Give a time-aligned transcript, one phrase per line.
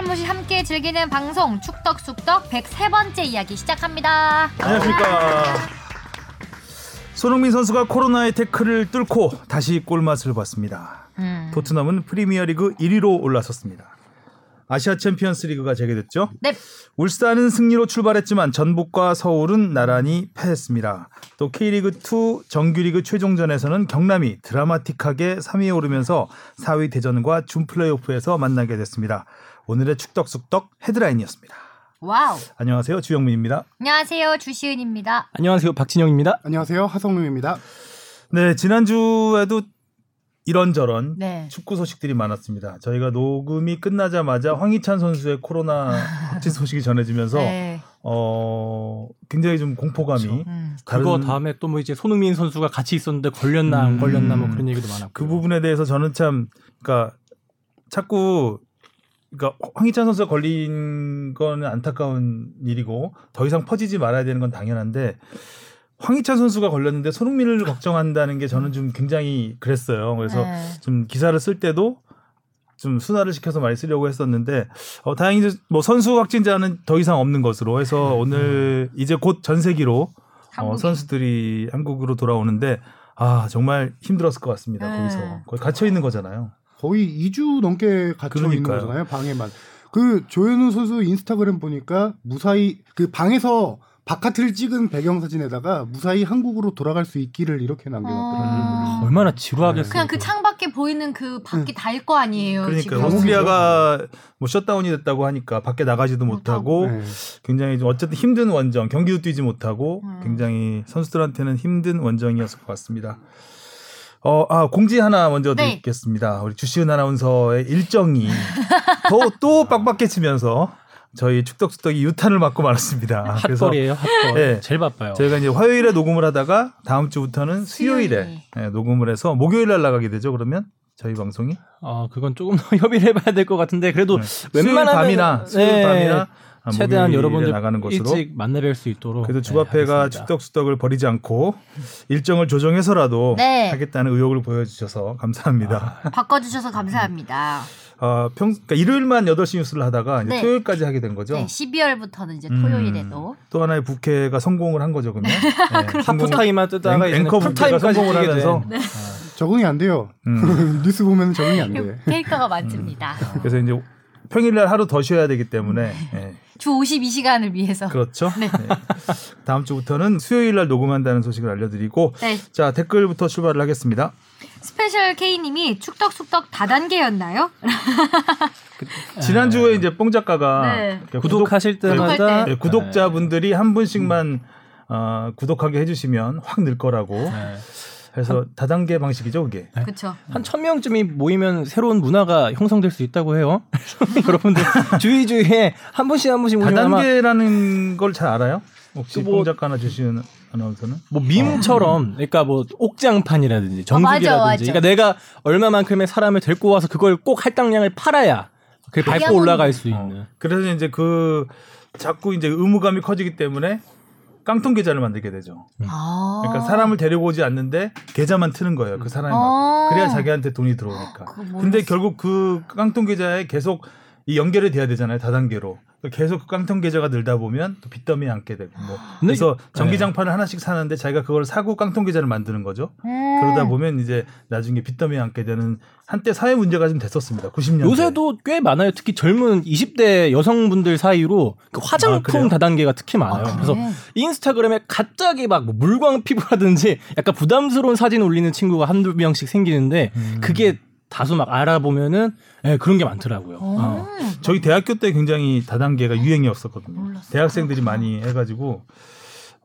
[0.00, 4.50] 알못이 함께 즐기는 방송 축덕숙덕 103번째 이야기 시작합니다.
[4.58, 5.56] 안녕하십니까.
[7.12, 11.10] 손흥민 선수가 코로나의 태클을 뚫고 다시 골맛을 봤습니다.
[11.18, 11.50] 음.
[11.52, 13.94] 토트넘은 프리미어리그 1위로 올라섰습니다.
[14.68, 16.30] 아시아 챔피언스 리그가 재개됐죠.
[16.40, 16.54] 네.
[16.96, 21.08] 울산은 승리로 출발했지만 전북과 서울은 나란히 패했습니다.
[21.38, 26.28] 또 K리그 2 정규리그 최종전에서는 경남이 드라마틱하게 3위에 오르면서
[26.62, 29.26] 4위 대전과 준 플레이오프에서 만나게 됐습니다.
[29.66, 31.54] 오늘의 축덕숙덕 헤드라인이었습니다.
[32.00, 32.38] 와우.
[32.56, 33.00] 안녕하세요.
[33.00, 33.64] 주영민입니다.
[33.78, 34.38] 안녕하세요.
[34.38, 35.30] 주시은입니다.
[35.34, 35.72] 안녕하세요.
[35.74, 36.40] 박진영입니다.
[36.44, 36.86] 안녕하세요.
[36.86, 37.58] 하성룡입니다.
[38.32, 39.62] 네, 지난주에도
[40.46, 41.46] 이런저런 네.
[41.50, 42.78] 축구 소식들이 많았습니다.
[42.80, 45.90] 저희가 녹음이 끝나자마자 황희찬 선수의 코로나
[46.32, 47.82] 확진 소식이 전해지면서 네.
[48.02, 50.76] 어 굉장히 좀 공포감이 음.
[50.86, 54.00] 그거 다음에 또 뭐 이제 손흥민 선수가 같이 있었는데 걸렸나 안 음.
[54.00, 55.10] 걸렸나 뭐 그런 얘기도 많았고.
[55.12, 56.48] 그 부분에 대해서 저는 참
[56.82, 57.14] 그러니까
[57.90, 58.58] 자꾸
[59.36, 65.16] 그러니까 황희찬 선수가 걸린 거는 안타까운 일이고 더 이상 퍼지지 말아야 되는 건 당연한데
[65.98, 70.16] 황희찬 선수가 걸렸는데 손흥민을 걱정한다는 게 저는 좀 굉장히 그랬어요.
[70.16, 70.62] 그래서 네.
[70.80, 71.98] 좀 기사를 쓸 때도
[72.76, 74.66] 좀 순화를 시켜서 많이 쓰려고 했었는데
[75.02, 80.00] 어, 다행히 뭐 선수 확진자는 더 이상 없는 것으로 해서 오늘 이제 곧 전 세기로
[80.02, 80.12] 어,
[80.52, 80.78] 한국에.
[80.78, 82.80] 선수들이 한국으로 돌아오는데
[83.16, 84.90] 아 정말 힘들었을 것 같습니다.
[84.90, 84.96] 네.
[84.96, 86.52] 거기서 거의 갇혀 있는 거잖아요.
[86.80, 88.80] 거의 2주 넘게 갇혀 있는 그러니까요.
[88.80, 89.04] 거잖아요.
[89.04, 89.50] 방에만.
[89.92, 97.04] 그 조현우 선수 인스타그램 보니까 무사히 그 방에서 바깥을 찍은 배경 사진에다가 무사히 한국으로 돌아갈
[97.04, 98.60] 수 있기를 이렇게 남겨놨더라고요.
[98.62, 99.00] 어.
[99.04, 99.92] 얼마나 지루하겠어요.
[99.92, 102.64] 그냥 그 창밖에 보이는 그 밖이 다일 거 아니에요.
[102.64, 103.06] 그러니까.
[103.06, 104.06] 오스트리아가
[104.38, 107.02] 뭐 셧다운이 됐다고 하니까 밖에 나가지도 못하고 네.
[107.44, 110.20] 굉장히 좀 어쨌든 힘든 원정 경기도 뛰지 못하고 음.
[110.24, 113.18] 굉장히 선수들한테는 힘든 원정이었을 것 같습니다.
[114.22, 115.70] 어, 아, 공지 하나 먼저 네.
[115.70, 116.42] 드리겠습니다.
[116.42, 118.28] 우리 주시은 아나운서의 일정이
[119.08, 120.72] 더, 또 빡빡해지면서
[121.16, 123.38] 저희 축덕수덕이 유탄을 맞고 말았습니다.
[123.42, 123.94] 그래서 핫거리예요.
[123.94, 124.34] 핫거.
[124.38, 124.60] 네.
[124.60, 125.14] 제일 바빠요.
[125.14, 128.42] 저희가 이제 화요일에 녹음을 하다가 다음 주부터는 수요일에.
[128.58, 130.30] 예, 녹음을 해서 목요일 날 나가게 되죠.
[130.32, 130.66] 그러면
[130.96, 134.22] 저희 방송이 아 그건 조금 더 협의를 해봐야 될 것 같은데 그래도 네.
[134.22, 135.82] 수요일 웬만하면 밤이나 수요일 네.
[135.82, 136.26] 밤이나 아,
[136.72, 139.24] 최대한 목요일에 여러분들 나가는 것으로 일찍 만나뵐 수 있도록.
[139.24, 140.10] 그래도 네, 주바페가 하겠습니다.
[140.26, 141.54] 축덕수덕을 버리지 않고
[142.08, 143.70] 일정을 조정해서라도 네.
[143.70, 146.00] 하겠다는 의욕을 보여주셔서 감사합니다.
[146.12, 147.60] 바꿔주셔서 감사합니다.
[148.02, 150.40] 아, 평, 그러니까 일요일만 8시 뉴스를 하다가 이제 네.
[150.40, 151.34] 토요일까지 하게 된 거죠.
[151.34, 155.30] 네, 12월부터는 이제 음, 토요일에도 또 하나의 부캐가 성공을 한 거죠, 그러면.
[155.40, 158.80] 네, 하프타임만 뜨다가 앵- 이제는 앵커 부캐가 성공을 하면서 된.
[159.36, 160.08] 적응이 안 돼요.
[160.26, 161.98] 음, 뉴스 보면 적응이 안 돼.
[162.06, 163.14] 캐릭터가 많습니다.
[163.40, 163.78] 그래서 이제
[164.30, 167.88] 평일날 하루 더 쉬어야 되기 때문에 예, 주 52시간을 위해서.
[167.88, 168.32] 그렇죠.
[168.38, 168.48] 네.
[169.44, 172.38] 다음 주부터는 수요일 날 녹음한다는 소식을 알려드리고 네.
[172.52, 174.12] 자 댓글부터 출발을 하겠습니다.
[174.60, 177.50] 스페셜 K님이 축덕숙덕 다단계였나요?
[179.20, 181.00] 지난주에 이제 뽕 작가가 네.
[181.20, 182.50] 구독하실 구독- 구독할 때마다 때.
[182.52, 184.40] 네, 구독자분들이 한 분씩만
[184.88, 187.16] 어, 구독하게 해주시면 확 늘 거라고
[188.14, 188.20] 네.
[188.20, 189.68] 해서 다단계 방식이죠 그게.
[189.72, 190.14] 그렇죠.
[190.30, 193.62] 한 천 명쯤이 모이면 새로운 문화가 형성될 수 있다고 해요.
[194.26, 194.62] 여러분들
[195.00, 198.62] 주위 주위에 한 분씩 한 분씩 모이면 다단계라는 걸 잘 알아요?
[198.94, 200.22] 혹시 그 뭐- 뽕 작가나 주시는
[200.52, 200.96] 아나운서는?
[201.10, 204.56] 뭐 밈처럼 그러니까 뭐 옥장판이라든지 정수기라든지 어, 맞아, 맞아.
[204.64, 208.48] 그러니까 내가 얼마만큼의 사람을 데리고 와서 그걸 꼭 할당량을 팔아야
[208.90, 209.36] 그 밟고.
[209.36, 210.26] 올라갈 수 있는 어.
[210.38, 211.46] 그래서 이제 그
[211.98, 213.80] 자꾸 이제 의무감이 커지기 때문에
[214.44, 215.66] 깡통 계좌를 만들게 되죠.
[215.86, 216.40] 아.
[216.42, 218.98] 그러니까 사람을 데려오지 않는데 계좌만 트는 거예요.
[218.98, 219.38] 그 사람이 막.
[219.40, 219.88] 어.
[219.90, 221.24] 그래야 자기한테 돈이 들어오니까.
[221.60, 223.84] 근데 결국 그 깡통 계좌에 계속
[224.26, 225.18] 이 연결이 돼야 되잖아요.
[225.18, 225.78] 다단계로.
[226.12, 228.96] 계속 그 깡통 계좌가 늘다 보면 또 빚더미에 앉게 되고 뭐.
[229.20, 232.90] 그래서 이- 전기장판을 하나씩 사는데 자기가 그걸 사고 깡통 계좌를 만드는 거죠.
[233.04, 233.40] 음.
[233.40, 235.78] 그러다 보면 이제 나중에 빚더미에 앉게 되는
[236.10, 237.50] 한때 사회 문제가 좀 됐었습니다.
[237.50, 237.82] 90년대.
[237.82, 238.90] 요새도 꽤 많아요.
[238.90, 242.48] 특히 젊은 20대 여성분들 사이로 그 아, 화장품 그래요?
[242.48, 243.44] 다단계가 특히 많아요.
[243.46, 243.90] 아, 그래서 그래?
[244.16, 250.38] 인스타그램에 갑자기 막 뭐 물광 피부라든지 약간 부담스러운 사진 올리는 친구가 한두 명씩 생기는데 음.
[250.40, 250.78] 그게
[251.08, 252.32] 다수 막 알아보면은
[252.64, 253.58] 예, 그런 게 많더라고요.
[253.60, 254.06] 어.
[254.20, 254.30] 음.
[254.40, 256.98] 저희 대학교 때 굉장히 다단계가 유행이었었거든요.
[257.00, 257.30] 몰랐어요.
[257.30, 258.82] 대학생들이 많이 해가지고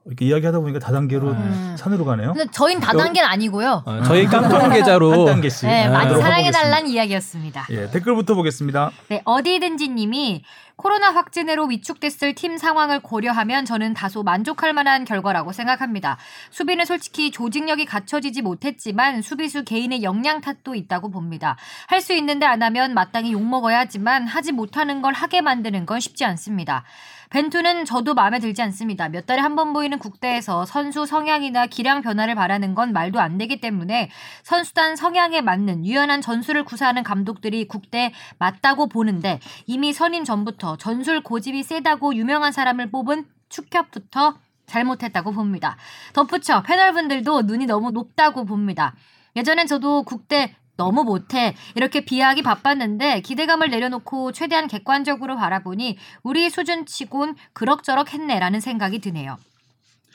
[0.05, 1.75] 이렇게 이야기하다 보니까 다단계로 음.
[1.79, 2.33] 산으로 가네요.
[2.33, 3.83] 근데 저희는 다단계는 아니고요.
[3.85, 7.65] 어, 저희 깡통 계좌로 한 단계씩 네, 많이 사랑해달라는 이야기였습니다.
[7.71, 8.91] 예, 댓글부터 보겠습니다.
[9.09, 10.43] 네, 어디든지 님이
[10.75, 16.17] 코로나 확진으로 위축됐을 팀 상황을 고려하면 저는 다소 만족할 만한 결과라고 생각합니다.
[16.51, 21.55] 수비는 솔직히 조직력이 갖춰지지 못했지만 수비수 개인의 역량 탓도 있다고 봅니다.
[21.87, 26.23] 할 수 있는데 안 하면 마땅히 욕먹어야 하지만 하지 못하는 걸 하게 만드는 건 쉽지
[26.25, 26.83] 않습니다.
[27.35, 29.09] 벤투는 저도 마음에 들지 않습니다.
[29.09, 33.59] 몇 달에 한 번 보이는 국대에서 선수 성향이나 기량 변화를 바라는 건 말도 안 되기
[33.59, 34.09] 때문에
[34.43, 41.63] 선수단 성향에 맞는 유연한 전술을 구사하는 감독들이 국대 맞다고 보는데 이미 선임 전부터 전술 고집이
[41.63, 44.35] 세다고 유명한 사람을 뽑은 축협부터
[44.65, 45.75] 잘못했다고 봅니다.
[46.13, 48.95] 덧붙여 패널분들도 눈이 너무 높다고 봅니다.
[49.35, 57.35] 예전엔 저도 국대 너무 못해 이렇게 비하하기 바빴는데 기대감을 내려놓고 최대한 객관적으로 바라보니 우리 수준치곤
[57.53, 59.37] 그럭저럭 했네라는 생각이 드네요.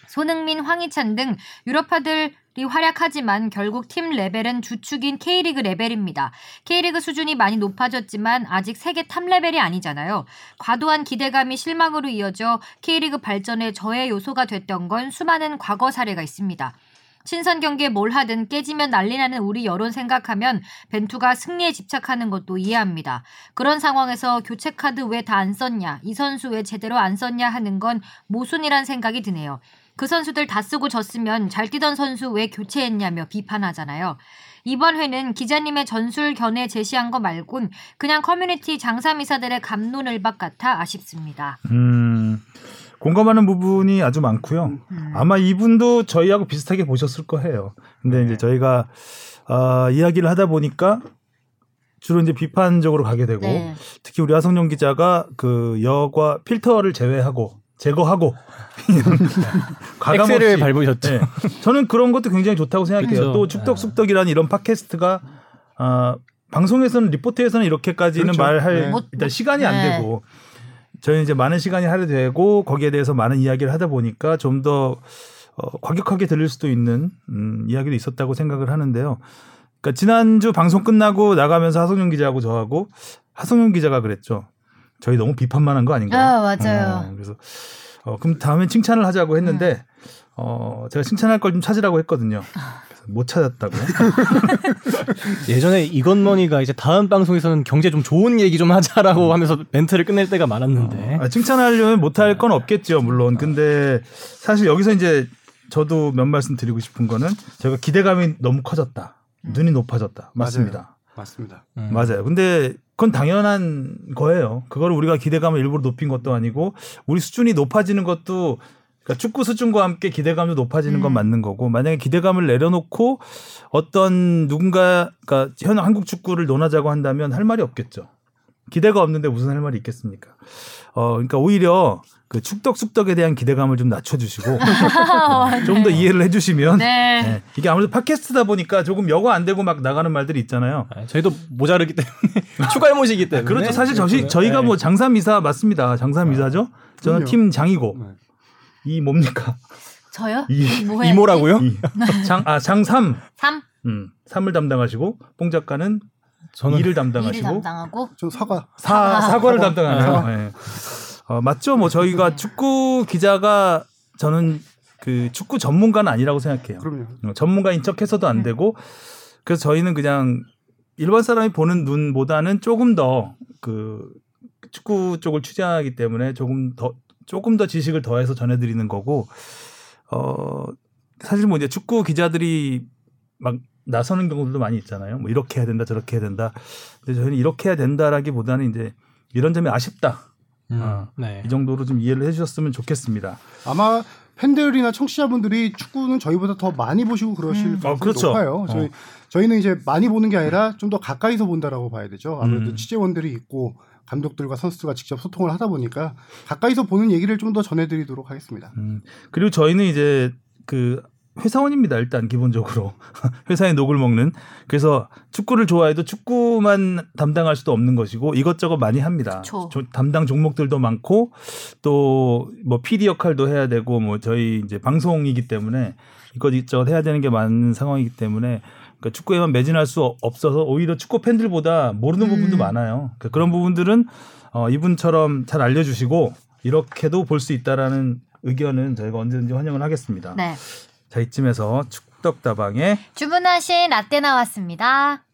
[0.09, 1.37] 손흥민, 황희찬 등
[1.69, 6.33] 유럽파들 이 활약하지만 결국 팀 레벨은 주축인 K리그 레벨입니다.
[6.65, 10.27] K리그 수준이 많이 높아졌지만 아직 세계 탑 레벨이 아니잖아요.
[10.59, 16.75] 과도한 기대감이 실망으로 이어져 K리그 발전에 저해 요소가 됐던 건 수많은 과거 사례가 있습니다.
[17.25, 23.23] 친선 경기에 뭘 하든 깨지면 난리 나는 우리 여론 생각하면 벤투가 승리에 집착하는 것도 이해합니다.
[23.55, 27.79] 그런 상황에서 교체 카드 왜 다 안 썼냐, 이 선수 왜 제대로 안 썼냐 하는
[27.79, 29.61] 건 모순이란 생각이 드네요.
[29.97, 34.17] 그 선수들 다 쓰고 졌으면 잘 뛰던 선수 왜 교체했냐며 비판하잖아요.
[34.65, 41.59] 이번 회는 기자님의 전술 견해 제시한 거 말곤 그냥 커뮤니티 장사미사들의 감론을박 같아 아쉽습니다.
[41.71, 42.43] 음,
[43.01, 44.79] 공감하는 부분이 아주 많고요.
[44.91, 45.13] 음.
[45.15, 47.75] 아마 이분도 저희하고 비슷하게 보셨을 거예요.
[48.03, 48.89] 근데 이제 저희가
[49.49, 51.01] 어, 이야기를 하다 보니까
[51.99, 53.75] 주로 이제 비판적으로 가게 되고 네.
[54.03, 58.35] 특히 우리 하성룡 기자가 그 여과 필터를 제외하고 제거하고
[60.15, 61.11] 엑셀을 밟으셨죠.
[61.11, 61.21] 네.
[61.63, 63.09] 저는 그런 것도 굉장히 좋다고 생각해요.
[63.11, 63.33] 그렇죠.
[63.33, 65.21] 또 축덕숙덕이라는 이런 팟캐스트가
[65.79, 66.17] 아,
[66.51, 68.43] 방송에서는 리포트에서는 이렇게까지는 그렇죠.
[68.43, 68.91] 말할 네.
[68.91, 69.97] 못- 일단 시간이 안 네.
[69.99, 70.23] 되고
[71.01, 74.97] 저희는 이제 많은 시간이 할애되고 거기에 대해서 많은 이야기를 하다 보니까 좀 더
[75.57, 79.19] 어, 과격하게 들릴 수도 있는 음, 이야기도 있었다고 생각을 하는데요.
[79.81, 82.89] 그러니까 지난주 방송 끝나고 나가면서 하성룡 기자하고 저하고
[83.35, 84.45] 하성룡 기자가 그랬죠.
[85.01, 86.21] 저희 너무 비판만 한 거 아닌가요?
[86.23, 87.09] 아, 맞아요.
[87.09, 87.35] 어, 그래서
[88.05, 89.85] 어, 그럼 다음엔 칭찬을 하자고 했는데 네.
[90.37, 92.43] 어, 제가 칭찬할 걸 좀 찾으라고 했거든요.
[93.07, 93.75] 못 찾았다고.
[95.49, 100.47] 예전에 이건머니가 이제 다음 방송에서는 경제 좀 좋은 얘기 좀 하자라고 하면서 멘트를 끝낼 때가
[100.47, 103.37] 많았는데 아, 칭찬하려면 못할 건 없겠죠, 물론.
[103.37, 104.01] 근데
[104.39, 105.29] 사실 여기서 이제
[105.71, 109.15] 저도 몇 말씀 드리고 싶은 거는 제가 기대감이 너무 커졌다.
[109.43, 110.33] 눈이 높아졌다.
[110.35, 110.97] 맞습니다.
[111.17, 111.65] 맞습니다.
[111.79, 111.91] 음.
[111.93, 112.25] 맞아요.
[112.25, 114.65] 근데 그건 당연한 거예요.
[114.69, 116.75] 그걸 우리가 기대감을 일부러 높인 것도 아니고
[117.07, 118.59] 우리 수준이 높아지는 것도
[119.11, 121.15] 그러니까 축구 수준과 함께 기대감도 높아지는 건 음.
[121.15, 123.19] 맞는 거고 만약에 기대감을 내려놓고
[123.71, 128.09] 어떤 누군가 그러니까 현 한국 축구를 논하자고 한다면 할 말이 없겠죠.
[128.71, 130.31] 기대가 없는데 무슨 할 말이 있겠습니까?
[130.93, 134.59] 어 그러니까 오히려 그 축덕 숙덕에 대한 기대감을 좀 낮춰주시고
[135.67, 137.23] 좀 더 이해를 해주시면 네.
[137.23, 137.43] 네.
[137.57, 140.87] 이게 아무래도 팟캐스트다 보니까 조금 여과 안 되고 막 나가는 말들이 있잖아요.
[140.95, 143.73] 아, 저희도 모자르기 때문에 추가할못이기 때문에 그렇죠.
[143.73, 144.29] 사실 저희, 그렇죠.
[144.29, 144.67] 저희가 네.
[144.67, 145.97] 뭐 장사미사 맞습니다.
[145.97, 146.69] 장사미사죠.
[147.01, 147.25] 저는.
[147.25, 148.07] 팀 장이고 네.
[148.85, 149.57] 이 뭡니까?
[150.13, 150.47] 저요?
[150.49, 151.05] 이 뭐?
[151.05, 151.59] 이모라고요?
[151.59, 151.79] 이
[152.25, 153.17] 장, 아, 장삼.
[153.37, 153.63] 3?
[153.87, 156.01] 음, 3을 담당하시고, 뽕 작가는
[156.53, 158.67] 저는 2를 2를 담당하시고, 담당하고 저 사과.
[158.77, 160.03] 사, 사과를 담당하네요.
[160.03, 160.33] 사과.
[160.33, 160.53] 예.
[161.29, 161.77] 어, 맞죠?
[161.77, 163.85] 뭐 저희가 축구 기자가
[164.19, 164.61] 저는
[165.01, 166.81] 그 축구 전문가는 아니라고 생각해요.
[166.81, 167.07] 그럼요.
[167.27, 168.77] 어, 전문가인 척 해서도 안 되고,
[169.45, 170.43] 그래서 저희는 그냥
[170.97, 174.11] 일반 사람이 보는 눈보다는 조금 더 그
[174.73, 176.93] 축구 쪽을 취재하기 때문에 조금 더
[177.31, 179.29] 조금 더 지식을 더해서 전해드리는 거고,
[180.11, 180.65] 어
[181.21, 182.85] 사실 뭐 이제 축구 기자들이
[183.39, 183.55] 막
[183.87, 185.19] 나서는 경우들도 많이 있잖아요.
[185.21, 186.53] 뭐 이렇게 해야 된다, 저렇게 해야 된다.
[187.01, 188.95] 근데 저희는 이렇게 해야 된다라기보다는 이제
[189.33, 190.19] 이런 점이 아쉽다.
[190.73, 191.43] 음, 아, 네.
[191.47, 193.39] 이 정도로 좀 이해를 해주셨으면 좋겠습니다.
[193.65, 194.03] 아마
[194.35, 197.81] 팬들이나 청취자분들이 축구는 저희보다 더 많이 보시고 그러실 음.
[197.81, 198.27] 가능성이 어, 그렇죠.
[198.29, 198.67] 높아요.
[198.69, 198.91] 저희 어.
[199.29, 202.41] 저희는 이제 많이 보는 게 아니라 좀 더 가까이서 본다라고 봐야 되죠.
[202.43, 202.77] 아무래도 음.
[202.77, 203.77] 취재원들이 있고
[204.11, 206.15] 감독들과 선수가 직접 소통을 하다 보니까
[206.49, 208.73] 가까이서 보는 얘기를 좀 더 전해드리도록 하겠습니다.
[208.77, 209.01] 음,
[209.31, 210.33] 그리고 저희는 이제
[210.67, 211.03] 그
[211.45, 211.97] 회사원입니다.
[211.99, 212.93] 일단 기본적으로
[213.49, 214.33] 회사의 녹을 먹는
[214.67, 219.41] 그래서 축구를 좋아해도 축구만 담당할 수도 없는 것이고 이것저것 많이 합니다.
[219.69, 221.31] 조- 담당 종목들도 많고
[221.83, 225.95] 또 뭐 PD 역할도 해야 되고 뭐 저희 이제 방송이기 때문에
[226.37, 228.61] 이것저것 해야 되는 게 많은 상황이기 때문에
[229.01, 232.31] 그러니까 축구에만 매진할 수 없- 없어서 오히려 축구 팬들보다 모르는 음.
[232.35, 233.11] 부분도 많아요.
[233.19, 234.05] 그러니까 그런 부분들은
[234.53, 240.35] 어, 이분처럼 잘 알려주시고 이렇게도 볼 수 있다라는 의견은 저희가 언제든지 환영을 하겠습니다.
[240.37, 240.55] 네.
[241.09, 245.25] 자 이쯤에서 축덕다방의 주문하신 라떼 나왔습니다.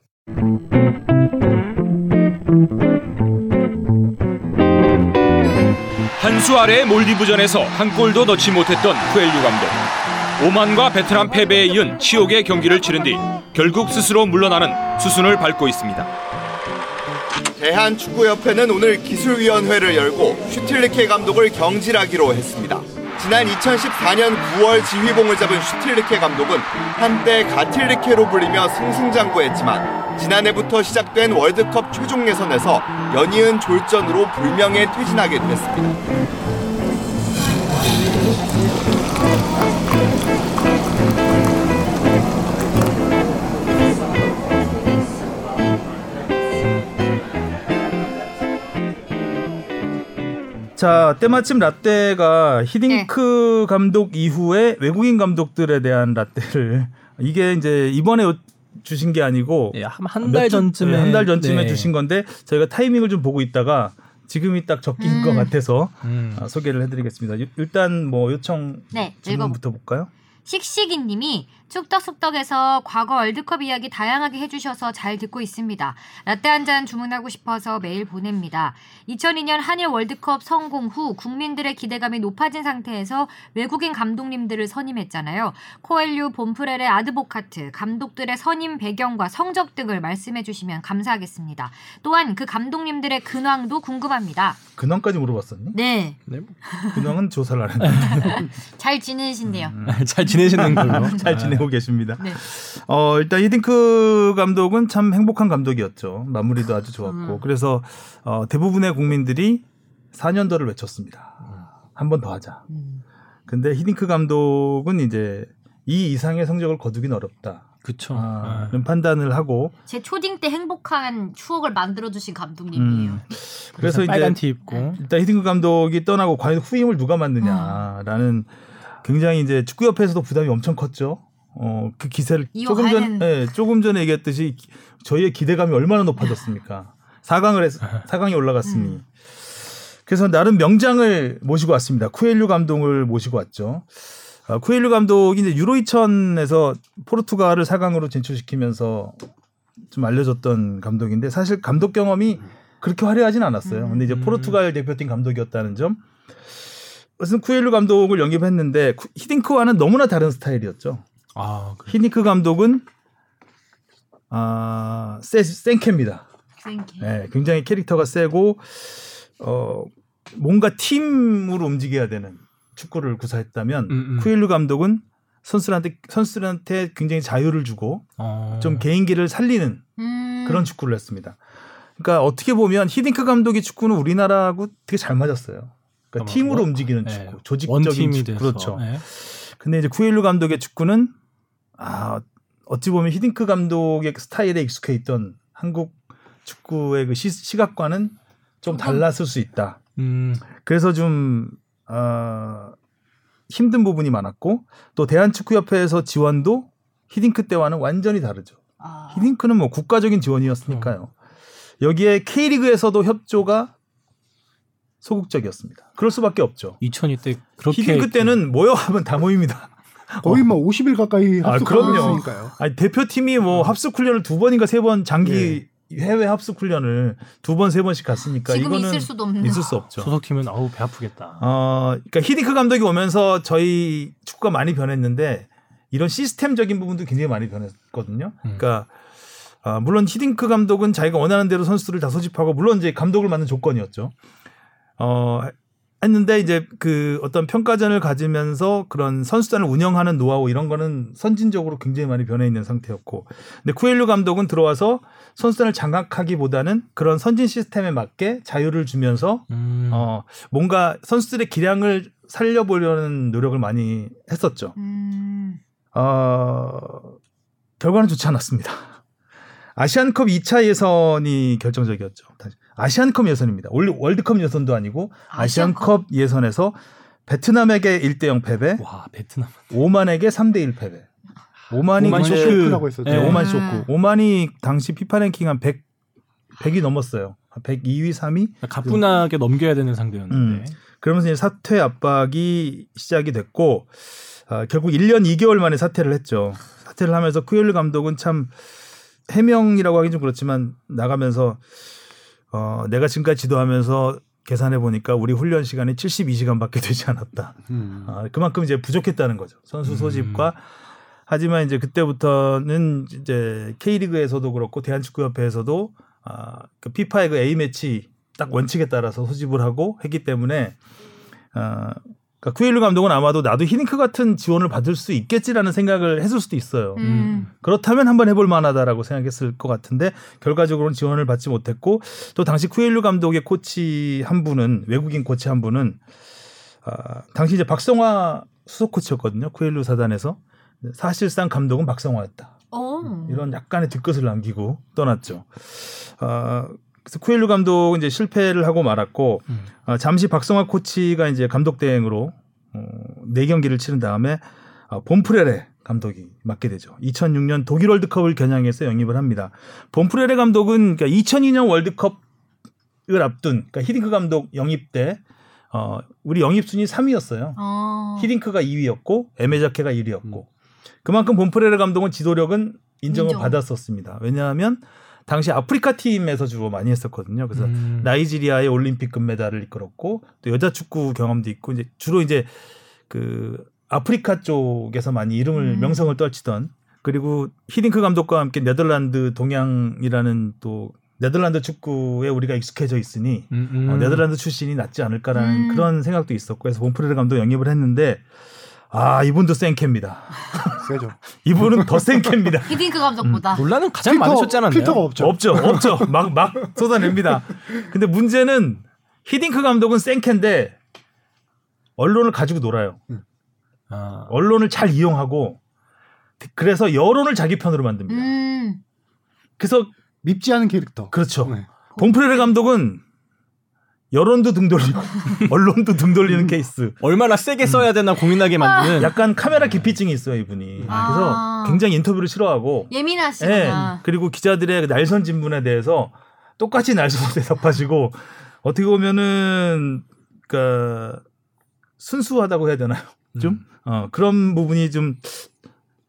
[6.20, 9.66] 한 수 아래의 몰디브전에서 한 골도 넣지 못했던 쿠엘류 감독.
[10.44, 13.16] 오만과 베트남 패배에 이은 치욕의 경기를 치른 뒤
[13.54, 14.68] 결국 스스로 물러나는
[15.00, 16.06] 수순을 밟고 있습니다.
[17.58, 22.80] 대한축구협회는 오늘 기술위원회를 열고 슈틸리케 감독을 경질하기로 했습니다.
[23.18, 32.28] 지난 2014년 9월 지휘봉을 잡은 슈틸리케 감독은 한때 가틸리케로 불리며 승승장구했지만 지난해부터 시작된 월드컵 최종
[32.28, 32.82] 예선에서
[33.14, 36.45] 연이은 졸전으로 불명예 퇴진하게 됐습니다.
[50.76, 58.24] 자 때마침 라떼가 히딩크 감독 이후에 외국인 감독들에 대한 라떼를 이게 이제 이번에
[58.82, 61.66] 주신 게 아니고 예, 한달 전쯤에 한달 전쯤에 네.
[61.66, 63.94] 주신 건데 저희가 타이밍을 좀 보고 있다가
[64.26, 66.36] 지금이 딱 적기인 것 같아서 음.
[66.38, 67.40] 아, 소개를 해드리겠습니다.
[67.40, 70.08] 유- 일단 뭐 요청 네, 질문부터 볼까요?
[70.46, 75.94] 씩씩이 님이 축덕숙덕에서 과거 월드컵 이야기 다양하게 해주셔서 잘 듣고 있습니다.
[76.24, 78.74] 라떼 한 잔 주문하고 싶어서 메일 보냅니다.
[79.08, 85.52] 2002년 한일 월드컵 성공 후 국민들의 기대감이 높아진 상태에서 외국인 감독님들을 선임했잖아요.
[85.82, 91.70] 코엘류, 본프렐의 아드보카트, 감독들의 선임 배경과 성적 등을 말씀해 주시면 감사하겠습니다.
[92.02, 94.56] 또한 그 감독님들의 근황도 궁금합니다.
[94.74, 95.70] 근황까지 물어봤었니?
[95.74, 96.48] 네, 네, 뭐,
[96.94, 99.72] 근황은 조사를 안 했는데 잘 지내신대요.
[100.06, 101.16] 잘 지내 시는 걸로.
[101.16, 102.16] 잘 지내고 계십니다.
[102.22, 102.32] 네.
[102.88, 106.24] 어, 일단 히딩크 감독은 참 행복한 감독이었죠.
[106.28, 107.40] 마무리도 아주 좋았고.
[107.40, 107.82] 그래서
[108.24, 109.64] 어, 대부분의 국민들이
[110.12, 111.34] 4년더를 외쳤습니다.
[111.94, 112.62] 한 번 더 하자.
[113.46, 115.44] 근데 히딩크 감독은 이제
[115.86, 117.62] 이 이상의 성적을 거두긴 어렵다.
[117.82, 118.14] 그쵸.
[118.18, 123.12] 아, 아, 그런 판단을 하고 제 초딩 때 행복한 추억을 만들어 주신 감독님이에요.
[123.12, 123.20] 음,
[123.76, 124.94] 그래서 이제 빨간 티 입고.
[124.98, 128.44] 일단 히딩크 감독이 떠나고 과연 후임을 누가 맡느냐라는
[129.06, 131.20] 굉장히 이제 축구협회에서도 부담이 엄청 컸죠.
[131.54, 134.66] 어, 그 기세를 조금 전, 예, 조금 전에 얘기했듯이 기-
[135.04, 136.92] 저희의 기대감이 얼마나 높아졌습니까?
[137.22, 139.00] 4강을 해서 4강에 올라갔으니.
[140.04, 142.08] 그래서 나름 명장을 모시고 왔습니다.
[142.08, 143.84] 쿠엘류 감독을 모시고 왔죠.
[144.48, 149.12] 아, 쿠엘류 감독이 이제 유로 2000에서 포르투갈을 4강으로 진출시키면서
[149.90, 152.38] 좀 알려졌던 감독인데 사실 감독 경험이
[152.80, 153.88] 그렇게 화려하진 않았어요.
[153.88, 155.96] 근데 이제 포르투갈 대표팀 감독이었다는 점.
[157.18, 161.02] 무슨 쿠엘류 감독을 영입했는데 쿠- 히딩크와는 너무나 다른 스타일이었죠.
[161.34, 162.82] 아, 그- 히딩크 감독은
[164.28, 166.26] 아, 세, 센캐입니다.
[166.62, 167.00] 생기.
[167.02, 168.58] 예, 굉장히 캐릭터가 세고
[169.38, 169.84] 어
[170.34, 172.36] 뭔가 팀으로 움직여야 되는
[172.74, 174.18] 축구를 구사했다면 음, 음.
[174.20, 175.00] 쿠일루 감독은
[175.44, 178.58] 선수들한테 선수들한테 굉장히 자유를 주고 어.
[178.60, 180.44] 좀 개인기를 살리는 음.
[180.48, 181.36] 그런 축구를 했습니다.
[181.96, 185.70] 그러니까 어떻게 보면 히딩크 감독의 축구는 우리나라하고 되게 잘 맞았어요.
[186.10, 188.38] 그러니까 뭐, 팀으로 원- 움직이는 네, 축구, 조직적인 원팀이 축구 돼서.
[188.38, 188.76] 그렇죠.
[188.78, 188.98] 네.
[189.58, 191.08] 근데 이제 쿠일루 감독의 축구는
[191.78, 192.20] 아
[192.66, 195.94] 어찌 보면 히딩크 감독의 그 스타일에 익숙해 있던 한국
[196.44, 198.10] 축구의 그 시, 시각과는
[198.60, 199.80] 좀 달랐을 수 있다.
[199.98, 200.34] 음,
[200.64, 201.50] 그래서 좀
[201.88, 202.72] 어,
[203.48, 206.70] 힘든 부분이 많았고 또 대한축구협회에서 지원도
[207.10, 208.56] 히딩크 때와는 완전히 다르죠.
[208.78, 209.12] 아.
[209.16, 211.12] 히딩크는 뭐 국가적인 지원이었으니까요.
[211.82, 213.75] 여기에 K리그에서도 협조가
[215.00, 215.92] 소극적이었습니다.
[215.96, 216.76] 그럴 수밖에 없죠.
[216.80, 219.68] 2002 때 그렇게 히딩크 때는 모여 하면 다 모입니다.
[220.22, 222.10] 거의 뭐 50일 가까이 아, 합숙하고 그럼요.
[222.18, 222.50] 있으니까요.
[222.58, 227.56] 아 니 대표팀이 뭐 합숙 훈련을 두 번인가 세 번 장기 해외 합숙 훈련을 두
[227.56, 229.44] 번 세 번씩 갔으니까 지금 이거는 있을 수도 없는.
[229.46, 230.00] 있을 수 없죠.
[230.02, 231.38] 소속팀은 아우 배 아프겠다.
[231.40, 235.48] 어, 그러니까 히딩크 감독이 오면서 저희 축구가 많이 변했는데
[235.92, 238.32] 이런 시스템적인 부분도 굉장히 많이 변했거든요.
[238.42, 238.86] 그러니까
[239.62, 244.10] 아, 물론 히딩크 감독은 자기가 원하는 대로 선수들을 다 소집하고 물론 이제 감독을 맡는 조건이었죠.
[244.98, 245.42] 어,
[246.02, 252.26] 했는데 이제 그 어떤 평가전을 가지면서 그런 선수단을 운영하는 노하우 이런 거는 선진적으로 굉장히 많이
[252.26, 253.26] 변해 있는 상태였고
[253.62, 255.00] 근데 쿠엘류 감독은 들어와서
[255.34, 259.90] 선수단을 장악하기보다는 그런 선진 시스템에 맞게 자유를 주면서 음.
[259.92, 264.74] 어, 뭔가 선수들의 기량을 살려보려는 노력을 많이 했었죠.
[264.76, 265.58] 음.
[265.94, 266.70] 어,
[267.78, 268.70] 결과는 좋지 않았습니다.
[269.74, 272.24] 아시안컵 2차 예선이 결정적이었죠.
[272.38, 272.56] 다시.
[272.76, 273.68] 아시안컵 예선입니다.
[273.72, 276.72] 올 월드컵 예선도 아니고 아시안컵 예선에서
[277.26, 279.48] 베트남에게 1대 0 패배, 와 베트남.
[279.72, 281.04] 오만에게 3대 1 패배.
[281.72, 282.38] 오만이 오만 쇼크.
[282.38, 283.10] 쇼크라고 했었죠.
[283.10, 283.26] 네, 네.
[283.26, 283.50] 오만 음.
[283.50, 283.92] 쇼크.
[283.92, 285.82] 오만이 당시 피파 랭킹 한 100,
[286.60, 287.36] 100이 넘었어요.
[287.62, 288.50] 102위, 3위.
[288.68, 290.36] 가뿐하게 넘겨야 되는 상대였는데.
[290.36, 290.64] 음.
[291.00, 293.88] 그러면서 이제 사퇴 압박이 시작이 됐고
[294.48, 296.52] 아, 결국 1년 2개월 만에 사퇴를 했죠.
[296.84, 298.48] 사퇴를 하면서 쿠엘류 감독은 참
[299.32, 301.58] 해명이라고 하긴 좀 그렇지만 나가면서
[302.56, 307.54] 어, 내가 지금까지 지도하면서 계산해 보니까 우리 훈련 시간이 72시간밖에 되지 않았다.
[307.70, 308.04] 음.
[308.06, 309.58] 아, 그만큼 이제 부족했다는 거죠.
[309.64, 310.54] 선수 소집과
[311.26, 315.92] 하지만 이제 그때부터는 이제 K리그에서도 그렇고 대한축구협회에서도
[316.24, 318.08] 아, 그 피파의 그 A 매치
[318.38, 320.76] 딱 원칙에 따라서 소집을 하고 했기 때문에
[321.52, 321.94] 아,
[322.46, 326.94] 그러니까 쿠엘루 감독은 아마도 나도 히딩크 같은 지원을 받을 수 있겠지라는 생각을 했을 수도 있어요.
[326.98, 327.48] 음.
[327.60, 332.00] 그렇다면 한번 해볼 만하다라고 생각했을 것 같은데 결과적으로는 지원을 받지 못했고
[332.36, 335.98] 또 당시 쿠엘루 감독의 코치 한 분은 외국인 코치 한 분은
[336.84, 339.50] 아, 당시 이제 박성화 수석 코치였거든요.
[339.50, 340.38] 쿠엘루 사단에서
[340.94, 342.58] 사실상 감독은 박성화였다.
[342.70, 343.26] 어.
[343.28, 345.44] 이런 약간의 뒤끝을 남기고 떠났죠.
[346.20, 346.68] 아,
[347.06, 349.60] 그래서 쿠엘루 감독 이제 실패를 하고 말았고 음.
[349.84, 352.32] 아, 잠시 박성화 코치가 이제 감독 대행으로
[352.72, 352.82] 어,
[353.28, 354.40] 네 경기를 치른 다음에
[354.88, 356.96] 아, 본프레레 감독이 맡게 되죠.
[357.00, 359.52] 2006년 독일 월드컵을 겨냥해서 영입을 합니다.
[359.92, 365.20] 본프레레 감독은 그러니까 2002년 월드컵을 앞둔 그러니까 히딩크 감독 영입 때
[365.72, 367.54] 어, 우리 영입 순위 3위였어요.
[367.56, 368.18] 어.
[368.20, 370.46] 히딩크가 2위였고 에메자케가 1위였고
[371.04, 373.42] 그만큼 본프레레 감독은 지도력은 인정을 인정.
[373.42, 374.18] 받았었습니다.
[374.22, 374.80] 왜냐하면
[375.26, 377.48] 당시 아프리카 팀에서 주로 많이 했었거든요.
[377.48, 378.00] 그래서 음.
[378.04, 382.46] 나이지리아의 올림픽 금메달을 이끌었고 또 여자 축구 경험도 있고 이제 주로 이제
[383.08, 385.80] 그 아프리카 쪽에서 많이 이름을 음.
[385.80, 386.70] 명성을 떨치던
[387.02, 393.88] 그리고 히딩크 감독과 함께 네덜란드 동양이라는 또 네덜란드 축구에 우리가 익숙해져 있으니 음, 음.
[393.90, 395.68] 어, 네덜란드 출신이 낫지 않을까라는 음.
[395.68, 398.20] 그런 생각도 있었고 그래서 본프레르 감독 영입을 했는데
[398.90, 400.22] 아 이분도 센캐입니다.
[400.88, 401.10] 세죠.
[401.44, 402.60] 이분은 더 센캐입니다.
[402.68, 403.56] 히딩크 감독보다.
[403.56, 404.70] 논란은 가장 필터- 많으셨지 않았나요?
[404.78, 405.26] 필터가 없죠.
[405.26, 405.98] 없죠, 없죠.
[406.06, 407.42] 막 막 쏟아냅니다.
[407.92, 408.82] 근데 문제는
[409.24, 410.78] 히딩크 감독은 센캐인데
[411.96, 412.98] 언론을 가지고 놀아요.
[413.88, 415.60] 아, 언론을 잘 이용하고
[416.54, 418.20] 그래서 여론을 자기 편으로 만듭니다.
[418.20, 418.76] 음.
[419.58, 419.86] 그래서
[420.22, 421.08] 밉지 않은 캐릭터.
[421.10, 421.46] 그렇죠.
[421.46, 421.66] 네.
[421.98, 423.00] 본프레르 감독은
[424.12, 425.00] 여론도 등 돌리고
[425.50, 426.92] 언론도 등 돌리는 케이스.
[427.00, 430.84] 얼마나 세게 써야 되나 고민하게 만드는 약간 카메라 기피증이 있어요 이분이.
[430.88, 431.64] 아.
[431.64, 432.98] 그래서 굉장히 인터뷰를 싫어하고, 예.
[432.98, 434.00] 예민하시구나.
[434.04, 436.12] 그리고 기자들의 그 날선 진문에 대해서
[436.58, 438.12] 똑같이 날선 대답하시고
[438.62, 440.04] 어떻게 보면은
[440.48, 441.20] 그러니까
[441.98, 443.02] 순수하다고 해야 되나요?
[443.40, 445.16] 좀 어, 그런 부분이 좀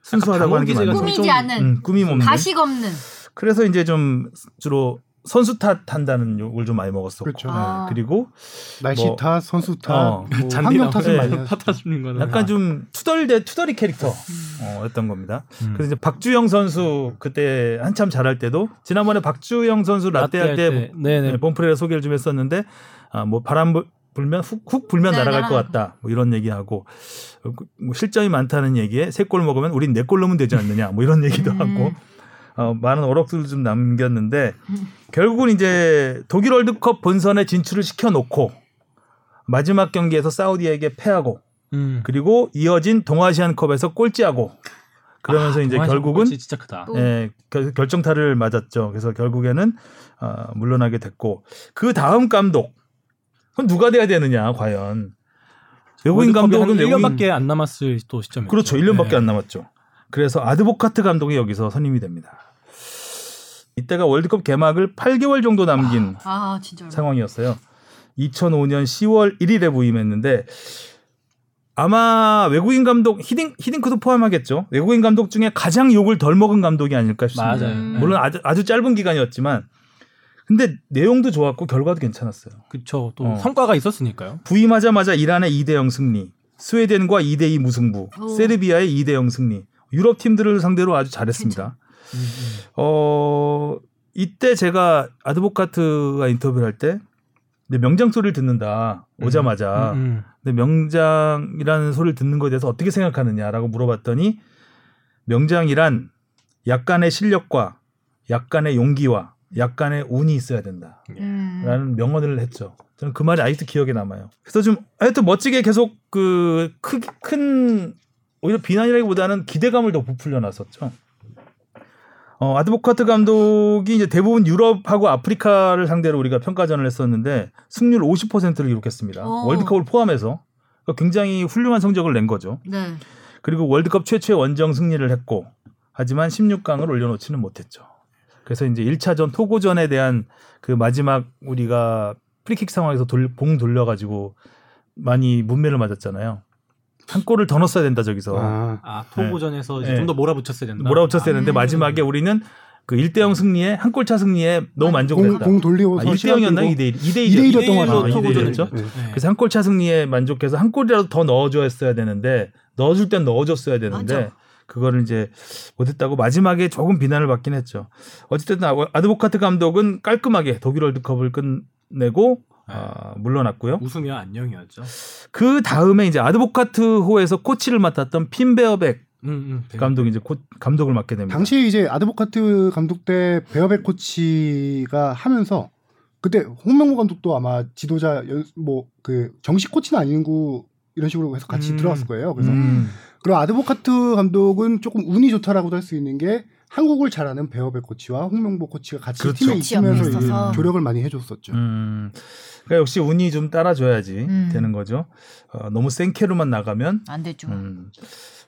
[0.03, 0.73] 순수하다고 하는 게.
[0.73, 2.25] 꾸미지 좀- 않은 음, 꾸밈 없는.
[2.25, 2.89] 가식 없는.
[3.33, 4.29] 그래서 이제 좀
[4.59, 7.25] 주로 선수 탓 한다는 욕을 좀 많이 먹었었고.
[7.25, 7.49] 그렇죠.
[7.51, 7.85] 아.
[7.89, 8.27] 그리고
[8.81, 11.31] 날씨 뭐- 탓, 선수 탓, 어, 뭐 환경 탓을 예, 많이
[12.03, 15.43] 거는 약간 좀 투덜대 투덜이 캐릭터였던 겁니다.
[15.61, 15.73] 음.
[15.75, 21.37] 그래서 이제 박주영 선수 그때 한참 잘할 때도 지난번에 박주영 선수 라떼 할때 네네 네,
[21.37, 22.63] 본프레라 소개를 좀 했었는데
[23.11, 25.95] 아, 뭐 바람 불- 불면 훅, 훅 불면 네, 날아갈 것 같다.
[26.01, 26.85] 뭐 이런 얘기하고
[27.45, 30.87] 어, 그- 뭐 실점이 많다는 얘기에 세 골 먹으면 우린 네 골 넣으면 되지 않느냐.
[30.89, 31.61] 뭐 이런 얘기도 음.
[31.61, 31.91] 하고
[32.57, 34.53] 어, 많은 어록들을 좀 남겼는데
[35.11, 38.51] 결국은 이제 독일 월드컵 본선에 진출을 시켜놓고
[39.45, 41.39] 마지막 경기에서 사우디에게 패하고
[41.73, 42.01] 음.
[42.03, 44.51] 그리고 이어진 동아시안컵에서 꼴찌하고
[45.21, 46.85] 그러면서 아, 이제 결국은 진짜 크다.
[46.85, 48.89] 또 예, 결- 결정타를 맞았죠.
[48.89, 49.73] 그래서 결국에는
[50.19, 51.43] 아, 물러나게 됐고
[51.73, 52.73] 그 다음 감독
[53.51, 55.11] 그건 누가 돼야 되느냐 과연
[56.05, 58.49] 외국인 감독은 외국인 1년밖에 안 남았을 또 시점이죠.
[58.49, 58.77] 그렇죠.
[58.77, 59.15] 1년밖에 네.
[59.17, 59.67] 안 남았죠.
[60.09, 62.46] 그래서 아드보카트 감독이 여기서 선임이 됩니다.
[63.77, 66.59] 이때가 월드컵 개막을 8개월 정도 남긴 아.
[66.59, 66.91] 어려워.
[66.91, 67.57] 상황이었어요.
[68.17, 70.45] 2005년 10월 1일에 부임했는데
[71.75, 74.65] 아마 외국인 감독 히딩 히딩크도 포함하겠죠.
[74.71, 77.55] 외국인 감독 중에 가장 욕을 덜 먹은 감독이 아닐까 싶습니다.
[77.55, 77.75] 맞아요.
[77.75, 77.93] 음.
[77.93, 77.99] 네.
[77.99, 79.67] 물론 아주 아주 짧은 기간이었지만
[80.47, 82.55] 근데 내용도 좋았고 결과도 괜찮았어요.
[82.69, 83.13] 그쵸.
[83.15, 83.37] 또 어.
[83.37, 84.39] 성과가 있었으니까요.
[84.45, 88.27] 부임하자마자 이란의 2대 0 승리, 스웨덴과 2대 2 무승부, 오.
[88.29, 89.65] 세르비아의 2대 0 승리.
[89.93, 91.77] 유럽 팀들을 상대로 아주 잘했습니다.
[92.13, 92.19] 음,
[92.75, 93.77] 어
[94.13, 96.99] 이때 제가 아드보카트가 인터뷰를 할때내
[97.79, 100.23] 명장 소리를 듣는다 오자마자 음, 음.
[100.43, 104.39] 근데 명장이라는 소리를 듣는 것에 대해서 어떻게 생각하느냐라고 물어봤더니
[105.25, 106.09] 명장이란
[106.67, 107.79] 약간의 실력과
[108.29, 111.95] 약간의 용기와 약간의 운이 있어야 된다라는 음.
[111.95, 112.75] 명언을 했죠.
[112.97, 114.29] 저는 그 말이 아직도 기억에 남아요.
[114.41, 117.93] 그래서 좀 하여튼 멋지게 계속 그 큰
[118.41, 120.91] 오히려 비난이라기보다는 기대감을 더 부풀려 놨었죠.
[122.39, 129.27] 어, 아드보카트 감독이 이제 대부분 유럽하고 아프리카를 상대로 우리가 평가전을 했었는데 승률 50%를 기록했습니다.
[129.27, 129.47] 오.
[129.47, 130.41] 월드컵을 포함해서
[130.83, 132.59] 그러니까 굉장히 훌륭한 성적을 낸 거죠.
[132.65, 132.95] 네.
[133.41, 135.47] 그리고 월드컵 최초의 원정 승리를 했고
[135.91, 137.83] 하지만 16강을 올려놓지는 못했죠.
[138.43, 140.25] 그래서 이제 1차전 토고전에 대한
[140.61, 144.35] 그 마지막 우리가 프리킥 상황에서 돌, 봉 돌려가지고
[144.95, 146.41] 많이 뭇매를 맞았잖아요.
[147.07, 149.97] 한 골을 더 넣었어야 된다 저기서 아, 아 토고전에서 이제 네.
[149.97, 150.87] 좀더 몰아붙였어야 된다.
[150.87, 151.53] 몰아붙였어야 되는데 음.
[151.53, 152.41] 마지막에 우리는
[152.85, 155.45] 그 1대 0 승리에 한 골차 승리에 너무 공, 만족했다.
[155.45, 156.93] 공 돌리고 아, 1대 0이었나 2대 1?
[156.93, 158.13] 2대 1 2대 1 이었던 것 아, 같아요.
[158.13, 158.69] 토고전이죠.
[158.71, 158.81] 네.
[158.81, 158.87] 네.
[159.11, 163.79] 그래서 한 골차 승리에 만족해서 한 골이라도 더 넣어줘야 되는데 넣어 줄 땐 넣어 줬어야
[163.79, 164.31] 되는데 맞아.
[164.67, 165.29] 그거를 이제
[165.77, 167.87] 못했다고 마지막에 조금 비난을 받긴 했죠.
[168.29, 173.79] 어쨌든 아- 아드보카트 감독은 깔끔하게 독일 월드컵을 끝내고 아, 물러났고요.
[173.81, 174.83] 웃으며 안녕이었죠.
[175.31, 179.29] 그 다음에 이제 아드보카트호에서 코치를 맡았던 핀베어백 음,
[179.73, 179.77] 음.
[179.79, 181.35] 감독이 이제 코- 감독을 맡게 됩니다.
[181.37, 185.69] 당시에 이제 아드보카트 감독 때 베어백 코치가 하면서
[186.21, 188.23] 그때 홍명보 감독도 아마 지도자
[188.55, 191.77] 뭐 그 정식 코치는 아니고 이런 식으로 해서 같이 음.
[191.77, 192.33] 들어왔을 거예요.
[192.33, 192.89] 그래서 음.
[193.23, 198.67] 그리고 아드보카트 감독은 조금 운이 좋다라고도 할 수 있는 게 한국을 잘하는 베어백 코치와 홍명보
[198.67, 199.45] 코치가 같이 그렇죠.
[199.45, 200.51] 팀에 있으면서.
[200.51, 201.53] 조력을 많이 해줬었죠.
[201.53, 202.11] 음.
[202.65, 204.49] 그러니까 역시 운이 좀 따라줘야지 음.
[204.51, 205.05] 되는 거죠.
[205.53, 207.47] 어, 너무 생캐로만 나가면 안 되죠.
[207.47, 207.91] 음,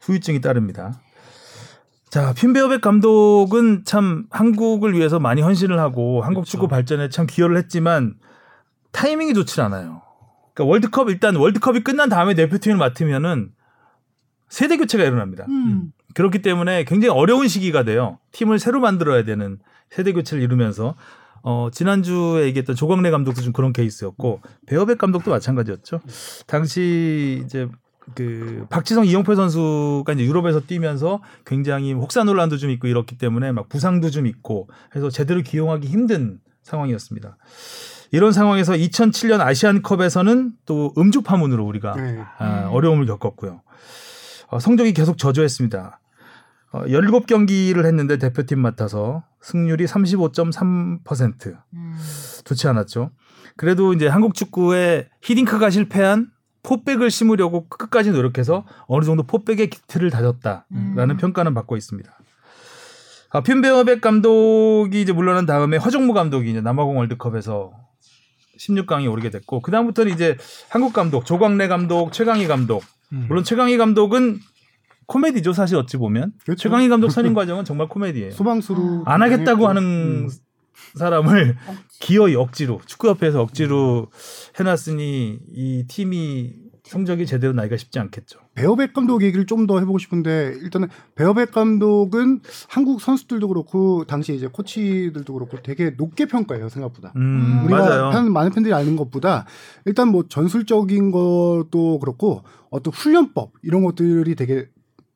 [0.01, 0.99] 후유증이 따릅니다.
[2.09, 6.51] 자, 핀베어백 감독은 참 한국을 위해서 많이 헌신을 하고 한국 그렇죠.
[6.51, 8.15] 축구 발전에 참 기여를 했지만
[8.91, 10.01] 타이밍이 좋지 않아요.
[10.53, 13.51] 그러니까 월드컵 일단 월드컵이 끝난 다음에 대표팀을 맡으면은
[14.49, 15.45] 세대 교체가 일어납니다.
[15.47, 15.91] 음.
[16.15, 18.17] 그렇기 때문에 굉장히 어려운 시기가 돼요.
[18.31, 19.59] 팀을 새로 만들어야 되는
[19.89, 20.95] 세대 교체를 이루면서
[21.41, 26.01] 어, 지난주에 얘기했던 조광래 감독도 좀 그런 케이스였고 베어백 감독도 마찬가지였죠.
[26.47, 27.67] 당시 이제
[28.15, 33.69] 그 박지성 이영표 선수가 이제 유럽에서 뛰면서 굉장히 혹사 논란도 좀 있고 이렇기 때문에 막
[33.69, 37.37] 부상도 좀 있고 해서 제대로 기용하기 힘든 상황이었습니다.
[38.11, 42.19] 이런 상황에서 2007년 아시안컵에서는 또 음주 파문으로 우리가 네.
[42.39, 42.73] 아, 음.
[42.73, 43.61] 어려움을 겪었고요.
[44.49, 45.99] 어, 성적이 계속 저조했습니다.
[46.71, 51.97] 어, 17경기를 했는데 대표팀 맡아서 승률이 35.3% 음.
[52.43, 53.11] 좋지 않았죠.
[53.55, 56.31] 그래도 이제 한국 축구에 히딩크가 실패한
[56.63, 61.17] 포백을 심으려고 끝까지 노력해서 어느 정도 포백의 기틀을 다졌다라는 음.
[61.17, 62.11] 평가는 받고 있습니다.
[63.31, 67.71] 아, 핀베어백 감독이 이제 물러난 다음에 허정무 감독이 이제 남아공 월드컵에서
[68.57, 70.35] 16강에 오르게 됐고 그 다음부터는 이제
[70.69, 72.83] 한국 감독 조광래 감독 최강희 감독
[73.13, 73.25] 음.
[73.27, 74.39] 물론 최강희 감독은
[75.07, 76.61] 코미디죠 사실 어찌 보면 그렇죠.
[76.63, 78.31] 최강희 감독 선임 과정은 정말 코미디예요.
[78.31, 80.29] 소방수로 안 하겠다고 하는 음.
[80.95, 81.57] 사람을
[81.99, 84.07] 기어이 억지로 축구협회에서 억지로
[84.59, 86.53] 해놨으니 이 팀이
[86.89, 88.39] 성적이 제대로 나기가 쉽지 않겠죠.
[88.55, 94.47] 베어백 감독 얘기를 좀 더 해보고 싶은데 일단은 베어백 감독은 한국 선수들도 그렇고 당시 이제
[94.47, 97.13] 코치들도 그렇고 되게 높게 평가해요 생각보다.
[97.15, 98.09] 음, 우리가 맞아요.
[98.11, 99.45] 편- 많은 팬들이 아는 것보다
[99.85, 104.67] 일단 뭐 전술적인 것도 그렇고 어떤 훈련법 이런 것들이 되게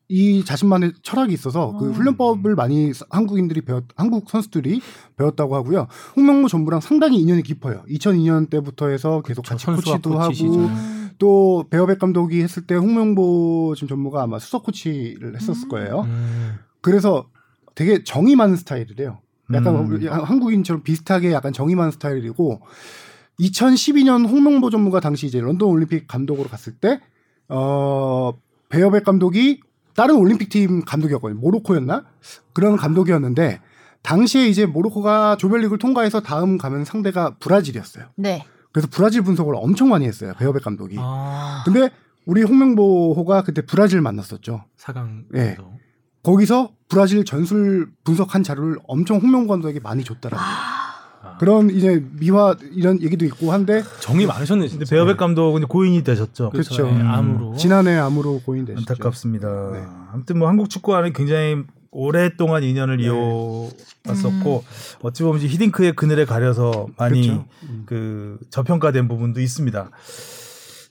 [0.09, 1.91] 이 자신만의 철학이 있어서 그 음.
[1.93, 4.81] 훈련법을 많이 서- 한국인들이 배웠 한국 선수들이
[5.17, 5.87] 배웠다고 하고요.
[6.15, 7.83] 홍명보 전부랑 상당히 인연이 깊어요.
[7.89, 10.69] 2002년 때부터 해서 계속 같이 코치도 코치 하고 시절.
[11.13, 11.15] 음.
[11.19, 16.01] 또 베어백 감독이 했을 때 홍명보 지금 전무가 아마 수석 코치를 했었을 거예요.
[16.01, 16.55] 음.
[16.81, 17.27] 그래서
[17.75, 19.19] 되게 정이 많은 스타일이래요.
[19.53, 20.07] 약간 음.
[20.07, 22.61] 한국인처럼 비슷하게 약간 정이 많은 스타일이고
[23.39, 26.99] 2012년 홍명보 전무가 당시 이제 런던 올림픽 감독으로 갔을 때
[27.49, 28.33] 어,
[28.69, 29.61] 베어백 감독이
[29.95, 31.39] 다른 올림픽 팀 감독이었거든요.
[31.39, 32.05] 모로코였나?
[32.53, 33.59] 그런 감독이었는데
[34.01, 38.05] 당시에 이제 모로코가 조별리그를 통과해서 다음 가면 상대가 브라질이었어요.
[38.15, 38.45] 네.
[38.73, 40.33] 그래서 브라질 분석을 엄청 많이 했어요.
[40.37, 40.97] 베어백 감독이.
[40.99, 41.89] 아, 근데
[42.25, 44.65] 우리 홍명보호가 그때 브라질 만났었죠.
[44.77, 45.25] 4강.
[45.35, 45.57] 예.
[46.23, 50.39] 거기서 브라질 전술 분석한 자료를 엄청 홍명보 감독에게 많이 줬더라고요.
[50.45, 51.37] 아.
[51.39, 54.85] 그런 이제 미화 이런 얘기도 있고 한데 정이 많으셨네 근데.
[54.85, 56.49] 베어백 감독은 고인이 되셨죠.
[56.49, 56.87] 그렇죠.
[56.87, 57.07] 예, 음.
[57.07, 57.55] 암으로.
[57.55, 58.85] 지난해 암으로 고인 되셨죠.
[58.89, 59.71] 안타깝습니다.
[59.71, 59.83] 네.
[60.11, 63.03] 아무튼 뭐 한국 축구와는 굉장히 오랫동안 인연을 네.
[63.03, 64.63] 이어왔었고
[65.01, 67.45] 어찌 보면 히딩크의 그늘에 가려서 많이 그렇죠.
[67.63, 67.83] 음.
[67.85, 69.89] 그 저평가된 부분도 있습니다.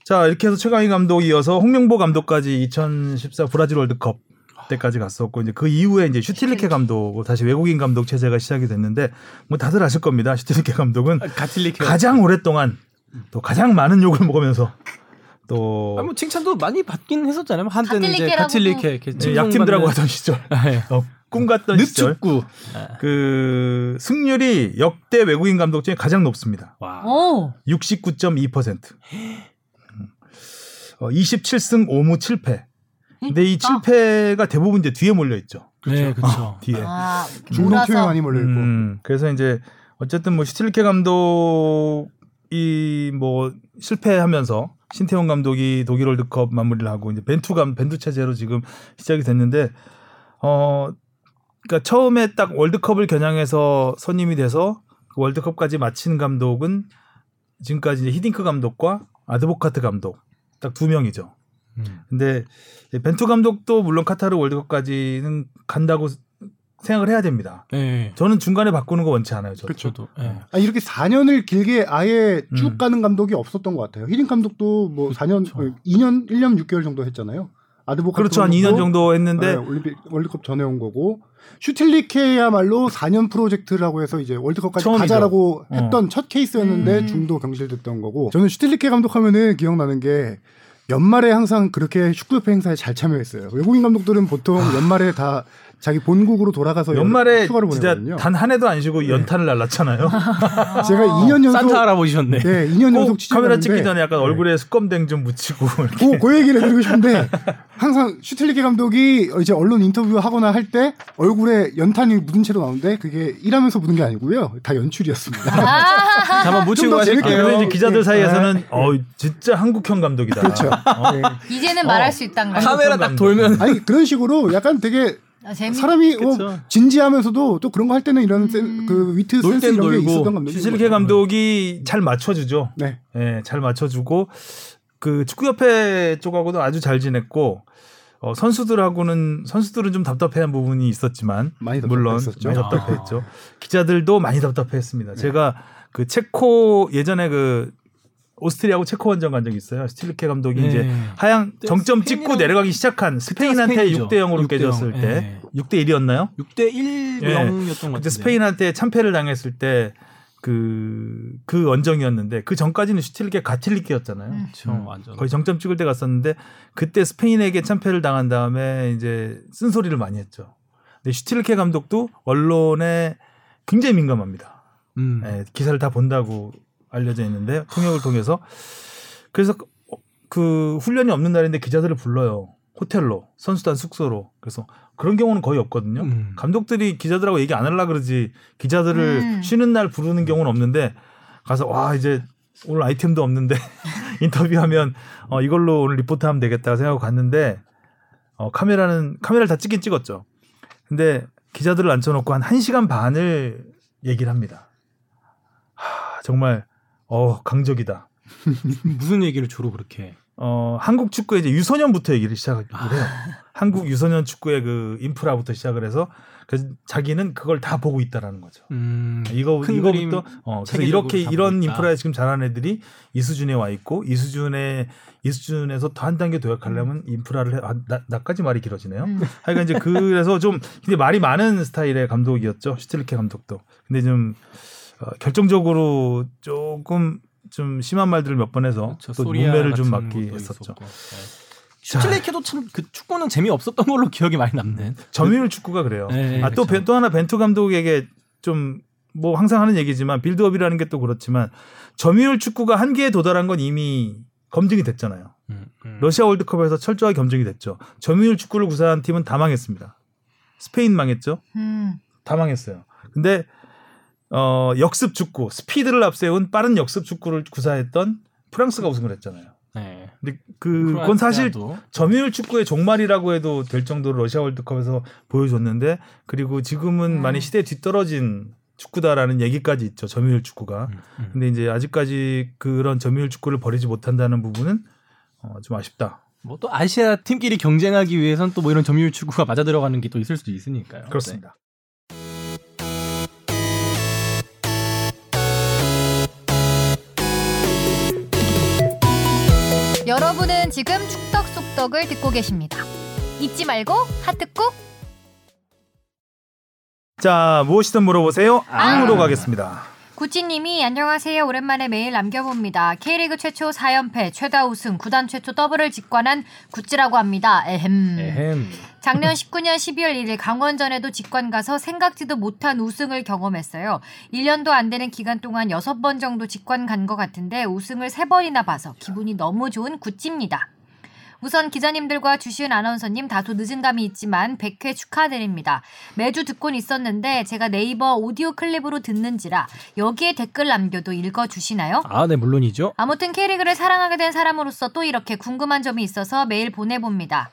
[0.04, 4.18] 자 이렇게 해서 최강희 감독 이어서 홍명보 감독까지 2014 브라질 월드컵
[4.68, 9.10] 때까지 갔었고 이제 그 이후에 이제 슈틸리케 감독 다시 외국인 감독 체제가 시작이 됐는데
[9.48, 10.36] 뭐 다들 아실 겁니다.
[10.36, 11.84] 슈틸리케 감독은 가틸리케.
[11.84, 12.78] 가장 오랫동안
[13.30, 14.72] 또 가장 많은 욕을 먹으면서
[15.48, 17.68] 또 아, 뭐 칭찬도 많이 받긴 했었잖아요.
[17.68, 20.82] 한때는 이제 가틸리케 이렇게 네, 칭송받는- 약팀들하고 하던 시절 네.
[20.90, 22.44] 어, 꿈 같던 시절 늑축구.
[23.00, 26.76] 그 승률이 역대 외국인 감독 중에 가장 높습니다.
[26.80, 27.02] 와.
[27.04, 27.52] 오.
[27.66, 28.78] 69.2%.
[31.00, 32.64] 어, 27승 5무 7패.
[33.20, 35.70] 근데 이 7패가 대부분 이제 뒤에 몰려 있죠.
[35.86, 36.58] 네, 그렇죠.
[36.60, 36.76] 뒤에.
[36.84, 38.06] 아, 이렇게 중동 팀에 몰아서.
[38.06, 39.60] 많이 몰려 있고 음, 그래서 이제
[39.98, 42.08] 어쨌든 뭐 슈틸리케 감독이
[43.18, 48.60] 뭐 실패하면서 신태용 감독이 독일 월드컵 마무리를 하고 이제 벤투 감 벤투 체제로 지금
[48.96, 49.70] 시작이 됐는데
[50.42, 50.90] 어
[51.62, 56.84] 그러니까 처음에 딱 월드컵을 겨냥해서 선임이 돼서 그 월드컵까지 마친 감독은
[57.62, 60.18] 지금까지 이제 히딩크 감독과 아드보카트 감독
[60.60, 61.34] 딱 두 명이죠.
[61.78, 61.84] 음.
[62.08, 62.44] 근데
[63.02, 66.08] 벤투 감독도 물론 카타르 월드컵까지는 간다고
[66.82, 67.64] 생각을 해야 됩니다.
[67.70, 68.12] 네.
[68.16, 69.54] 저는 중간에 바꾸는 거 원치 않아요.
[69.54, 69.72] 저도.
[69.74, 70.08] 저도.
[70.20, 70.34] 예.
[70.50, 72.78] 아, 이렇게 4년을 길게 아예 쭉 음.
[72.78, 74.06] 가는 감독이 없었던 것 같아요.
[74.08, 75.74] 히딩 감독도 뭐 4년, 그렇죠.
[75.86, 77.48] 2년, 1년 6개월 정도 했잖아요.
[77.86, 78.42] 아드보카트 그렇죠.
[78.42, 81.20] 한 2년 정도 했는데 네, 올림픽 월드컵 전에 온 거고
[81.60, 85.02] 슈틸리케야말로 4년 프로젝트라고 해서 이제 월드컵까지 처음이죠.
[85.02, 85.74] 가자라고 어.
[85.74, 87.06] 했던 첫 케이스였는데 음.
[87.06, 90.38] 중도 경질됐던 거고 저는 슈틸리케 감독하면은 기억나는 게
[90.90, 93.48] 연말에 항상 그렇게 축구협회 행사에 잘 참여했어요.
[93.52, 95.44] 외국인 감독들은 보통 연말에 다
[95.82, 96.94] 자기 본국으로 돌아가서 아.
[96.94, 98.16] 연말에 휴가를 진짜 보내거든요.
[98.16, 100.08] 단 한 해도 안 쉬고 연탄을 날랐잖아요.
[100.88, 102.38] 제가 2년 연속 산타 할아버지셨네.
[102.38, 106.06] 네, 2년 꼭 연속 취재 카메라 찍기 전에 약간 얼굴에 수검댕 좀 묻히고 이렇게.
[106.06, 107.28] 그, 그 얘기를 해드리고 싶은데
[107.76, 113.34] 항상 슈틸리케 감독이 이제 언론 인터뷰 하거나 할 때 얼굴에 연탄이 묻은 채로 나오는데 그게
[113.42, 115.52] 일하면서 묻은 게 아니고요 다 연출이었습니다.
[115.60, 117.44] 아, 한번 묻히고 좀더 아, 재밌게 가실게요.
[117.44, 118.02] 근데 이제 기자들 네.
[118.04, 118.66] 사이에서는 네.
[118.70, 120.40] 어 진짜 한국형 감독이다.
[120.40, 120.68] 그렇죠.
[120.68, 121.10] 어?
[121.12, 121.22] 네.
[121.50, 121.86] 이제는 어.
[121.88, 122.66] 말할 수 있다는 거예요.
[122.66, 125.54] 카메라 딱 돌면 아니 그런 식으로 약간 되게 아.
[125.54, 126.58] 사람이 뭐 그쵸.
[126.68, 129.96] 진지하면서도 또 그런 거 할 때는 이런 센- 그 위트 놀 센스 땐 이런 게
[129.96, 132.70] 놀고, 있었던 감독이 슈실케 감독이 잘 맞춰주죠.
[132.76, 132.98] 네.
[133.16, 134.28] 예, 잘 맞춰주고
[134.98, 137.62] 그 축구협회 쪽하고도 아주 잘 지냈고
[138.20, 142.20] 어, 선수들하고는 선수들은 좀 답답해한 부분이 있었지만 많이 물론.
[142.44, 143.24] 많이 답답했죠.
[143.58, 145.16] 기자들도 많이 답답했습니다.
[145.16, 145.56] 제가
[145.90, 147.72] 그 체코 예전에 그
[148.42, 149.86] 오스트리아하고 체코 원정 간 적이 있어요.
[149.86, 150.68] 슈틸리케 감독이 네.
[150.68, 154.08] 이제 하향 그때 정점 찍고 내려가기 시작한 스페인한테 스페인이죠.
[154.08, 155.00] 6대 0으로 6대 깨졌을 0.
[155.00, 155.40] 때 네.
[155.54, 156.30] 6대 1이었나요?
[156.38, 157.34] 6대 1 예.
[157.34, 157.92] 0이었던 것.
[157.98, 159.92] 그때 스페인한테 참패를 당했을 때
[160.42, 164.30] 그, 그 원정이었는데 그 전까지는 슈틸리케 가틸리케였잖아요.
[164.32, 164.46] 음.
[164.46, 164.84] 그렇죠.
[164.84, 165.16] 완전.
[165.16, 166.34] 거의 정점 찍을 때 갔었는데
[166.74, 170.56] 그때 스페인에게 참패를 당한 다음에 이제 쓴소리를 많이 했죠.
[171.02, 173.16] 근데 슈틸리케 감독도 언론에
[173.66, 174.64] 굉장히 민감합니다.
[174.98, 175.22] 음.
[175.24, 176.52] 예, 기사를 다 본다고
[176.92, 178.40] 알려져 있는데 통역을 통해서
[179.32, 179.66] 그래서 그-
[180.28, 182.54] 그 훈련이 없는 날인데 기자들을 불러요.
[182.80, 186.02] 호텔로 선수단 숙소로 그래서 그런 경우는 거의 없거든요.
[186.02, 186.32] 음.
[186.36, 189.42] 감독들이 기자들하고 얘기 안 하려 그러지 기자들을 음.
[189.42, 190.94] 쉬는 날 부르는 경우는 없는데
[191.44, 192.22] 가서 와 이제
[192.66, 193.56] 오늘 아이템도 없는데
[194.22, 194.94] 인터뷰하면
[195.28, 197.60] 어, 이걸로 오늘 리포트하면 되겠다 생각하고 갔는데
[198.36, 200.24] 어, 카메라는 카메라를 다 찍긴 찍었죠.
[200.88, 203.64] 근데 기자들을 앉혀놓고 한 1시간 반을
[204.04, 204.70] 얘기를 합니다.
[205.74, 206.64] 하, 정말
[207.14, 208.08] 어 강적이다.
[208.98, 210.14] 무슨 얘기를 주로 그렇게.
[210.34, 212.88] 어, 한국 축구의 이제 유소년부터 얘기를 시작을 아.
[212.88, 213.04] 해요.
[213.52, 216.08] 한국 유소년 축구의 그 인프라부터 시작을 해서
[216.46, 218.64] 그래서 자기는 그걸 다 보고 있다라는 거죠.
[218.70, 219.24] 음.
[219.30, 221.62] 이거 큰 이거부터 어, 그래서 이렇게 다 이런.
[221.62, 222.80] 인프라에 지금 잘하는 애들이
[223.12, 224.88] 이 수준에 와 있고 이 수준에
[225.22, 229.04] 이 수준에서 더 한 단계 도약하려면 인프라를 해, 아, 나, 나까지 말이 길어지네요.
[229.04, 229.20] 음.
[229.42, 233.60] 하여간 이제 그래서 좀 근데 말이 많은 스타일의 감독이었죠 슈틸리케 감독도.
[233.86, 234.34] 근데 좀
[235.02, 239.12] 어, 결정적으로 조금 좀 심한 말들을 몇 번 해서 그렇죠.
[239.12, 240.74] 또 문매를 좀 맞기 했었죠.
[240.78, 240.86] 네.
[241.82, 244.94] 슈틸레케도 참 그 축구는 재미 없었던 걸로 기억이 많이 남는.
[245.10, 246.06] 점유율 축구가 그래요.
[246.10, 246.72] 네, 아, 또, 그렇죠.
[246.72, 248.08] 벤- 또 하나 벤투 감독에게
[248.42, 248.80] 좀
[249.14, 251.50] 뭐 항상 하는 얘기지만 빌드업이라는 게 또 그렇지만
[251.96, 254.16] 점유율 축구가 한계에 도달한 건 이미
[254.48, 255.34] 검증이 됐잖아요.
[255.50, 255.98] 음, 음.
[256.00, 257.76] 러시아 월드컵에서 철저하게 검증이 됐죠.
[258.00, 259.98] 점유율 축구를 구사한 팀은 다 망했습니다.
[260.58, 261.42] 스페인 망했죠.
[261.56, 261.98] 음.
[262.24, 262.84] 다 망했어요.
[263.12, 263.44] 근데
[264.34, 268.18] 어, 역습 축구, 스피드를 앞세운 빠른 역습 축구를 구사했던
[268.50, 269.44] 프랑스가 우승을 했잖아요.
[269.74, 270.10] 네.
[270.20, 271.50] 근데 그, 그건 사실.
[271.90, 277.22] 점유율 축구의 종말이라고 해도 될 정도로 러시아 월드컵에서 보여줬는데 그리고 지금은 음.
[277.22, 280.06] 많이 시대에 뒤떨어진 축구다라는 얘기까지 있죠.
[280.06, 280.88] 점유율 축구가.
[280.90, 281.28] 음, 음.
[281.32, 284.82] 근데 이제 아직까지 그런 점유율 축구를 버리지 못한다는 부분은
[285.42, 286.22] 어, 좀 아쉽다.
[286.44, 290.18] 뭐 또 아시아 팀끼리 경쟁하기 위해선 또 뭐 이런 점유율 축구가 맞아 들어가는 게 또
[290.18, 291.04] 있을 수도 있으니까요.
[291.08, 291.56] 그렇습니다.
[300.12, 302.76] 여러분은 지금 축덕 속덕을 듣고 계십니다.
[303.40, 304.74] 잊지 말고 하트 꾹.
[307.22, 308.62] 자, 무엇이든 물어보세요.
[308.68, 309.84] 앙으로 가겠습니다.
[310.22, 311.44] 구찌님이 안녕하세요.
[311.44, 312.94] 오랜만에 메일 남겨봅니다.
[312.94, 317.64] K리그 최초 4연패, 최다 우승, 구단 최초 더블을 직관한 구찌라고 합니다.
[317.66, 318.20] 에헴.
[318.20, 318.68] 에헴.
[319.00, 324.00] 작년 19년 12월 1일 강원전에도 직관 가서 생각지도 못한 우승을 경험했어요.
[324.32, 329.34] 1년도 안 되는 기간 동안 6번 정도 직관 간 것 같은데 우승을 3번이나 봐서 기분이
[329.34, 330.68] 너무 좋은 구찌입니다.
[331.42, 335.82] 우선 기자님들과 주시은 아나운서님 다소 늦은 감이 있지만 100회 축하드립니다.
[336.14, 339.66] 매주 듣곤 있었는데 제가 네이버 오디오 클립으로 듣는지라
[339.98, 342.02] 여기에 댓글 남겨도 읽어주시나요?
[342.04, 342.94] 아, 네, 물론이죠.
[342.96, 347.50] 아무튼 K리그를 사랑하게 된 사람으로서 또 이렇게 궁금한 점이 있어서 메일 보내봅니다.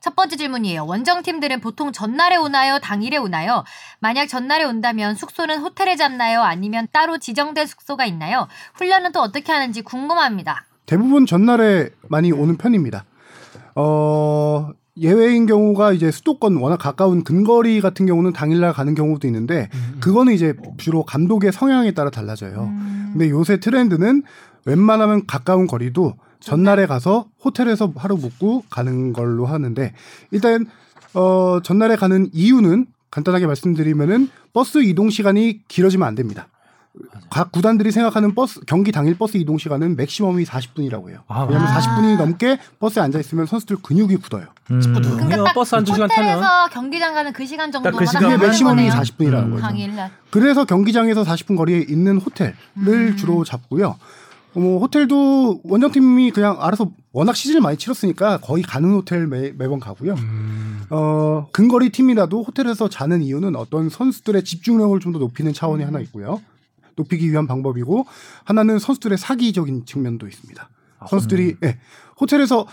[0.00, 0.86] 첫 번째 질문이에요.
[0.86, 2.78] 원정팀들은 보통 전날에 오나요?
[2.78, 3.64] 당일에 오나요?
[3.98, 6.42] 만약 전날에 온다면 숙소는 호텔에 잡나요?
[6.42, 8.46] 아니면 따로 지정된 숙소가 있나요?
[8.74, 10.67] 훈련은 또 어떻게 하는지 궁금합니다.
[10.88, 13.04] 대부분 전날에 많이 오는 편입니다.
[13.74, 19.68] 어, 예외인 경우가 이제 수도권 워낙 가까운 근거리 같은 경우는 당일날 가는 경우도 있는데
[20.00, 22.72] 그거는 이제 주로 감독의 성향에 따라 달라져요.
[22.72, 23.10] 음.
[23.12, 24.22] 근데 요새 트렌드는
[24.64, 29.92] 웬만하면 가까운 거리도 전날에 가서 호텔에서 하루 묵고 가는 걸로 하는데
[30.30, 30.66] 일단
[31.14, 36.48] 어 전날에 가는 이유는 간단하게 말씀드리면은 버스 이동 시간이 길어지면 안 됩니다.
[37.30, 41.20] 각 구단들이 생각하는 버스 경기 당일 버스 이동 시간은 maximum이 40분이라고 해요.
[41.28, 41.80] 아, 왜냐하면 아.
[41.80, 44.46] 40분이 넘게 버스에 앉아 있으면 선수들 근육이 굳어요.
[44.70, 44.80] 음.
[44.80, 48.88] 그러니까 딱 버스 한두 시간 타면 호텔에서 경기장 가는 그 시간 정도만 그 시간 maximum이
[48.88, 48.92] 거네요.
[48.92, 49.50] 40분이라는 음.
[49.52, 49.62] 거죠.
[49.62, 50.10] 당일날.
[50.30, 53.16] 그래서 경기장에서 40분 거리에 있는 호텔을 음.
[53.16, 53.96] 주로 잡고요.
[54.54, 59.78] 어, 뭐 호텔도 원정팀이 그냥 알아서 워낙 시즌을 많이 치렀으니까 거의 가는 호텔 매, 매번
[59.80, 60.14] 가고요.
[60.14, 60.82] 음.
[60.90, 65.88] 어, 근거리 팀이라도 호텔에서 자는 이유는 어떤 선수들의 집중력을 좀 더 높이는 차원이 음.
[65.88, 66.40] 하나 있고요.
[66.98, 68.06] 높이기 위한 방법이고
[68.44, 70.68] 하나는 선수들의 사기적인 측면도 있습니다.
[70.98, 71.56] 아, 선수들이 음.
[71.64, 71.78] 예,
[72.20, 72.66] 호텔에서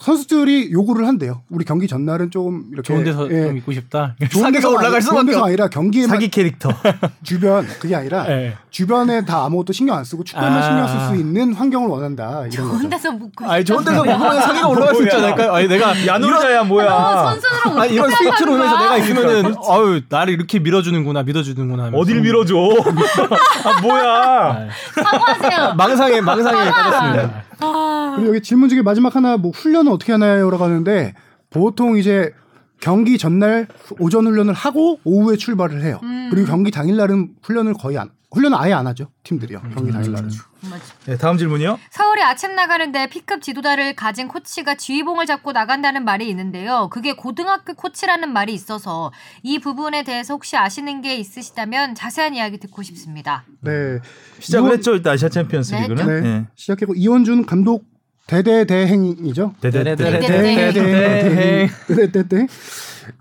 [0.00, 1.42] 선수들이 요구를 한대요.
[1.48, 4.16] 우리 경기 전날은 조금 이렇게 좋은 데서 예, 좀 있고 싶다.
[4.28, 5.44] 좋은 데서 올라갈 좋은 수밖에 데서.
[5.46, 6.68] 아니라 경기에만 사기 캐릭터.
[7.22, 8.56] 주변 그게 아니라 예.
[8.78, 10.62] 주변에 다 아무것도 신경 안 쓰고 축구에만 아.
[10.62, 12.88] 신경 쓸 수 있는 환경을 원한다 이런 좋은.
[12.90, 14.02] 데서 묵고 아니 좋은 데서?
[14.04, 15.14] 먹으면 사기가 올라갈 수 있지.
[15.14, 15.52] 않을까요?
[15.52, 17.22] 아니 내가 야놀자야 너무 뭐야.
[17.24, 18.78] 선수들은 아니 이런 스위치로 생각하는 오면서?
[18.82, 21.98] 내가 있으면은 어유 나를 이렇게 밀어주는구나 믿어주는구나 하면서.
[22.02, 22.52] 어딜 밀어줘?
[23.64, 24.68] 아 뭐야?
[24.92, 25.74] 사과하세요.
[25.78, 27.42] 망상에 망상에 빠졌습니다.
[27.60, 31.14] 아, 그리고 여기 질문 중에 마지막 하나 뭐 훈련은 어떻게 하나요라고 하는데
[31.48, 32.32] 보통 이제
[32.80, 33.68] 경기 전날
[34.00, 36.00] 오전 훈련을 하고 오후에 출발을 해요.
[36.02, 36.26] 음.
[36.32, 39.60] 그리고 경기 당일 날은 훈련을 거의 안 훈련을 아예 안 하죠 팀들이요.
[39.74, 40.28] 경기 당일 날은.
[40.62, 40.84] 맞아.
[41.06, 41.78] 네, 다음 질문이요.
[41.90, 46.88] 서울이 아침 나가는데 P급 지도자를 가진 코치가 지휘봉을 잡고 나간다는 말이 있는데요.
[46.90, 52.82] 그게 고등학교 코치라는 말이 있어서 이 부분에 대해서 혹시 아시는 게 있으시다면 자세한 이야기 듣고
[52.82, 53.44] 싶습니다.
[53.60, 53.98] 네.
[54.40, 56.06] 시작을 이원- 했죠 일단 아시아 챔피언스 네, 리그는.
[56.06, 56.20] 네.
[56.28, 56.44] 네.
[56.56, 57.84] 시작했고 이원준 감독
[58.26, 59.54] 대대대행이죠.
[59.60, 59.94] 대대대.
[59.96, 61.68] 대대대행.
[61.88, 62.48] 대대대행.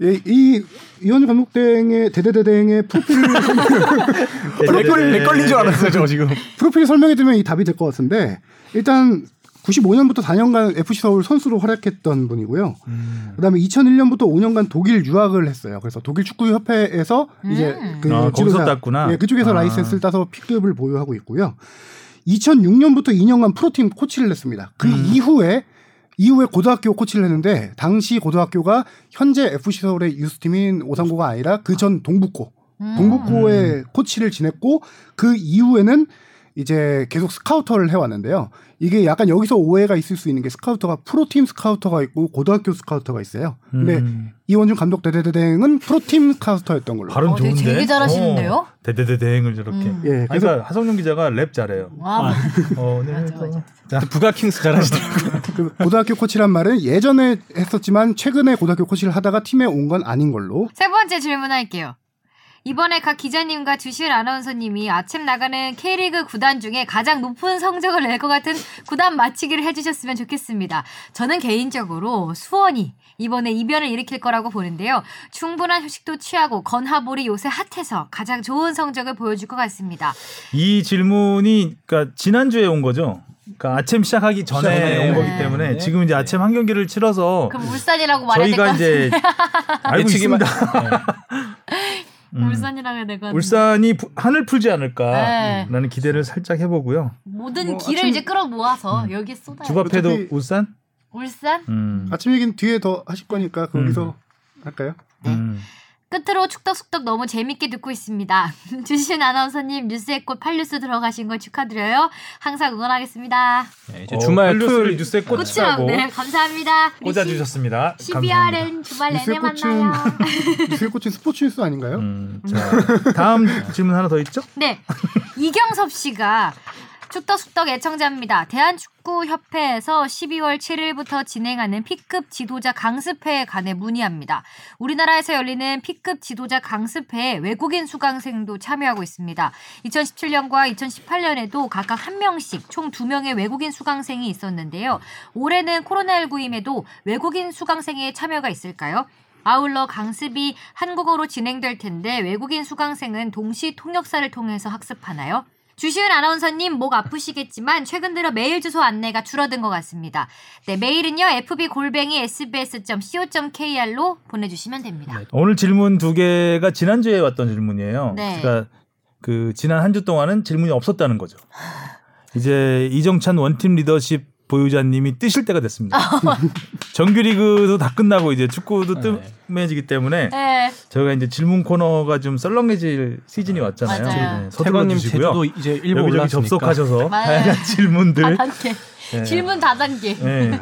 [0.02, 0.64] 예, 이
[1.02, 3.24] 이원준 감독 대행의 대대대행의 프로필을
[4.72, 6.28] 렉걸린 렉걸린 줄 알았어요 저 지금.
[6.58, 8.40] 프로필 설명해 드리면 이 답이 될 것 같은데
[8.74, 9.26] 일단
[9.64, 12.76] 95년부터 4년간 FC 서울 선수로 활약했던 분이고요.
[13.38, 15.80] 그다음에 2001년부터 5년간 독일 유학을 했어요.
[15.82, 17.98] 그래서 독일 축구 협회에서 이제 음.
[18.02, 19.08] 그 아, 거기서 지도자- 땄구나.
[19.12, 19.54] 예, 그쪽에서 아.
[19.54, 21.56] 라이센스를 따서 P급을 보유하고 있고요.
[22.28, 24.72] 2006년부터 2년간 프로팀 코치를 했습니다.
[24.78, 25.06] 그 음.
[25.14, 25.64] 이후에
[26.18, 32.52] 이후에 고등학교 코치를 했는데 당시 고등학교가 현재 FC 서울의 유스팀인 오산고가 아니라 그 전 동북고
[32.82, 32.96] 음.
[32.98, 34.82] 동북고의 코치를 지냈고
[35.16, 36.08] 그 이후에는
[36.56, 38.50] 이제 계속 스카우터를 해왔는데요.
[38.84, 43.56] 이게 약간 여기서 오해가 있을 수 있는 게 스카우터가 프로팀 스카우터가 있고 고등학교 스카우터가 있어요.
[43.72, 44.32] 근데 음.
[44.48, 47.14] 이원준 감독 대대대행은 프로팀 스카우터였던 걸로.
[47.14, 47.64] 발음 어, 좋은데.
[47.64, 48.52] 되게 잘하시는데요?
[48.54, 49.78] 어, 대대대 대행을 저렇게.
[49.78, 50.02] 음.
[50.04, 51.92] 예, 그래서 그러니까 하성룡 기자가 랩 잘해요.
[51.98, 52.34] 와,
[52.76, 53.14] 어, 네.
[53.14, 53.64] 맞아, 맞아.
[53.88, 55.42] 자, 부가 킹스 잘하시더라고요.
[55.56, 60.68] 그 고등학교 코치란 말은 예전에 했었지만 최근에 고등학교 코치를 하다가 팀에 온 건 아닌 걸로.
[60.74, 61.96] 세 번째 질문할게요.
[62.66, 68.28] 이번에 각 기자님과 주시은 아나운서님이 아챔 나가는 K리그 구단 중에 가장 높은 성적을 낼 것
[68.30, 68.54] 같은
[68.88, 70.86] 구단 맞히기를 해주셨으면 좋겠습니다.
[71.12, 75.04] 저는 개인적으로 수원이 이번에 이변을 일으킬 거라고 보는데요.
[75.32, 80.14] 충분한 휴식도 취하고 건하볼이 요새 핫해서 가장 좋은 성적을 보여줄 것 같습니다.
[80.54, 83.22] 이 질문이 그러니까 지난주에 온 거죠.
[83.58, 85.38] 그러니까 아침 시작하기 전에 전에 온 거기 네.
[85.38, 85.78] 때문에 네.
[85.78, 89.08] 지금 이제 아침 한 경기를 치러서 그럼 울산이라고 말해야 될것 저희가 같은데.
[89.08, 89.22] 이제
[89.84, 90.46] 알고 있습니다.
[92.36, 92.48] 음.
[92.48, 93.36] 울산이라고 해야 같은데.
[93.38, 95.88] 울산이 부- 한을 풀지 않을까라는 네.
[95.90, 97.12] 기대를 살짝 해보고요.
[97.24, 99.66] 모든 뭐 길을 아침- 이제 끌어모아서 여기에 쏟아요.
[99.68, 100.68] 주바페도 어차피- 울산?
[101.12, 101.64] 울산?
[101.70, 102.08] 음.
[102.12, 104.16] 아침 얘기는 뒤에 더 하실 거니까 거기서
[104.64, 104.96] 할까요?
[105.28, 105.60] 음.
[106.14, 108.54] 끝으로 축덕숙덕 너무 재밌게 듣고 있습니다.
[108.86, 112.12] 주신 아나운서님 뉴스의 꽃 팔뉴스 들어가신 걸 축하드려요.
[112.40, 113.66] 항상 응원하겠습니다.
[113.92, 116.92] 네, 이제 어, 주말 토요일 뉴스에 꽃이랑 꽂히라고 네 감사합니다.
[117.04, 117.96] 꽂아 주셨습니다.
[117.98, 118.52] 감사합니다.
[118.52, 119.54] 12월은 주말 내내 뉴스의 꽃은
[119.88, 120.04] 만나요.
[120.70, 121.98] 뉴스의 꽃은 스포츠 뉴스 아닌가요?
[121.98, 124.42] 음, 자, 다음 질문 하나 더 있죠?
[124.54, 124.80] 네
[125.38, 126.54] 이경섭 씨가
[127.14, 128.46] 축덕숙덕 애청자입니다.
[128.46, 134.44] 대한축구협회에서 12월 7일부터 진행하는 P급 지도자 강습회에 관해 문의합니다.
[134.80, 139.52] 우리나라에서 열리는 P급 지도자 강습회에 외국인 수강생도 참여하고 있습니다.
[139.86, 145.00] 2017년과 2018년에도 각각 한 명씩 총 두 명의 외국인 수강생이 있었는데요.
[145.36, 149.06] 올해는 코로나19임에도 외국인 수강생의 참여가 있을까요?
[149.44, 155.46] 아울러 강습이 한국어로 진행될 텐데 외국인 수강생은 동시 통역사를 통해서 학습하나요?
[155.76, 160.28] 주시은 아나운서님 목 아프시겠지만 최근 들어 메일 주소 안내가 줄어든 것 같습니다.
[160.68, 162.18] 네, 메일은요 fb골뱅이
[163.14, 165.20] sbs.co.kr로 보내주시면 됩니다.
[165.32, 168.14] 오늘 질문 두 개가 지난 주에 왔던 질문이에요.
[168.16, 168.40] 네.
[168.42, 168.70] 그러니까
[169.22, 171.38] 그 지난 한 주 동안은 질문이 없었다는 거죠.
[172.36, 175.98] 이제 이정찬 원팀 리더십 보유자님이 뜨실 때가 됐습니다.
[176.94, 179.24] 정규리그도 다 끝나고 이제 축구도 네.
[179.48, 180.72] 뜸해지기 때문에 네.
[180.90, 184.04] 저희가 이제 질문 코너가 좀 썰렁해질 시즌이 왔잖아요.
[184.04, 184.50] 맞아요.
[184.88, 184.98] 네.
[184.98, 186.28] 제주도 이제 일부 여기저기 올랐으니까.
[186.28, 187.10] 접속하셔서.
[187.10, 188.76] 다양한 질문들 다단계.
[189.12, 189.24] 네.
[189.24, 190.16] 질문 다단계.
[190.16, 190.60] 네.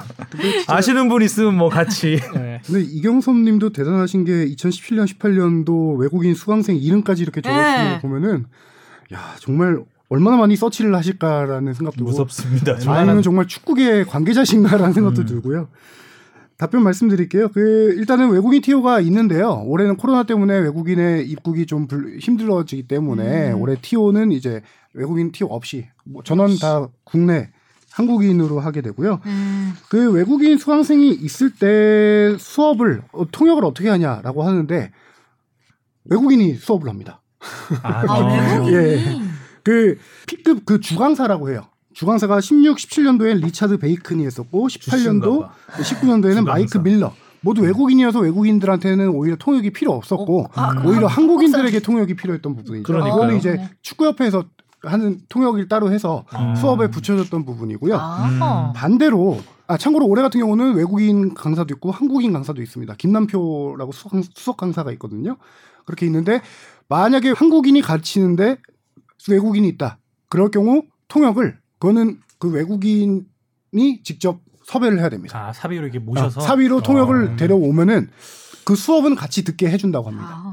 [0.66, 2.60] 아시는 분 있으면 뭐 같이 네.
[2.64, 7.94] 근데 이경섭 님도 대단하신 게 2017년, 18년도 외국인 수강생 이름까지 이렇게 적어주는 네.
[7.94, 8.46] 거 보면은
[9.12, 9.78] 야, 정말
[10.12, 12.76] 얼마나 많이 서치를 하실까라는 생각도 들고 무섭습니다.
[12.86, 15.26] 아니면 정말 축구계 관계자신가라는 생각도 음.
[15.26, 15.68] 들고요.
[16.58, 17.48] 답변 말씀드릴게요.
[17.48, 19.62] 그 일단은 외국인 티오가 있는데요.
[19.64, 23.60] 올해는 코로나 때문에 외국인의 입국이 좀 불- 힘들어지기 때문에 음.
[23.62, 24.60] 올해 티오는 이제
[24.92, 27.48] 외국인 티오 없이 뭐 전원 다 국내
[27.92, 29.18] 한국인으로 하게 되고요.
[29.24, 29.72] 음.
[29.88, 34.92] 그 외국인 수강생이 있을 때 수업을 어, 통역을 어떻게 하냐라고 하는데
[36.04, 37.22] 외국인이 수업을 합니다.
[37.82, 38.76] 아, 아, 아, 외국인이.
[38.76, 39.32] 예.
[39.64, 41.66] 그 P급 그 주강사라고 해요.
[41.94, 47.12] 주강사가 16, 17년도엔 리차드 베이큰이 했었고 18년도, 19년도에는 마이크 밀러.
[47.42, 52.84] 모두 외국인이어서 외국인들한테는 오히려 통역이 필요 없었고 아, 그 오히려 한국 한국인들에게 통역이 필요했던 부분이죠.
[52.84, 53.14] 그러니까요.
[53.14, 53.70] 이거는 이제 네.
[53.82, 54.44] 축구협회에서
[54.82, 56.54] 하는 통역을 따로 해서 음.
[56.54, 57.96] 수업에 붙여줬던 부분이고요.
[58.00, 58.72] 아.
[58.74, 62.94] 반대로 아 참고로 올해 같은 경우는 외국인 강사도 있고 한국인 강사도 있습니다.
[62.94, 65.36] 김남표라고 수석, 수석 강사가 있거든요.
[65.84, 66.42] 그렇게 있는데
[66.88, 68.58] 만약에 한국인이 가르치는데
[69.30, 69.98] 외국인이 있다.
[70.28, 73.22] 그럴 경우 통역을 그거는 그 외국인이
[74.02, 75.48] 직접 섭외를 해야 됩니다.
[75.48, 77.36] 아, 사비로 이렇게 모셔서 아, 사비로 통역을 어.
[77.36, 78.10] 데려오면은
[78.64, 80.28] 그 수업은 같이 듣게 해준다고 합니다.
[80.30, 80.51] 아.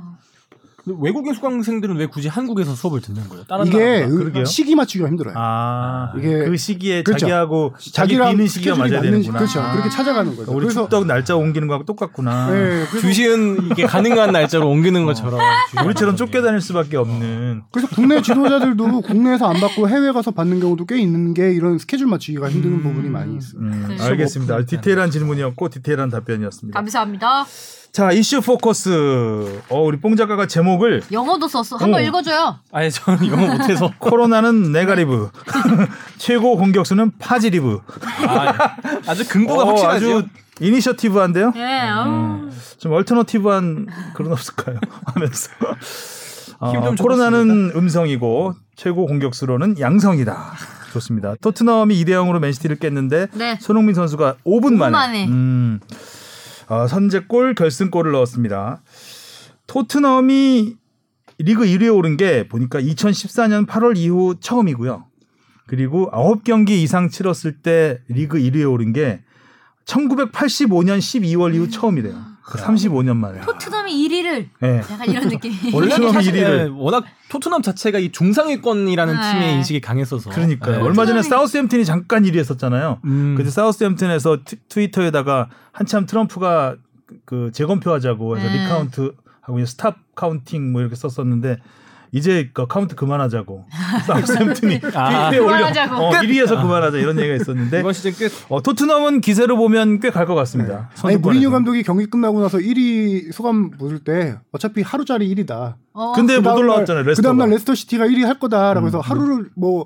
[1.00, 3.44] 외국인 수강생들은 왜 굳이 한국에서 수업을 듣는 거예요?
[3.46, 4.06] 다른 이게?
[4.08, 4.46] 그러게요.
[4.46, 5.34] 시기 맞추기가 힘들어요.
[5.38, 7.20] 아 이게- 그 시기에 그렇죠.
[7.26, 9.40] 자기하고 자기 비는 시기가 맞아야 되는구나.
[9.40, 9.60] 그렇죠.
[9.62, 9.72] 아.
[9.74, 10.52] 그렇게 찾아가는 거죠.
[10.52, 12.50] 우리 그래서 축덕 날짜 옮기는 거하고 똑같구나.
[12.52, 15.40] 네, 주시은 이게 가능한 날짜로 옮기는 것처럼
[15.86, 17.64] 우리처럼 쫓겨 다닐 수밖에 없는.
[17.72, 22.08] 그래서 국내 지도자들도 국내에서 안 받고 해외 가서 받는 경우도 꽤 있는 게 이런 스케줄
[22.08, 23.62] 맞추기가 힘든 부분이 많이 있어요.
[23.62, 23.98] 음, 네.
[24.04, 24.56] 알겠습니다.
[24.56, 26.78] 아주 디테일한 질문이었고 디테일한 답변이었습니다.
[26.80, 27.46] 감사합니다.
[27.92, 29.62] 자 이슈 포커스.
[29.70, 31.78] 어 우리 뽕 작가가 제목을 영어도 썼어.
[31.78, 32.04] 한번 어.
[32.04, 32.60] 읽어줘요.
[32.72, 35.30] 아니 저는 영어 못해서 코로나는 negative,
[36.18, 37.82] 최고 공격수는 positive.
[38.28, 38.76] 아,
[39.08, 40.18] 아주 근거가 어, 확실하죠.
[40.18, 40.28] 아주
[40.62, 41.54] initiative한데요.
[41.56, 41.90] 예.
[41.90, 42.50] 어.
[42.78, 44.78] 좀 얼터너티브한 그런 없을까요?
[45.14, 45.50] 하면서
[46.60, 50.54] 어, 힘좀 코로나는 음성이고 최고 공격수로는 양성이다.
[50.94, 51.36] 좋습니다.
[51.42, 53.58] 토트넘이 2대 0으로 맨시티를 깼는데 네.
[53.62, 55.28] 손흥민 선수가 5분 5분 만에, 만에.
[55.28, 55.80] 음,
[56.70, 58.84] 어, 선제골 결승골을 넣었습니다.
[59.66, 60.78] 토트넘이
[61.40, 65.06] 리그 1위에 오른 게 보니까 2014년 8월 이후 처음이고요.
[65.66, 69.22] 그리고 9경기 이상 치렀을 때 리그 1위에 오른 게
[69.86, 72.29] 1985년 12월 이후 처음이래요.
[72.50, 73.42] 그 35년 만에.
[73.42, 74.78] 토트넘이 1위를 네.
[74.80, 75.52] 약간 이런 느낌.
[75.74, 76.60] 원래 원래는 토트넘이 사실 1위를.
[76.66, 79.32] 예, 워낙 토트넘 자체가 이 중상위권이라는 네.
[79.34, 80.76] 팀의 인식이 강했어서 그러니까요.
[80.78, 80.82] 예.
[80.82, 83.00] 얼마 전에 토트넘이- 사우스햄튼이 잠깐 1위 했었잖아요.
[83.06, 83.36] 음.
[83.38, 86.76] 그때 사우스햄튼에서 트- 트위터에다가 한참 트럼프가
[87.26, 88.64] 그 재검표하자고 해서 네.
[88.64, 91.58] recount 하고 이제 stop counting 뭐 이렇게 썼었는데
[92.12, 93.66] 이제 그 카운트 그만하자고
[94.08, 95.30] 사우스햄튼이 아.
[95.30, 95.96] 트위터에 올려 그만하자고.
[95.96, 100.26] 어, 1위에서 그만하자 이런 얘기가 있었는데 이번 시즌 끝 어, 토트넘은 기세로 보면 꽤 갈
[100.26, 100.90] 것 같습니다.
[101.04, 101.52] 아니 무리뉴.
[101.52, 105.76] 감독이 경기 끝나고 나서 1위 소감 묻을 때 어차피 하루짜리 1위다.
[105.94, 106.14] 어.
[106.14, 107.04] 근데 못 올라왔잖아요.
[107.04, 107.30] 그 레스터가.
[107.30, 109.86] 다음날 레스터 시티가 1위 할 거다라고 해서 음, 하루를 뭐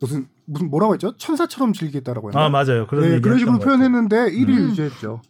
[0.00, 1.16] 무슨 무슨 뭐라고 했죠?
[1.16, 2.44] 천사처럼 즐기겠다라고 했나?
[2.44, 2.86] 아 맞아요.
[2.86, 3.58] 그런 네, 그런 식으로.
[3.58, 4.68] 표현했는데 1위를 음.
[4.70, 5.22] 유지했죠.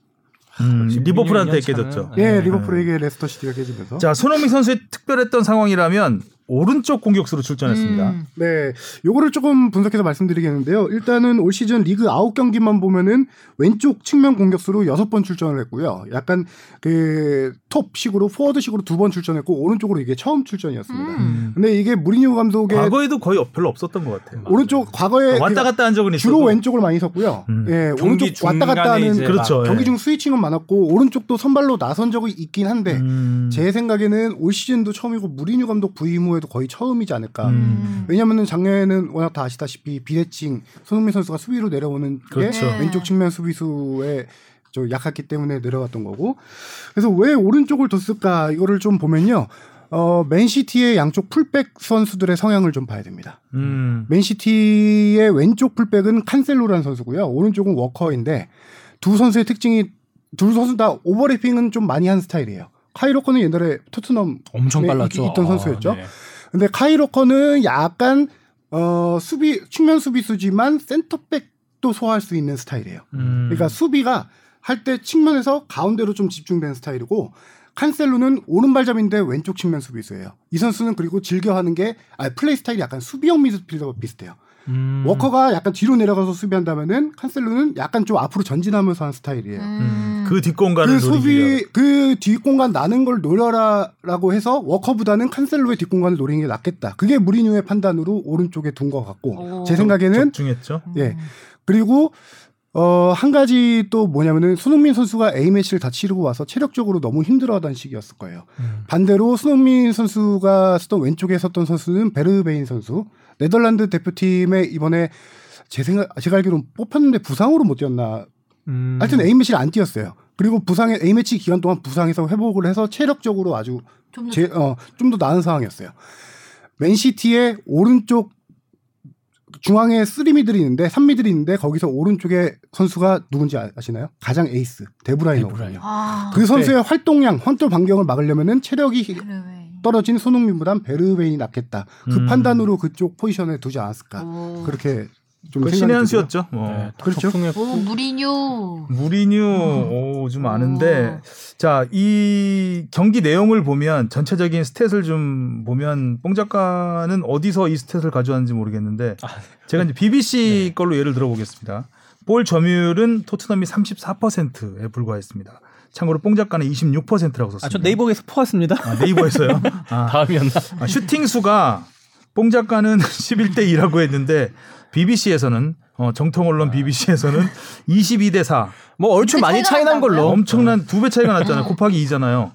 [0.61, 2.13] 음, 역시 리버풀한테 깨졌죠.
[2.19, 2.41] 예, 네.
[2.43, 3.99] 리버풀에게 레스터 시티가 깨지면서.
[3.99, 8.11] 자 손흥민 선수의 특별했던 상황이라면 오른쪽 공격수로 출전했습니다.
[8.11, 8.27] 음.
[8.37, 8.73] 네,
[9.05, 10.89] 요거를 조금 분석해서 말씀드리겠는데요.
[10.89, 13.27] 일단은 올 시즌 리그 9경기만 보면은
[13.59, 16.05] 왼쪽 측면 공격수로 6번 출전을 했고요.
[16.13, 16.45] 약간
[16.81, 21.11] 그 톱식으로 포워드식으로 두 번 출전했고 오른쪽으로 이게 처음 출전이었습니다.
[21.17, 21.53] 음.
[21.55, 24.45] 근데 이게 무리뉴 감독의 과거에도 거의 별로 없었던 것 같아요.
[24.49, 27.47] 오른쪽 과거에 왔다 그 갔다 한 적은 있어도 주로 왼쪽을 많이 섰고요.
[27.49, 27.67] 음.
[27.69, 29.59] 예, 오른쪽 왔다 갔다 하는 그렇죠.
[29.59, 29.69] 막 예.
[29.69, 33.49] 경기 중 스위칭은 많았고 오른쪽도 선발로 나선 적이 있긴 한데 음.
[33.53, 37.49] 제 생각에는 올 시즌도 처음이고 무리뉴 감독 부임 후 에도 거의 처음이지 않을까.
[37.49, 38.05] 음.
[38.09, 42.67] 왜냐면은 작년에는 워낙 다 아시다시피 비대칭 손흥민 선수가 수비로 내려오는 게 그렇죠.
[42.67, 42.81] 네.
[42.81, 44.27] 왼쪽 측면 수비수에
[44.71, 46.37] 좀 약했기 때문에 내려갔던 거고.
[46.93, 49.47] 그래서 왜 오른쪽을 뒀을까 이거를 좀 보면요.
[49.91, 53.41] 어, 맨시티의 양쪽 풀백 선수들의 성향을 좀 봐야 됩니다.
[53.53, 54.07] 음.
[54.09, 57.27] 맨시티의 왼쪽 풀백은 칸셀로라는 선수고요.
[57.27, 58.49] 오른쪽은 워커인데
[59.03, 59.91] 두 선수의 특징이
[60.39, 62.69] 둘 선수 다 오버래핑은 좀 많이 한 스타일이에요.
[62.95, 65.25] 카이로커는 옛날에 토트넘 엄청 네, 빨랐죠.
[65.25, 65.95] 있- 있던 아, 선수였죠.
[65.95, 66.05] 네.
[66.51, 68.29] 근데 카이로커는 약간
[68.71, 73.01] 어 수비 측면 수비수지만 센터백도 소화할 수 있는 스타일이에요.
[73.15, 73.47] 음.
[73.49, 74.29] 그러니까 수비가
[74.61, 77.33] 할 때 측면에서 가운데로 좀 집중된 스타일이고
[77.75, 80.33] 칸셀로는 오른발잡인데 왼쪽 측면 수비수예요.
[80.51, 84.35] 이 선수는 그리고 즐겨 하는 게 아, 플레이 스타일이 약간 수비형 미드필더가 비슷해요.
[84.69, 85.05] 음.
[85.07, 89.61] 워커가 약간 뒤로 내려가서 수비한다면은 칸셀로는 약간 좀 앞으로 전진하면서 하는 스타일이에요.
[89.61, 90.25] 음.
[90.29, 91.01] 그 뒷공간을 그.
[91.01, 96.95] 소비 그 뒷공간 나는 걸 노려라라고 해서 워커보다는 칸셀로의 뒷공간을 노리는 게 낫겠다.
[96.97, 99.65] 그게 무리뉴의 판단으로 오른쪽에 둔 것 같고 오.
[99.65, 100.83] 제 생각에는 적중했죠.
[100.99, 101.17] 예
[101.65, 102.13] 그리고
[102.75, 107.75] 어 한 가지 또 뭐냐면은 손흥민 선수가 A 매치를 다 치르고 와서 체력적으로 너무 힘들어하던
[107.75, 108.45] 시기였을 거예요.
[108.61, 108.85] 음.
[108.89, 113.05] 반대로 손흥민 선수가 쓰던 왼쪽에 섰던 선수는 베르베인 선수
[113.47, 115.11] 네덜란드 대표팀에 이번에
[115.69, 118.25] 제 생각 제가 알기로는 뽑혔는데 부상으로 못 뛰었나
[118.69, 118.99] 음.
[119.01, 120.15] 하여튼 A 매치를 안 뛰었어요.
[120.37, 123.81] 그리고 부상에 A 매치 기간 동안 부상해서 회복을 해서 체력적으로 아주
[124.13, 125.91] 좀 더- 제, 어, 좀 더 나은 상황이었어요.
[126.79, 128.31] 맨시티의 오른쪽
[129.61, 134.09] 중앙에 three middle이 있는데 삼middle이 있는데 거기서 오른쪽에 선수가 누군지 아- 아시나요?
[134.21, 135.57] 가장 에이스 데브라이너거든요.
[135.59, 135.81] 데브라이너.
[135.83, 139.62] 아, 그 선수의 활동량, 활동 반경을 막으려면은 체력이 그래.
[139.83, 141.87] 떨어진 손흥민보단 베르베인이 낫겠다.
[142.05, 142.27] 그 음.
[142.27, 144.23] 판단으로 그쪽 포지션에 두지 않았을까.
[144.23, 144.63] 오.
[144.65, 145.09] 그렇게
[145.51, 146.07] 좀 신의 한.
[146.07, 146.47] 수였죠.
[146.53, 146.69] 뭐.
[146.71, 147.29] 네, 딱 그렇죠.
[147.57, 148.87] 오 무리뉴.
[148.89, 151.21] 무리뉴 오, 좀 아는데
[151.59, 158.53] 자 이 경기 내용을 보면 전체적인 스탯을 좀 보면 뽕 작가는 어디서 이 스탯을 가져왔는지
[158.53, 159.17] 모르겠는데
[159.67, 161.89] 제가 이제 BBC 걸로 예를 들어보겠습니다.
[162.25, 165.61] 볼 점유율은 토트넘이 34%에 불과했습니다.
[165.93, 167.67] 참고로 뽕 작가는 26%라고 썼습니다.
[167.67, 168.77] 아, 저 네이버에서 포왔습니다.
[168.83, 169.61] 아, 네이버에서요.
[169.91, 170.51] 아, 다음이었나?
[170.81, 171.85] 아, 슈팅 수가
[172.35, 174.53] 뽕 작가는 11대 2라고 했는데
[174.93, 177.47] BBC에서는 어, 정통 언론 BBC에서는
[177.89, 178.69] 22대 4.
[178.99, 180.01] 뭐 얼추 많이 차이 난?
[180.01, 180.29] 걸로.
[180.29, 181.65] 엄청난 두 배 차이가 났잖아요.
[181.67, 182.53] 곱하기 2잖아요.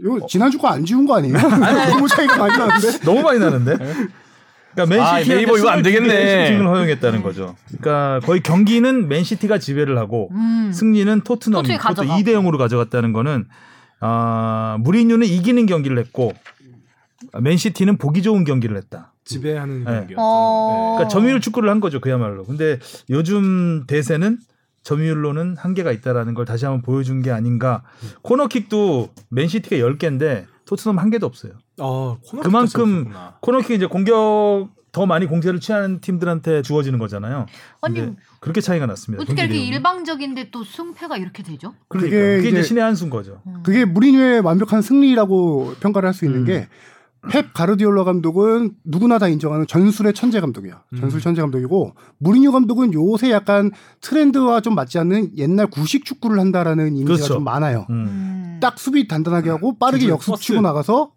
[0.00, 1.36] 이거 지난주 거 안 지운 거 아니에요?
[1.90, 2.98] 너무 차이가 많이 나는데.
[3.00, 3.76] 너무 많이 나는데.
[4.74, 6.46] 그러니까 아, 맨시티한테 네이버 이거 안 되겠네.
[6.46, 7.56] 슈팅을 허용했다는 거죠.
[7.78, 10.70] 그러니까 거의 경기는 맨시티가 지배를 하고 음.
[10.72, 12.20] 승리는 토트넘이 그것도 가져가고.
[12.20, 13.46] 2대 0으로 가져갔다는 거는
[14.00, 16.32] 아, 무리뉴는 이기는 경기를 했고
[17.40, 19.12] 맨시티는 보기 좋은 경기를 했다.
[19.24, 19.84] 지배하는 네.
[19.84, 20.14] 경기였죠.
[20.18, 20.94] 어.
[20.96, 22.44] 그러니까 점유율 축구를 한 거죠 그야말로.
[22.44, 22.78] 근데
[23.10, 24.38] 요즘 대세는
[24.84, 27.82] 점유율로는 한계가 있다라는 걸 다시 한번 보여준 게 아닌가.
[28.22, 31.52] 코너킥도 맨시티가 10개인데 토트넘 한 개도 없어요.
[31.80, 33.12] 어, 그만큼.
[33.40, 37.46] 코너킥 이제 공격 더 많이 공세를 취하는 팀들한테 주어지는 거잖아요.
[37.82, 39.22] 아니 그렇게 차이가 났습니다.
[39.22, 39.68] 어떻게 이렇게 내용이.
[39.68, 41.74] 일방적인데 또 승패가 이렇게 되죠?
[41.88, 43.42] 그러니까 그게 그게, 이제 이제- 신의 한 수인 거죠.
[43.64, 46.44] 그게 무리뉴의 완벽한 승리라고 평가를 할 수 있는 음.
[46.46, 46.68] 게
[47.30, 50.84] 펩 가르디올라 감독은 누구나 다 인정하는 전술의 천재 감독이야.
[51.00, 56.94] 전술 천재 감독이고 무리뉴 감독은 요새 약간 트렌드와 좀 맞지 않는 옛날 구식 축구를 한다라는
[56.96, 57.34] 이미지가 그렇죠.
[57.34, 57.86] 좀 많아요.
[57.90, 58.06] 음.
[58.06, 58.58] 음.
[58.62, 60.36] 딱 수비 단단하게 하고 빠르게 기술, 역습.
[60.40, 61.10] 치고 나가서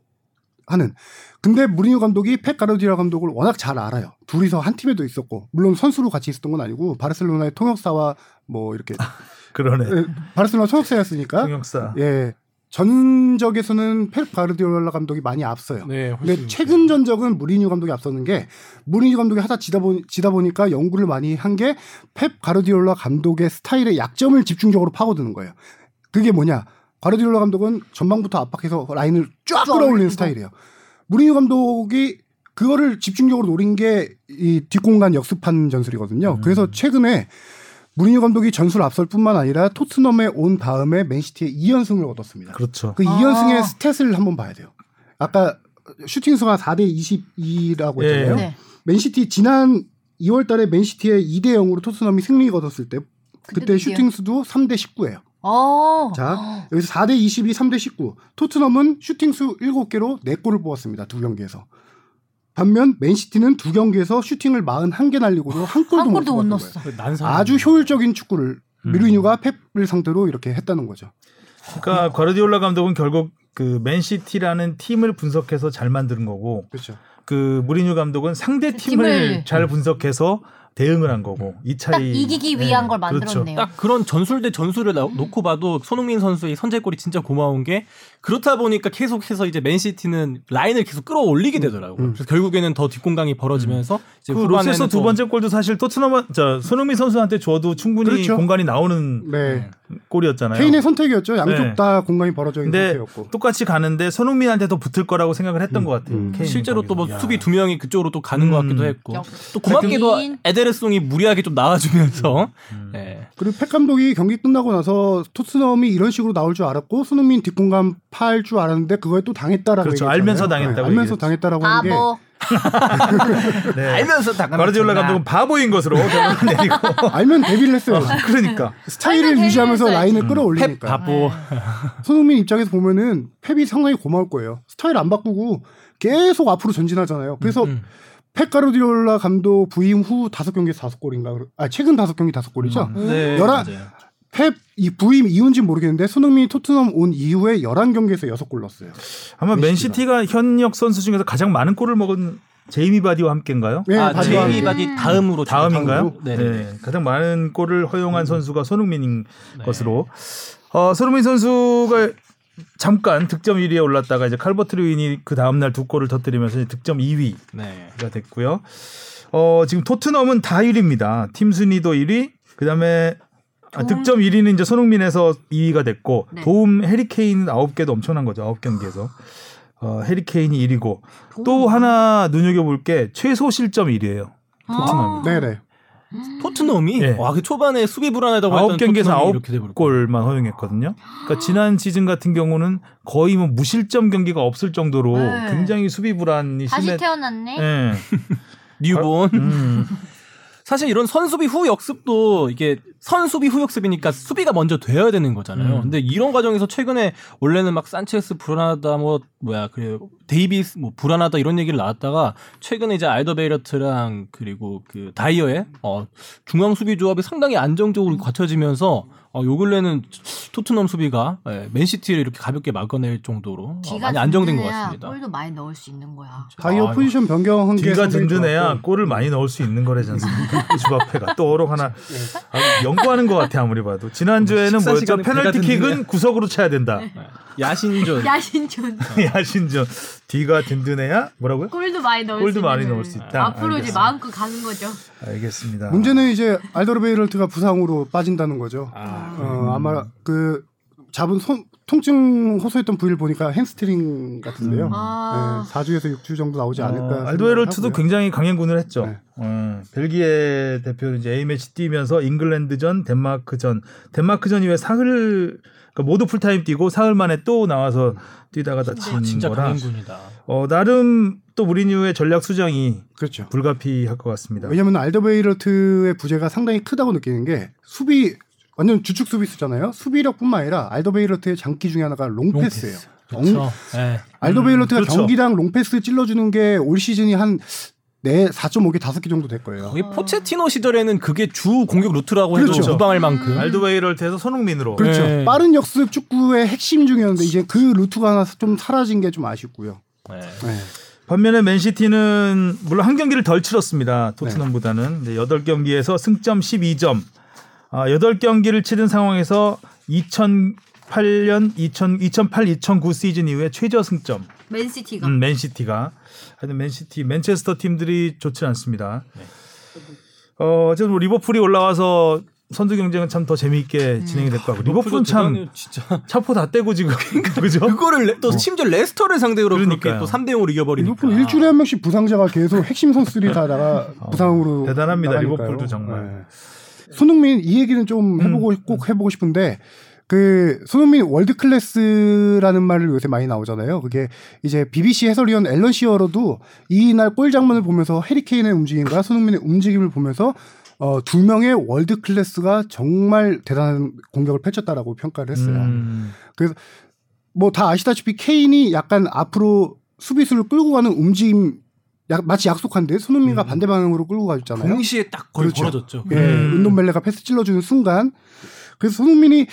[0.71, 0.93] 하는.
[1.41, 4.11] 근데 무리뉴 감독이 펩 가르디올라 감독을 워낙 잘 알아요.
[4.27, 8.15] 둘이서 한 팀에도 있었고 물론 선수로 같이 있었던 건 아니고 바르셀로나의 통역사와
[8.47, 8.95] 뭐 이렇게
[9.53, 9.85] 그러네.
[9.85, 10.05] 예,
[10.35, 11.93] 바르셀로나 통역사였으니까 통역사.
[11.97, 12.33] 예.
[12.69, 15.85] 전적에서는 펩 가르디올라 감독이 많이 앞서요.
[15.87, 18.47] 네, 근데 최근 전적은 무리뉴 감독이 앞서는 게
[18.85, 21.75] 무리뉴 감독이 하다 지다, 보, 지다 보니까 연구를 많이 한 게
[22.13, 25.51] 펩 가르디올라 감독의 스타일의 약점을 집중적으로 파고드는 거예요.
[26.11, 26.63] 그게 뭐냐?
[27.01, 30.09] 가르디올라 감독은 전방부터 압박해서 라인을 쫙 쫙 끌어올리는.
[30.09, 30.49] 스타일이에요.
[31.07, 32.19] 무리뉴 감독이
[32.53, 36.35] 그거를 집중적으로 노린 게 이 뒷공간 역습한 전술이거든요.
[36.35, 36.41] 음.
[36.41, 37.27] 그래서 최근에
[37.95, 42.53] 무리뉴 감독이 전술 앞설 뿐만 아니라 토트넘에 온 다음에 맨시티에 2연승을 얻었습니다.
[42.53, 42.93] 그렇죠.
[42.95, 43.19] 그 아.
[43.19, 44.71] 2연승의 stat을 한번 봐야 돼요.
[45.19, 45.57] 아까
[46.07, 46.89] 슈팅 수가 4대
[47.37, 48.07] 22라고 예.
[48.07, 48.35] 했잖아요.
[48.35, 48.55] 네.
[48.85, 49.83] 맨시티 지난
[50.21, 52.99] 2월 달에 맨시티에 2대 0으로 토트넘이 승리 거뒀을 때
[53.47, 55.21] 그때 슈팅 수도 3대 19예요.
[55.41, 56.11] 어.
[56.15, 58.15] 자, 여기서 4대 22, 3대 19.
[58.35, 61.05] 토트넘은 슈팅 수 7개로 4골을 뽑았습니다.
[61.05, 61.65] 두 경기에서.
[62.53, 67.25] 반면 맨시티는 두 경기에서 슈팅을 41개 날리고도 한 골도, 한 골도 못 뽑았던 넣었어.
[67.25, 68.91] 아주 효율적인 축구를 음.
[68.91, 71.11] 미르뉴가 펩을 상대로 이렇게 했다는 거죠.
[71.81, 76.97] 그러니까 과르디올라 감독은 결국 그 맨시티라는 팀을 분석해서 잘 만드는 거고 그렇죠.
[77.25, 79.45] 그 무리뉴 감독은 상대 팀을 팀을.
[79.45, 80.41] 잘 분석해서
[80.73, 83.15] 대응을 한 거고 이 차이 딱 이기기 위한 네, 걸 그렇죠.
[83.15, 83.55] 만들었네요.
[83.57, 87.85] 딱 그런 전술 대 전술을 나- 놓고 봐도 손흥민 선수의 선제골이 진짜 고마운 게
[88.21, 91.97] 그렇다 보니까 계속해서 이제 맨시티는 라인을 계속 끌어올리게 되더라고요.
[92.05, 92.13] 음.
[92.13, 96.95] 그래서 결국에는 더 뒷공강이 벌어지면서 이제 그 로세서 두또 번째 골도 사실 토트넘 저 손흥민
[96.95, 98.37] 선수한테 줘도 충분히 그렇죠.
[98.37, 99.69] 공간이 나오는 네.
[100.07, 100.57] 골이었잖아요.
[100.59, 101.35] 케인의 선택이었죠.
[101.35, 101.73] 양쪽 네.
[101.75, 103.27] 다 공간이 벌어져 있는 상태였고.
[103.31, 106.17] 똑같이 가는데 손흥민한테 더 붙을 거라고 생각을 했던 음, 것 같아요.
[106.17, 106.33] 음.
[106.45, 107.07] 실제로 또 뭐.
[107.19, 108.67] 수비 두 명이 그쪽으로 또 가는 것 음.
[108.69, 110.37] 같기도 했고 역- 또 고맙게도 케인.
[110.61, 112.91] 에데르송이 무리하게 좀 나와주면서 음.
[112.95, 113.27] 예.
[113.37, 118.43] 그리고 팩 감독이 경기 끝나고 나서 토트넘이 이런 식으로 나올 줄 알았고 손흥민 뒷공간 팔
[118.43, 120.05] 줄 알았는데 그거에 또 당했다라고 그렇죠.
[120.05, 120.13] 얘기했잖아요.
[120.13, 121.17] 알면서 당했다고 알면서 얘기했죠.
[121.17, 122.17] 당했다라고 하는 게 바보.
[123.75, 123.87] 네.
[124.01, 126.75] 알면서 당한 과르디올라 감독은 바보인 것으로 결론을 내리고
[127.11, 128.01] 알면 데뷔를 했어요.
[128.25, 130.87] 그러니까 스타일을 유지하면서 라인을 펩 끌어올리니까.
[130.87, 131.31] 바보
[132.03, 134.61] 손흥민 입장에서 보면은 펩이 상당히 고마울 거예요.
[134.67, 135.63] 스타일 안 바꾸고
[135.99, 137.37] 계속 앞으로 전진하잖아요.
[137.39, 137.83] 그래서 음.
[138.33, 141.35] 펩 가르디올라 감독 부임 후 다섯 경기에서 다섯 골인가?
[141.57, 142.89] 아 최근 다섯 경기 다섯 골이죠.
[142.95, 143.37] 네.
[143.37, 143.65] 열한-.
[144.31, 148.91] 펩이 부임 이후인지 모르겠는데 손흥민이 토트넘 온 이후에 11경기에서 6골 넣었어요.
[149.37, 150.13] 아마 맨시티가.
[150.13, 153.83] 맨시티가 현역 선수 중에서 가장 많은 골을 먹은 제이미 바디와 함께인가요?
[153.87, 154.85] 네, 아, 바디와 제이미 함께.
[154.87, 156.13] 바디 다음으로 다음인가요?
[156.23, 156.37] 네.
[156.37, 156.49] 네.
[156.49, 156.73] 네.
[156.81, 159.25] 가장 많은 골을 허용한 선수가 손흥민인
[159.57, 159.65] 네.
[159.65, 160.07] 것으로.
[160.71, 162.11] 어, 손흥민 선수가
[162.77, 167.35] 잠깐 득점 1위에 올랐다가 이제 칼버트 르윈이 그 다음 날 두 골을 터뜨리면서 득점 2위가
[167.53, 167.89] 네.
[168.11, 168.61] 됐고요.
[169.31, 171.31] 어, 지금 토트넘은 다 1위입니다.
[171.33, 172.31] 팀 순위도 1위.
[172.57, 173.15] 그다음에
[173.73, 176.41] 아, 득점 1위는 이제 손흥민에서 2위가 됐고 네.
[176.41, 178.43] 도움 해리 케인 9개도 엄청난 거죠.
[178.61, 179.09] 9경기에서.
[179.79, 180.99] 어, 해리 케인이 1위고
[181.45, 184.31] 또 하나 눈여겨 볼 게 최소 실점 1위예요.
[184.67, 185.23] 토트넘이.
[185.25, 185.59] 네네.
[186.41, 187.15] 토트넘이 네.
[187.17, 189.75] 와, 그 초반에 수비 불안하다고 했던 아홉 경기에서 토트넘이 아홉.
[189.75, 190.95] 골만 허용했거든요.
[191.25, 195.51] 그러니까 지난 시즌 같은 경우는 거의 뭐 무실점 경기가 없을 정도로 네.
[195.51, 196.97] 굉장히 수비 불안이 다시 심해.
[196.97, 197.57] 태어났네.
[197.59, 197.93] 예.
[198.79, 199.29] 뉴본.
[199.33, 199.85] 음.
[200.71, 205.75] 사실 이런 선수비 후 역습도 이게 선수비 후 역습이니까 수비가 먼저 되어야 되는 거잖아요.
[205.75, 205.81] 음.
[205.81, 207.11] 근데 이런 과정에서 최근에
[207.41, 209.97] 원래는 막 산체스 불안하다 뭐 뭐야 그래
[210.27, 216.07] 데이비스 뭐 불안하다 이런 얘기를 나왔다가 최근에 이제 알더베이럴트랑 그리고 그 다이어의 어
[216.45, 220.01] 중앙 수비 조합이 상당히 안정적으로 갖춰지면서 어, 요 근래는
[220.51, 225.07] 토트넘 수비가 예, 맨시티를 이렇게 가볍게 막아낼 정도로 어, 많이 안정된 것 든든해야 같습니다.
[225.07, 226.47] 골도 많이 넣을 수 있는 거야.
[226.57, 228.81] 다이어 아, 포지션 변경한 게 뒤가 든든해야 좋았고.
[228.81, 230.67] 골을 많이 넣을 수 있는 거래지 않습니까?
[230.77, 235.17] 주바페가 또 어록 하나 아, 연구하는 것 같아 아무리 봐도 지난주에는 뭐였죠?
[235.17, 236.05] 페널티킥은.
[236.07, 236.99] 구석으로 차야 된다.
[237.57, 238.25] 야신전.
[238.25, 238.99] 야신촌.
[239.33, 239.85] 야신전
[240.31, 241.67] 뒤가 든든해야 뭐라고요?
[241.69, 243.47] 골도 많이 넣을 골도 수 많이 넣을 수 있다.
[243.47, 243.99] 앞으로 이제 알겠습니다.
[243.99, 244.87] 마음껏 가는 거죠.
[245.27, 245.89] 알겠습니다.
[245.89, 248.89] 문제는 이제 알더베이럴트가 부상으로 빠진다는 거죠.
[248.95, 250.65] 아, 어, 아마 그
[251.11, 254.85] 잡은 손, 통증 호소했던 부위를 보니까 햄스트링 같은데요.
[254.85, 254.91] 음.
[254.93, 255.65] 아.
[255.67, 257.05] 네, 4주에서 6주 정도 나오지 않을까.
[257.05, 257.89] 어, 알더베이럴트도.
[257.91, 259.05] 굉장히 강행군을 했죠.
[259.05, 259.17] 네.
[259.35, 263.81] 어, 벨기에 대표는 이제 A 매치 뛰면서 잉글랜드전, 덴마크전,
[264.13, 265.59] 덴마크전 이후에 사흘
[265.93, 268.15] 그러니까 모두 풀타임 뛰고 사흘 만에 또 나와서
[268.53, 270.17] 뛰다가 다친 진짜 거라 강행군이다.
[270.47, 273.49] 어, 나름 또 무리뉴의 전략 수정이 그렇죠.
[273.49, 274.69] 불가피할 것 같습니다.
[274.69, 278.37] 왜냐하면 알더베이럴트의 부재가 상당히 크다고 느끼는 게 수비
[278.77, 279.91] 완전 주축 수비수잖아요.
[279.93, 282.97] 수비력뿐만 아니라 알더베이럴트의 장기 중에 하나가 롱패스예요.
[283.29, 283.71] 그렇죠.
[283.93, 284.19] 네.
[284.39, 285.17] 알더베이럴트가 음, 그렇죠.
[285.19, 287.59] 경기당 롱패스 찔러주는 게 올 시즌이 한
[288.23, 289.89] 네, 4.5개, 5개 정도 될 거예요.
[289.89, 292.91] 거의 포체티노 시절에는 그게 주 공격 루트라고 해도 그렇죠.
[292.91, 293.57] 무방할 만큼.
[293.57, 295.23] 알도베이럴트에서 손흥민으로 그렇죠.
[295.23, 295.43] 네.
[295.45, 300.01] 빠른 역습 축구의 핵심 중이었는데 이제 그 루트가 하나 좀 사라진 게 좀 아쉽고요.
[300.29, 300.39] 네.
[300.39, 300.77] 네.
[301.25, 304.33] 반면에 맨시티는 물론 한 경기를 덜 치렀습니다.
[304.35, 305.35] 토트넘보다는 네.
[305.35, 307.21] 8경기에서 승점 12점.
[307.91, 309.77] 아, 8경기를 치른 상황에서
[310.09, 314.45] 2008년 2000, 2008-2009 시즌 이후에 최저 승점.
[314.69, 315.27] 맨시티가.
[315.27, 316.11] 음, 맨시티가.
[316.57, 319.23] 하여튼 맨시티, 맨체스터 팀들이 좋지 않습니다.
[320.57, 325.23] 어, 어쨌든 뭐 리버풀이 올라와서 선두 경쟁은 참 더 재미있게 진행이 될 것 같고 리버풀은
[325.25, 327.11] 참 진짜 차포 다 떼고 지금
[327.59, 327.81] 그죠?
[327.81, 330.19] 그거를 레- 또 심지어 레스터를 상대로 그렇게 그러니까요.
[330.19, 331.13] 또 3대 0으로 이겨버리니까.
[331.27, 335.57] 리버풀 일주일에 한 명씩 부상자가 계속 핵심 선수들이 다 나가 부상으로 어, 대단합니다, 나가니까요.
[335.67, 336.23] 리버풀도 정말.
[336.27, 336.45] 네.
[337.11, 339.79] 손흥민 이 얘기는 좀 해보고 꼭 해보고 싶은데
[340.27, 343.99] 그 손흥민 월드 클래스라는 말을 요새 많이 나오잖아요.
[343.99, 344.29] 그게
[344.63, 350.53] 이제 BBC 해설위원 앨런 시어러도 이날 골 장면을 보면서 해리 케인의 움직임과 손흥민의 움직임을 보면서
[350.99, 355.75] 어, 두 명의 월드 클래스가 정말 대단한 공격을 펼쳤다라고 평가를 했어요.
[355.75, 356.31] 음,
[357.53, 361.80] 뭐다 아시다시피 케인이 약간 앞으로 수비수를 끌고 가는 움직임
[362.31, 364.87] 약- 마치 약속한 듯 손흥민가 반대 방향으로 끌고 가줬잖아요.
[364.89, 365.83] 동시에 딱 거의 그렇죠.
[365.83, 366.23] 벌어졌죠.
[366.31, 366.77] 예, 음.
[366.77, 368.31] 은돈벨레가 패스 찔러주는 순간
[368.97, 369.67] 그래서 손흥민이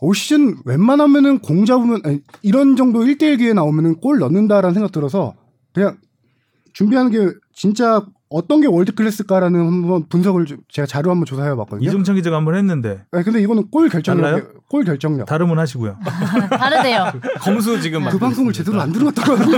[0.00, 5.34] 올 시즌 웬만하면은 공 잡으면 아니, 이런 정도 1대1 기회 나오면은 골 넣는다라는 생각 들어서
[5.74, 5.96] 그냥
[6.72, 11.88] 준비하는 게 진짜 어떤 게 월드 클래스일까라는 한번 분석을 좀 제가 자료 한번 조사해 봤거든요.
[11.88, 14.42] 이종찬 기자가 한번 했는데 아니, 근데 이거는 골 결정력 달라요?
[14.68, 15.96] 골 결정력 다름은 하시고요.
[16.50, 17.10] 다르대요.
[17.40, 19.36] 검수 지금 그 방송을 제대로 안 같아요.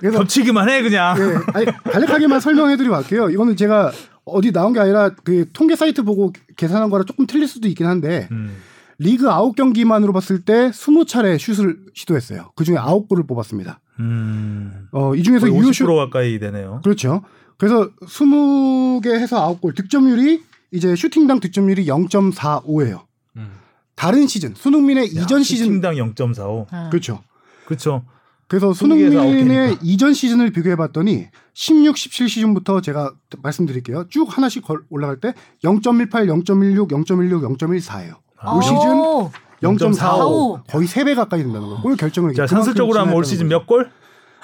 [0.00, 1.16] 그래서 겹치기만 해 그냥.
[1.18, 3.30] 예, 아니, 간략하게만 설명해드리고 갈게요.
[3.30, 3.92] 이거는 제가
[4.24, 8.28] 어디 나온 게 아니라 그 통계 사이트 보고 계산한 거랑 조금 틀릴 수도 있긴 한데
[8.30, 8.56] 음.
[8.98, 12.52] 리그 9경기만으로 봤을 때 20차례 슛을 시도했어요.
[12.56, 13.80] 그 중에 9골을 뽑았습니다.
[14.00, 14.88] 음.
[14.92, 16.80] 어, 이 중에서 유효슛 50% 가까이 되네요.
[16.82, 17.22] 그렇죠.
[17.56, 20.42] 그래서 20개 해서 9골 득점률이
[20.72, 23.02] 이제 슈팅당 득점률이 0.45예요.
[23.36, 23.50] 음.
[23.94, 26.90] 다른 시즌 손흥민의 이전 시즌 슈팅당 0.45.
[26.90, 27.22] 그렇죠.
[27.66, 28.04] 그렇죠.
[28.48, 29.78] 그래서 20 개에서 아홉 손흥민의.
[29.82, 34.06] 이전 시즌을 비교해 봤더니 16, 17 시즌부터 제가 말씀드릴게요.
[34.08, 38.14] 쭉 하나씩 걸- 올라갈 때 0.18, 0.16, 0.16, 0.14예요.
[38.54, 39.30] 올 시즌 오.
[39.62, 40.62] 0.45 0.45.
[40.70, 41.82] 거의 3배 가까이 된다는 거예요.
[41.82, 43.90] 골 결정을 자 산술적으로 하면 올 시즌 몇 골?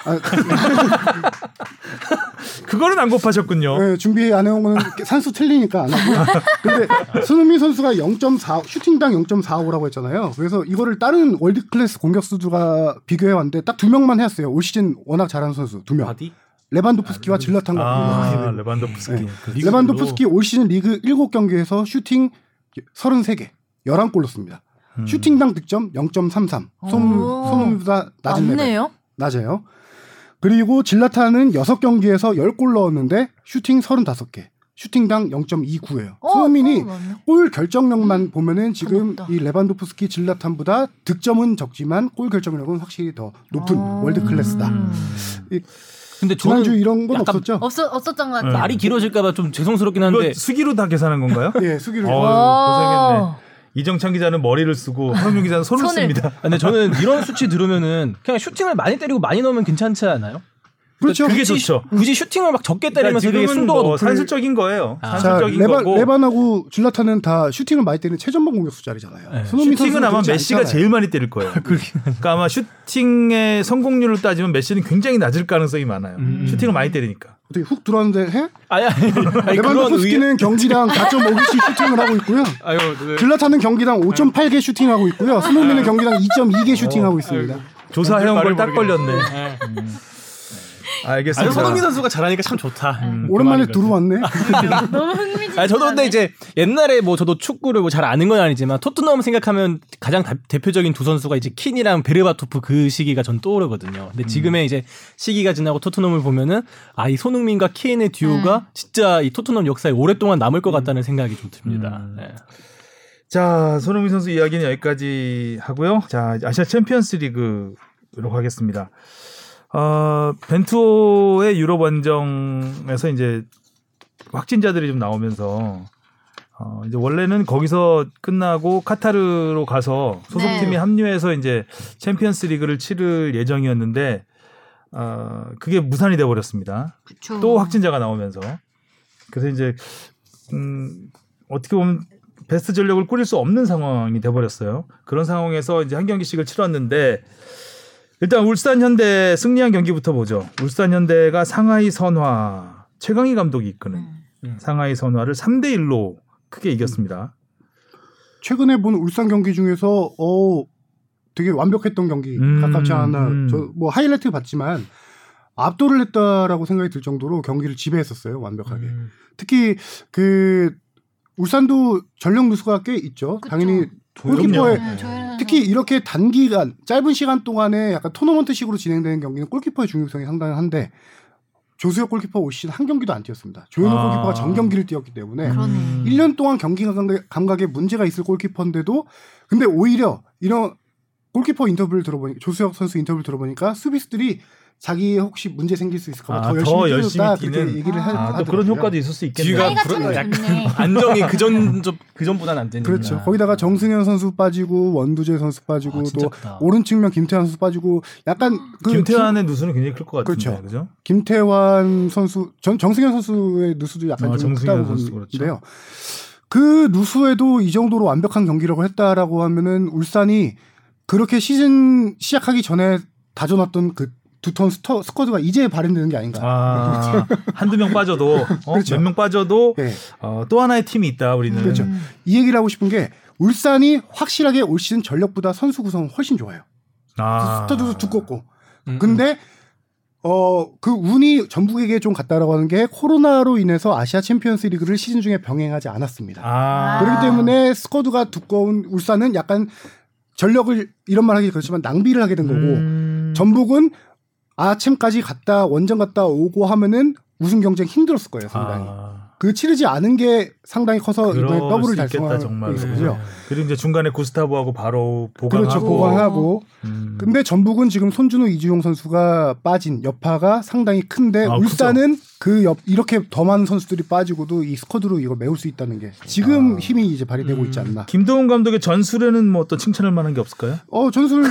[0.05, 0.19] 아,
[2.67, 3.77] 그거는 안 곱하셨군요.
[3.79, 6.25] 네, 준비 안 해온 거는 산수 틀리니까 안 하고요.
[6.61, 6.87] 근데
[7.25, 10.31] 손흥민 선수가 0.4 슈팅당 0.45라고 했잖아요.
[10.35, 14.49] 그래서 이거를 다른 월드 클래스 공격수들과 비교해 왔는데 딱 두 명만 했어요.
[14.51, 16.07] 올 시즌 워낙 잘하는 선수 두 명.
[16.07, 16.31] 바디?
[16.71, 18.51] 레반도프스키와 즐라탄과 아, 비교해요.
[18.53, 19.21] 레반도프스키.
[19.25, 19.27] 네.
[19.43, 22.29] 그 레반도프스키 올 시즌 리그 7경기에서 슈팅
[22.95, 23.49] 33개,
[23.85, 24.61] 11골 넣습니다.
[24.97, 25.05] 음.
[25.05, 26.67] 슈팅당 득점 0.33.
[26.89, 27.47] 손, 오.
[27.49, 28.87] 손흥민보다 낮은 레벨.
[29.17, 29.63] 낮아요.
[30.45, 34.45] 그리고 즐라탄은 6경기에서 10골 넣었는데 슈팅 35개.
[34.75, 36.17] 슈팅당 0.29예요.
[36.19, 36.99] 어, 손흥민이 어.
[37.25, 39.15] 골 결정력만 보면은 지금.
[39.27, 44.01] 이 레반도프스키 즐라탄보다 득점은 적지만 골 결정력은 확실히 더 높은 어.
[44.03, 44.67] 월드 클래스다.
[44.67, 44.91] 음.
[46.19, 47.57] 근데 저는 지난주 이런 건 없었죠?
[47.61, 48.51] 없었 없었던 것 같아요.
[48.51, 48.57] 네.
[48.59, 51.53] 말이 길어질까봐 좀 죄송스럽긴 한데 수기로 다 계산한 건가요?
[51.63, 52.11] 예, 수기를 어,
[52.67, 53.44] 고생했네.
[53.75, 56.01] 이정찬 기자는 머리를 쓰고 황윤 기자는 손을 손을.
[56.01, 56.31] 씁니다.
[56.41, 60.41] 근데 저는 이런 수치 들으면은 그냥 슈팅을 많이 때리고 많이 넣으면 괜찮지 않아요?
[61.01, 61.27] 그렇죠.
[61.27, 61.83] 그게 굳이, 좋죠.
[61.89, 64.97] 굳이 슈팅을 막 적게 그러니까 때리면서 되게 지금은 순도가 뭐 높을 산술적인 거예요.
[65.01, 65.11] 아.
[65.17, 65.97] 자, 산술적인 레반, 거고.
[65.97, 69.29] 레반하고 즐라탄은 다 슈팅을 많이 때리는 최전방 공격수 자리잖아요.
[69.29, 69.45] 네.
[69.45, 70.71] 슈팅은 아마 메시가 않잖아요.
[70.71, 71.51] 제일 많이 때릴 거예요.
[71.63, 76.15] 그러니까 아마 슈팅의 성공률을 따지면 메시는 굉장히 낮을 가능성이 많아요.
[76.17, 76.47] 음.
[76.49, 77.34] 슈팅을 많이 때리니까.
[77.49, 78.47] 어떻게 훅 들어왔는데 해?
[78.69, 82.43] 아니 아니, 아니 그런 의 레반도프스키는 경기당 4.5개씩 슈팅을 하고 있고요.
[82.63, 83.15] 아유 네.
[83.17, 85.39] 즐라탄은 경기당 5.8개 슈팅하고 있고요.
[85.41, 87.55] 손흥민은 경기당 2.2개 슈팅하고 어, 있습니다.
[87.91, 89.11] 조사해온 걸 딱 걸렸네.
[91.05, 91.11] 네.
[91.13, 91.41] 알겠습니다.
[91.41, 92.99] 아니 손흥민 선수가 잘하니까 참 좋다.
[93.03, 94.61] 음, 오랜만에 그 말인 것 같아요.
[94.61, 94.91] 들어왔네.
[94.91, 95.59] 너무 흥미진진하네.
[95.61, 99.79] 아니, 저도 근데 이제 옛날에 뭐 저도 축구를 뭐 잘 아는 건 아니지만 토트넘 생각하면
[99.99, 104.09] 가장 다- 대표적인 두 선수가 이제 킨이랑 베르바토프 그 시기가 전 떠오르거든요.
[104.11, 104.83] 근데 지금의 이제
[105.15, 106.61] 시기가 지나고 토트넘을 보면은
[106.95, 111.49] 아 이 손흥민과 케인의 듀오가 진짜 이 토트넘 역사에 오랫동안 남을 것 같다는 생각이 좀
[111.51, 112.01] 듭니다.
[112.01, 112.15] 음.
[112.17, 112.35] 네.
[113.29, 116.01] 자, 손흥민 선수 이야기는 여기까지 하고요.
[116.09, 117.75] 자, 아시아 챔피언스 리그로
[118.31, 118.89] 가겠습니다.
[119.75, 123.43] 어, 벤투호의 유럽 원정에서 이제
[124.31, 125.83] 확진자들이 좀 나오면서
[126.57, 130.77] 어, 이제 원래는 거기서 끝나고 카타르로 가서 소속팀이 네.
[130.77, 131.65] 합류해서 이제
[131.97, 134.23] 챔피언스 리그를 치를 예정이었는데
[134.93, 137.01] 어, 그게 무산이 돼 버렸습니다.
[137.41, 138.39] 또 확진자가 나오면서
[139.29, 139.75] 그래서 이제
[140.53, 141.11] 음,
[141.49, 142.05] 어떻게 보면
[142.47, 144.85] 베스트 전력을 꾸릴 수 없는 상황이 돼 버렸어요.
[145.03, 147.23] 그런 상황에서 이제 한 경기씩을 치렀는데
[148.21, 150.47] 일단 울산 현대 승리한 경기부터 보죠.
[150.61, 153.99] 울산 현대가 상하이 선화 최강희 감독이 이끄는
[154.45, 154.55] 음.
[154.59, 156.17] 상하이 선화를 3대 1로
[156.49, 157.35] 크게 이겼습니다.
[158.41, 160.63] 최근에 본 울산 경기 중에서 어
[161.33, 163.27] 되게 완벽했던 경기 음, 가깝지 않아.
[163.27, 163.47] 음.
[163.49, 164.85] 저뭐 하이라이트 봤지만
[165.55, 168.85] 압도를 했다라고 생각이 들 정도로 경기를 지배했었어요 완벽하게.
[168.85, 169.09] 음.
[169.35, 169.75] 특히
[170.11, 170.73] 그
[171.37, 173.41] 울산도 전력 누수가 꽤 있죠.
[173.41, 173.49] 그쵸.
[173.49, 173.87] 당연히.
[174.21, 180.25] 골키퍼의 네, 저희는 특히 이렇게 단기간 짧은 시간 동안에 약간 토너먼트식으로 진행되는 경기는 골키퍼의 중요성이
[180.25, 180.91] 상당한데
[181.77, 183.65] 조수혁 골키퍼 올 시즌 한 경기도 안 뛰었습니다.
[183.69, 184.03] 조현우 아.
[184.03, 185.73] 골키퍼가 전 경기를 뛰었기 때문에 그러네.
[185.73, 186.03] 음.
[186.07, 189.05] 1년 동안 경기 감각- 감각에 문제가 있을 골키퍼인데도
[189.47, 190.75] 근데 오히려 이런
[191.33, 194.39] 골키퍼 인터뷰를 들어보니까 조수혁 선수 인터뷰를 들어보니까 수비수들이
[194.77, 197.75] 자기 혹시 문제 생길 수 있을까 봐 아, 더 열심히 더 열심히 뛰는.
[197.77, 198.45] 얘기를 하, 아, 아, 또 하더라고요.
[198.51, 199.69] 그런 효과도 있을 수 있겠네요.
[199.69, 200.17] 뒤가 좋네.
[200.77, 201.81] 안정이 그전
[202.13, 202.91] 그전보다는 안 되니까.
[202.91, 203.19] 그렇죠.
[203.25, 206.57] 거기다가 정승현 선수 빠지고 원두재 선수 빠지고 아, 또 크다.
[206.61, 210.43] 오른 측면 김태환 선수 빠지고 약간 그 김태환의 누수는 굉장히 클 것 같은데.
[210.49, 210.61] 그렇죠.
[210.63, 210.87] 그죠?
[211.03, 215.37] 김, 태환 선수 정, 정승현 선수의 누수도 약간 아, 좀 정승현 크다고 선수, 그렇죠.
[215.37, 215.61] 보는데요.
[216.47, 220.55] 그 누수에도 이 정도로 완벽한 경기라고 했다라고 하면은 울산이
[221.07, 222.99] 그렇게 시즌 시작하기 전에
[223.33, 224.11] 다져놨던 그
[224.45, 226.39] 두터운 스쿼, squad가 이제 발현되는 게 아닌가.
[226.43, 227.25] 아,
[227.55, 228.73] 한두 명 빠져도 어?
[228.73, 228.93] 그렇죠.
[228.93, 229.91] 몇명 빠져도 예.
[230.19, 231.59] 어, 또 하나의 팀이 있다 우리는.
[231.59, 231.83] 그렇죠.
[232.25, 236.61] 이 얘기를 하고 싶은 게 울산이 확실하게 올 시즌 전북보다 선수 구성 훨씬 좋아요.
[237.17, 237.63] 아.
[237.63, 238.43] squad도 두껍고.
[238.87, 239.39] 음, 근데
[240.21, 245.89] 어그 운이 전북에게 좀 갔다라고 하는 게 코로나로 인해서 아시아 챔피언스 리그를 시즌 중에 병행하지
[245.89, 246.41] 않았습니다.
[246.45, 246.99] 아.
[246.99, 249.67] 그렇기 때문에 squad가 두꺼운 울산은 약간
[250.35, 253.33] 전력을 이런 말 하기 그렇지만 낭비를 하게 된 거고 음.
[253.35, 253.91] 전북은
[254.55, 258.85] 아침까지 갔다 원정 갔다 오고 하면은 우승 경쟁 힘들었을 거예요 상당히.
[258.87, 259.25] 아.
[259.37, 262.73] 그 치르지 않은 게 상당히 커서 이번에 더블을 달성하고 정말.
[262.73, 263.17] 있었죠.
[263.49, 265.69] 그리고 이제 중간에 구스타브하고 바로 보강하고.
[265.69, 267.17] 그렇죠 보강하고 음.
[267.19, 272.21] 근데 전북은 지금 손준호 이주용 선수가 빠진 여파가 상당히 큰데 아, 울산은 그
[272.63, 276.79] 옆 이렇게 더 많은 선수들이 빠지고도 이 스쿼드로 이걸 메울 수 있다는 게 지금 아.
[276.79, 278.05] 힘이 이제 발휘되고 있지 않나.
[278.05, 280.77] 김동훈 감독의 전술에는 뭐 어떤 칭찬할 만한 게 없을까요?
[280.91, 281.43] 어 전술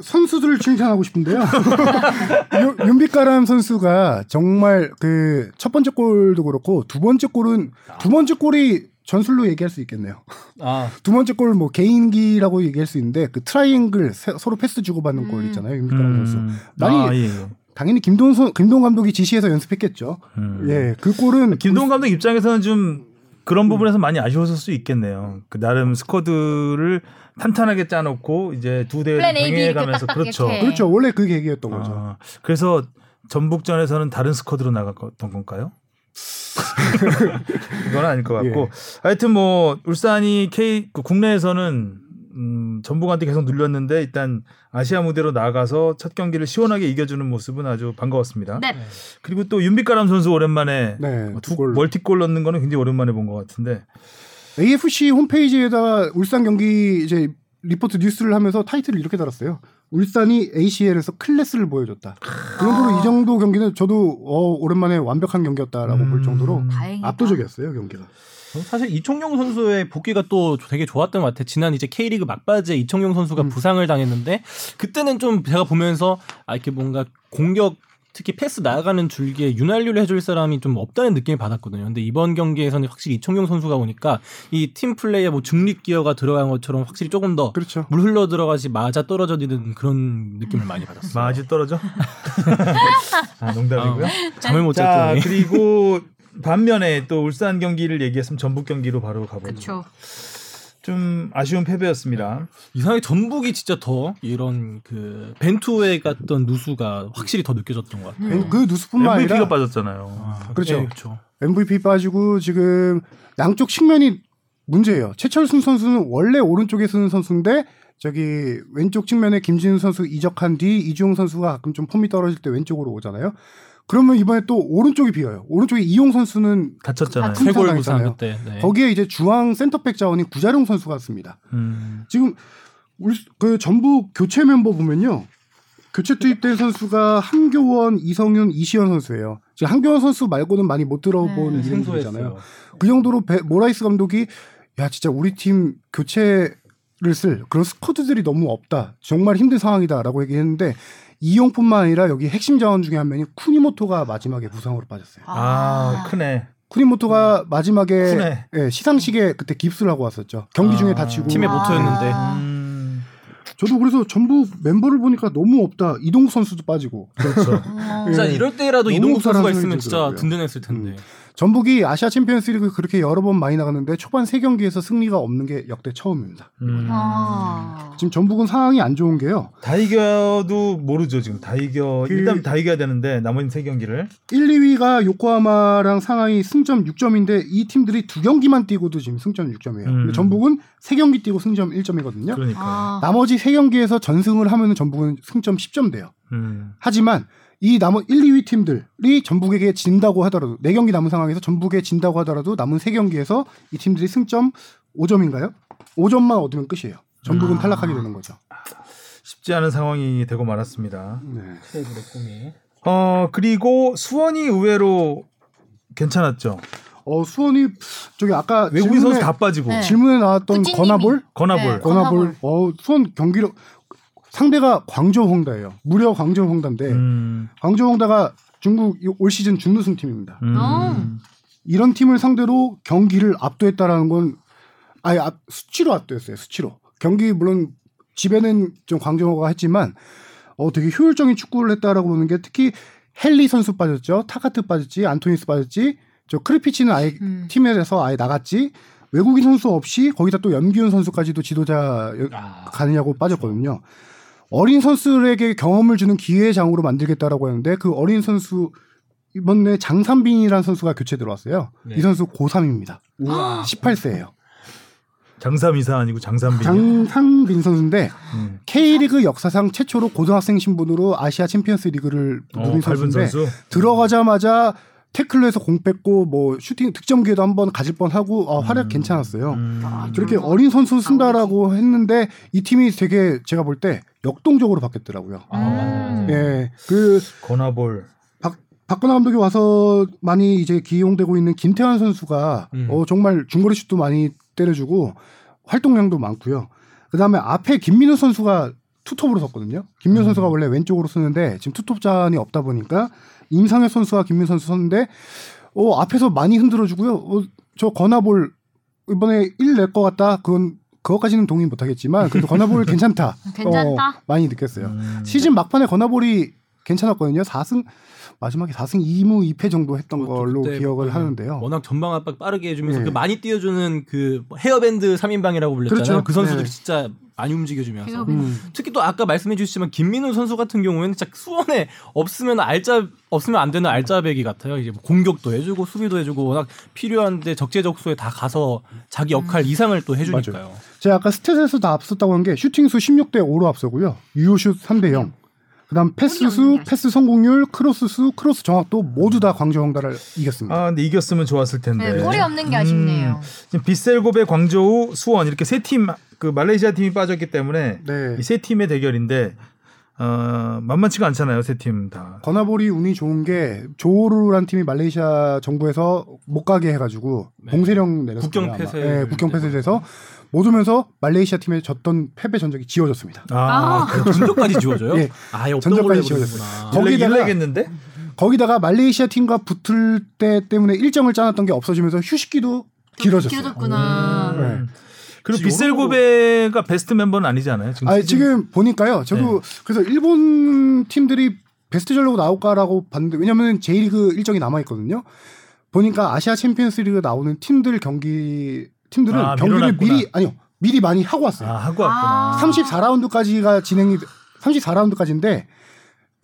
[0.00, 1.40] 선수들을 칭찬하고 싶은데요.
[2.60, 8.86] 윤- 윤빛가람 선수가 정말 그 첫 번째 골도 그렇고 두 번째 골은 두 번째 골이
[9.04, 10.22] 전술로 얘기할 수 있겠네요.
[10.60, 15.44] 아, 두 번째 골뭐 개인기라고 얘기할 수 있는데 그 트라이앵글 세- 서로 패스 주고받는 골
[15.46, 15.74] 있잖아요.
[15.76, 16.36] 윤빛가람 선수.
[16.76, 17.46] 많이 아, 예, 예.
[17.74, 20.18] 당연히 김도훈 선 김도훈 감독이 지시해서 연습했겠죠.
[20.38, 20.66] 음.
[20.68, 23.06] 예, 그 골은 김도훈 감독 입장에서는 좀
[23.44, 25.40] 그런 부분에서 많이 아쉬웠을 수 있겠네요.
[25.48, 27.00] 그 나름 스쿼드를
[27.38, 30.46] 탄탄하게 짜놓고 이제 두 대를 플랜 A, B 이렇게 병행해가면서 그렇죠.
[30.46, 30.60] 이렇게.
[30.60, 30.90] 그렇죠.
[30.90, 31.92] 원래 그 계기였던 거죠.
[31.94, 32.82] 아, 그래서
[33.28, 35.72] 전북전에서는 다른 스쿼드로 나갔던 건가요?
[37.84, 38.68] 그건 아닐 것 같고 예.
[39.02, 42.01] 하여튼 뭐 울산이 K 그 국내에서는
[42.34, 48.60] 음, 전북한테 계속 눌렸는데 일단 아시아 무대로 나가서 첫 경기를 시원하게 이겨주는 모습은 아주 반가웠습니다.
[48.60, 48.74] 네.
[49.22, 51.72] 그리고 또 윤빛가람 선수 오랜만에 네, 두 골.
[51.74, 53.84] 멀티골 넣는 거는 굉장히 오랜만에 본 것 같은데
[54.58, 57.28] AFC 홈페이지에다가 울산 경기 이제
[57.62, 59.60] 리포트 뉴스를 하면서 타이틀을 이렇게 달았어요.
[59.90, 62.16] 울산이 ACL에서 클래스를 보여줬다.
[62.20, 66.22] 그 정도로 이 정도 경기는 저도 어, 오랜만에 완벽한 경기였다라고 볼 음.
[66.22, 67.06] 정도로 다행이다.
[67.08, 68.04] 압도적이었어요 경기가.
[68.60, 71.44] 사실 이청용 선수의 복귀가 또 되게 좋았던 것 같아요.
[71.44, 73.48] 지난 이제 K리그 막바지에 이청용 선수가 음.
[73.48, 74.42] 부상을 당했는데
[74.76, 77.76] 그때는 좀 제가 보면서 아 이렇게 뭔가 공격
[78.14, 81.84] 특히 패스 나가는 줄기에 윤활유를 해줄 사람이 좀 없다는 느낌을 받았거든요.
[81.84, 86.82] 근데 이번 경기에서는 확실히 이청용 선수가 오니까 이 팀 플레이에 뭐 중립 기어가 들어간 것처럼
[86.82, 87.86] 확실히 조금 더물 그렇죠.
[87.90, 91.24] 흘러 들어가지 맞아 떨어져지는 그런 느낌을 많이 받았어요.
[91.24, 91.78] 마지 떨어져?
[93.40, 94.06] 아, 농담이고요.
[94.40, 95.20] 잠을 못자 잤더니.
[95.22, 96.00] 그리고
[96.42, 99.84] 반면에 또 울산 경기를 얘기했으면 전북 경기로 바로 가보죠.
[100.82, 102.48] 좀 아쉬운 패배였습니다.
[102.74, 108.40] 이상하게 전북이 진짜 더 이런 그 벤투에 갔던 누수가 확실히 더 느껴졌던 것 같아요.
[108.40, 108.50] 음.
[108.50, 110.36] 그 누수뿐만 MVP가 아니라 빠졌잖아요.
[110.54, 110.80] 그렇죠.
[110.80, 111.18] 네, 그렇죠.
[111.40, 113.00] MVP 빠지고 지금
[113.38, 114.20] 양쪽 측면이
[114.66, 115.12] 문제예요.
[115.16, 117.64] 최철순 선수는 원래 오른쪽에 쓰는 선수인데
[117.98, 122.90] 저기 왼쪽 측면에 김진우 선수 이적한 뒤 이주용 선수가 가끔 좀 폼이 떨어질 때 왼쪽으로
[122.92, 123.32] 오잖아요.
[123.86, 125.44] 그러면 이번에 또 오른쪽이 비어요.
[125.48, 127.32] 오른쪽에 이용 선수는 다쳤잖아요.
[127.34, 127.76] 당했잖아요.
[127.76, 128.38] 부상 그때.
[128.44, 128.58] 네.
[128.60, 131.38] 거기에 이제 중앙 센터백 자원이 구자룡 선수가 있습니다.
[131.52, 132.04] 음.
[132.08, 132.34] 지금
[132.98, 135.26] 우리 그 전북 교체 멤버 보면요.
[135.94, 139.40] 교체 투입된 선수가 한교원, 이성윤, 이시헌 선수예요.
[139.54, 142.36] 지금 한교원 선수 말고는 많이 못 들어본 네, 이름이잖아요.
[142.78, 144.26] 그 정도로 베- 모라이스 감독이
[144.78, 146.54] 야 진짜 우리 팀 교체를
[147.14, 148.94] 쓸 그런 squad들이 너무 없다.
[149.00, 150.74] 정말 힘든 상황이다라고 얘기했는데
[151.22, 155.24] 이용뿐만 아니라 여기 핵심 자원 중에 한 명이 쿠니모토가 마지막에 부상으로 빠졌어요.
[155.28, 156.48] 아, 크네.
[156.66, 158.46] 쿠니모토가 마지막에 크네.
[158.56, 160.48] 예, 시상식에 그때 깁스를 하고 왔었죠.
[160.52, 160.94] 경기 중에 아.
[160.96, 161.52] 다치고 팀의 아.
[161.52, 162.12] 모토였는데.
[162.40, 163.04] 음.
[163.56, 165.94] 저도 그래서 전북 멤버를 보니까 너무 없다.
[166.00, 167.08] 이동 선수도 빠지고.
[167.14, 167.54] 그렇죠.
[167.54, 168.04] 어.
[168.06, 168.32] 진짜 예.
[168.32, 170.12] 이럴 때라도 이동국 선수가 있으면 진짜.
[170.16, 170.96] 든든했을 텐데.
[171.42, 175.90] 전북이 아시아 챔피언스리그 그렇게 여러 번 많이 나갔는데 초반 세 경기에서 승리가 없는 게 역대
[175.92, 176.52] 처음입니다.
[176.62, 176.86] 음.
[176.88, 177.94] 아.
[177.98, 179.50] 지금 전북은 상황이 안 좋은 게요.
[179.60, 184.46] 다 이겨도 모르죠 지금 다 이겨 그- 일단 다 이겨야 되는데 나머지 세 경기를 1,
[184.46, 189.86] 2위가 요코하마랑 상하이 승점 6점인데 이 팀들이 두 경기만 뛰고도 지금 승점 6점이에요.
[189.88, 189.96] 음.
[189.96, 192.36] 근데 전북은 세 경기 뛰고 승점 1점이거든요.
[192.36, 193.00] 그러니까 아.
[193.02, 196.12] 나머지 세 경기에서 전승을 하면 전북은 승점 10점 돼요.
[196.30, 196.74] 음.
[196.78, 197.26] 하지만
[197.64, 202.56] 이 남은 1, 2위 팀들이 전북에게 진다고 하더라도 네 경기 남은 상황에서 전북에 진다고 하더라도
[202.56, 204.50] 남은 세 경기에서 이 팀들이 승점
[204.98, 205.54] 5점인가요?
[205.96, 206.98] 5점만 얻으면 끝이에요.
[207.24, 207.60] 전북은 아.
[207.60, 208.34] 탈락하게 되는 거죠.
[209.22, 211.20] 쉽지 않은 상황이 되고 말았습니다.
[211.22, 211.40] 네.
[211.70, 212.52] 최고의 꿈이.
[212.84, 215.22] 어 그리고 수원이 의외로
[215.94, 216.58] 괜찮았죠.
[217.04, 217.68] 어 수원이
[218.16, 219.82] 저기 아까 외국인 질문에, 선수 다 빠지고 네.
[219.82, 220.76] 질문에 나왔던 꾸찌님이.
[220.76, 221.78] 건아볼 건아볼 네.
[221.78, 222.36] 건아볼 건아볼.
[222.42, 223.54] 어 수원 경기력
[224.36, 225.74] 상대가 광저우 홍다예요.
[225.82, 227.48] 무려 광저우 홍다인데 음.
[227.60, 230.38] 광저우 홍다가 중국 이- 올 시즌 준우승 팀입니다.
[230.42, 230.56] 음.
[230.58, 230.96] 어.
[231.64, 234.36] 이런 팀을 상대로 경기를 압도했다라는 건
[235.02, 236.36] 아예 압- 수치로 압도했어요.
[236.36, 237.72] 수치로 경기 물론
[238.14, 239.94] 집에는 좀 광저우가 했지만
[240.56, 242.72] 어 되게 효율적인 축구를 했다라고 보는 게 특히
[243.22, 244.24] 헨리 선수 빠졌죠.
[244.26, 245.06] 타카트 빠졌지.
[245.06, 245.98] 안토니스 빠졌지.
[246.26, 247.46] 저 크리피치는 아예 음.
[247.50, 248.72] 팀에서 아예 나갔지.
[249.12, 253.82] 외국인 선수 없이 거기다 또 염기훈 선수까지도 지도자 여- 아, 가느냐고 빠졌거든요.
[254.52, 258.70] 어린 선수들에게 경험을 주는 기회의 장으로 만들겠다라고 했는데 그 어린 선수
[259.34, 261.70] 이번에 장삼빈이라는 선수가 교체 들어왔어요.
[261.84, 261.94] 네.
[261.96, 262.98] 이 선수 고3입니다.
[263.18, 263.62] 우와.
[263.66, 264.28] 18세예요.
[265.38, 266.62] 장삼이사 아니고 장삼빈.
[266.62, 268.60] 장상빈 선수인데 음.
[268.66, 273.48] K리그 역사상 최초로 고등학생 신분으로 아시아 챔피언스 리그를 어, 누린 밟은 선수인데 선수.
[273.70, 274.74] 들어가자마자
[275.12, 278.88] 태클로 해서 공 뺏고 뭐 슈팅 득점 기회도 한번 가질 뻔하고 어, 활약 음.
[278.88, 279.52] 괜찮았어요.
[279.52, 279.82] 음.
[280.14, 280.42] 저렇게 음.
[280.44, 285.42] 어린 선수 쓴다라고 했는데 이 팀이 되게 제가 볼 때 역동적으로 바뀌었더라고요.
[285.50, 285.58] 아.
[285.58, 286.26] 음.
[286.30, 288.06] 예, 그 건아볼.
[288.40, 288.56] 박,
[288.86, 292.88] 박건아 감독이 와서 많이 이제 기용되고 있는 김태환 선수가 음.
[292.90, 295.14] 어, 정말 중거리 슛도 많이 때려주고
[295.64, 296.68] 활동량도 많고요.
[297.10, 298.72] 그 다음에 앞에 김민우 선수가
[299.04, 299.84] 투톱으로 섰거든요.
[300.00, 300.24] 김민우 음.
[300.26, 303.10] 선수가 원래 왼쪽으로 쓰는데 지금 투톱 잔이 없다 보니까
[303.50, 305.08] 임상혁 선수와 김민우 선수 섰는데
[305.74, 307.14] 어, 앞에서 많이 흔들어주고요.
[307.14, 307.42] 어,
[307.76, 308.52] 저 건아볼
[309.10, 310.36] 이번에 1낼것 같다.
[310.42, 313.36] 그건 그것까지는 동의 못하겠지만 그래도 건아볼 괜찮다.
[313.56, 314.08] 괜찮다.
[314.08, 314.86] 어, 많이 느꼈어요.
[314.86, 315.22] 음.
[315.24, 316.52] 시즌 막판에 건아볼이
[316.84, 317.42] 괜찮았거든요.
[317.42, 317.84] 4승
[318.42, 321.60] 마지막에 4승 2무 2패 정도 했던 걸로 기억을 그 하는데요.
[321.62, 323.04] 워낙 전방 압박 빠르게 해주면서 네.
[323.04, 326.04] 그 많이 띄워주는 그 헤어밴드 3인방이라고 불렸잖아요.
[326.04, 326.24] 그렇죠.
[326.24, 326.70] 그 선수들이 네.
[326.70, 328.24] 진짜 많이 움직여주면서.
[328.24, 328.60] 음.
[328.72, 333.70] 특히 또 아까 말씀해 주셨지만 김민우 선수 같은 경우에는 진짜 수원에 없으면 알짜 없으면 안
[333.70, 334.76] 되는 알짜배기 같아요.
[334.76, 340.16] 이제 뭐 공격도 해주고 수비도 해주고 워낙 필요한데 적재적소에 다 가서 자기 역할 이상을 또
[340.16, 340.72] 해주니까요.
[340.98, 344.16] 제가 아까 stat에서 다 앞섰다고 한 게 슈팅 수 16대 5로 앞서고요.
[344.34, 345.32] 유효슛 3대 0.
[345.92, 350.74] 그다음 패스 수, 패스 성공률, 크로스 수, 크로스 정확도 모두 다 광저우 헝다를 이겼습니다.
[350.74, 352.14] 아, 근데 이겼으면 좋았을 텐데.
[352.14, 353.40] 네, 골이 없는 게 아쉽네요.
[353.68, 356.06] 지금 빗셀고베, 광저우, 수원 이렇게 세 팀
[356.38, 358.36] 그 말레이시아 팀이 빠졌기 때문에 네.
[358.40, 359.54] 이세 팀의 대결인데
[360.18, 362.38] 어, 만만치가 않잖아요, 세 팀 다.
[362.42, 367.70] 건아볼이 운이 좋은 게 조르란 팀이 말레이시아 정부에서 못 가게 해가지고 네.
[367.70, 368.50] 봉쇄령 내렸어요.
[368.50, 368.76] 국경.
[368.76, 368.98] 폐쇄.
[368.98, 370.02] 네, 국경 폐쇄돼서
[370.52, 373.46] 못 오면서 말레이시아 팀에 졌던 패배 전적이 지워졌습니다.
[373.50, 375.16] 아, 전적까지 지워져요?
[375.18, 375.30] 예.
[375.52, 376.90] 아예 없던 전적까지 지워졌어요.
[376.90, 377.88] 거기다가- 일레겠는데?
[378.36, 382.84] 거기다가 말레이시아 팀과 붙을 때 때문에 일정을 짜놨던 게 없어지면서 휴식기도
[383.16, 383.48] 길어졌어요.
[383.58, 384.54] 길어졌구나.
[384.58, 384.62] 네.
[385.42, 387.94] 그리고 혹시 빗셀고베가 베스트 멤버는 아니잖아요.
[387.94, 389.24] 지금 아 시즌- 지금 보니까요.
[389.24, 391.56] 저도 그래서 일본 팀들이
[391.90, 395.24] 베스트 전력으로 나올까라고 봤는데 왜냐면 J리그 일정이 남아 있거든요.
[395.90, 400.12] 보니까 아시아 챔피언스 리그 나오는 팀들 경기 팀들은 아, 경기를 밀어놨구나.
[400.14, 401.70] 미리 아니요 미리 많이 하고 왔어요.
[401.70, 402.54] 아, 하고 왔구나.
[402.54, 402.60] 아.
[402.60, 404.18] 34라운드까지가 진행이
[404.60, 405.66] 34라운드까지인데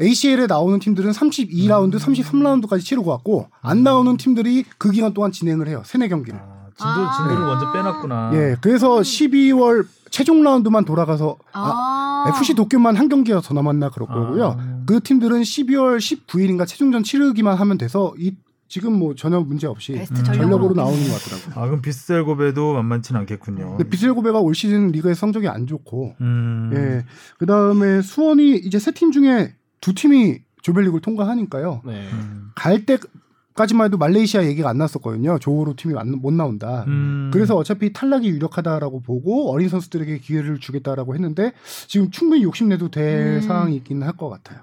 [0.00, 1.98] ACL에 나오는 팀들은 32라운드, 음.
[1.98, 5.82] 33라운드까지 치르고 왔고 안 나오는 팀들이 그 기간 동안 진행을 해요.
[5.84, 6.38] 세네 경기를.
[6.38, 7.16] 아, 진도 아.
[7.16, 8.30] 진도를 먼저 빼놨구나.
[8.34, 12.28] 예, 그래서 12월 최종 라운드만 돌아가서 아, 아.
[12.28, 14.14] FC 도쿄만 한 경기가 더 남았나 그럴 아.
[14.14, 14.60] 거고요.
[14.86, 18.34] 그 팀들은 12월 19일인가 최종전 치르기만 하면 돼서 이
[18.68, 20.04] 지금 뭐 전혀 문제 없이 음.
[20.04, 21.62] 전력으로, 전력으로 나오는 것 같더라고요.
[21.62, 23.76] 아, 그럼 빗셀고베도 만만치는 않겠군요.
[23.76, 26.70] 근데 비셀 고베가 올 시즌 리그에서 성적이 안 좋고, 음.
[26.74, 27.04] 예,
[27.38, 31.82] 그 다음에 수원이 이제 세 팀 중에 두 팀이 조별리그를 통과하니까요.
[31.86, 32.08] 네.
[32.12, 32.50] 음.
[32.56, 35.38] 갈 때까지만 해도 말레이시아 얘기가 안 났었거든요.
[35.38, 36.84] 조호로 팀이 안- 못 나온다.
[36.88, 37.30] 음.
[37.32, 41.52] 그래서 어차피 탈락이 유력하다라고 보고 어린 선수들에게 기회를 주겠다라고 했는데
[41.86, 43.40] 지금 충분히 욕심내도 될 음.
[43.40, 44.60] 상황이 있긴 할 것 같아요.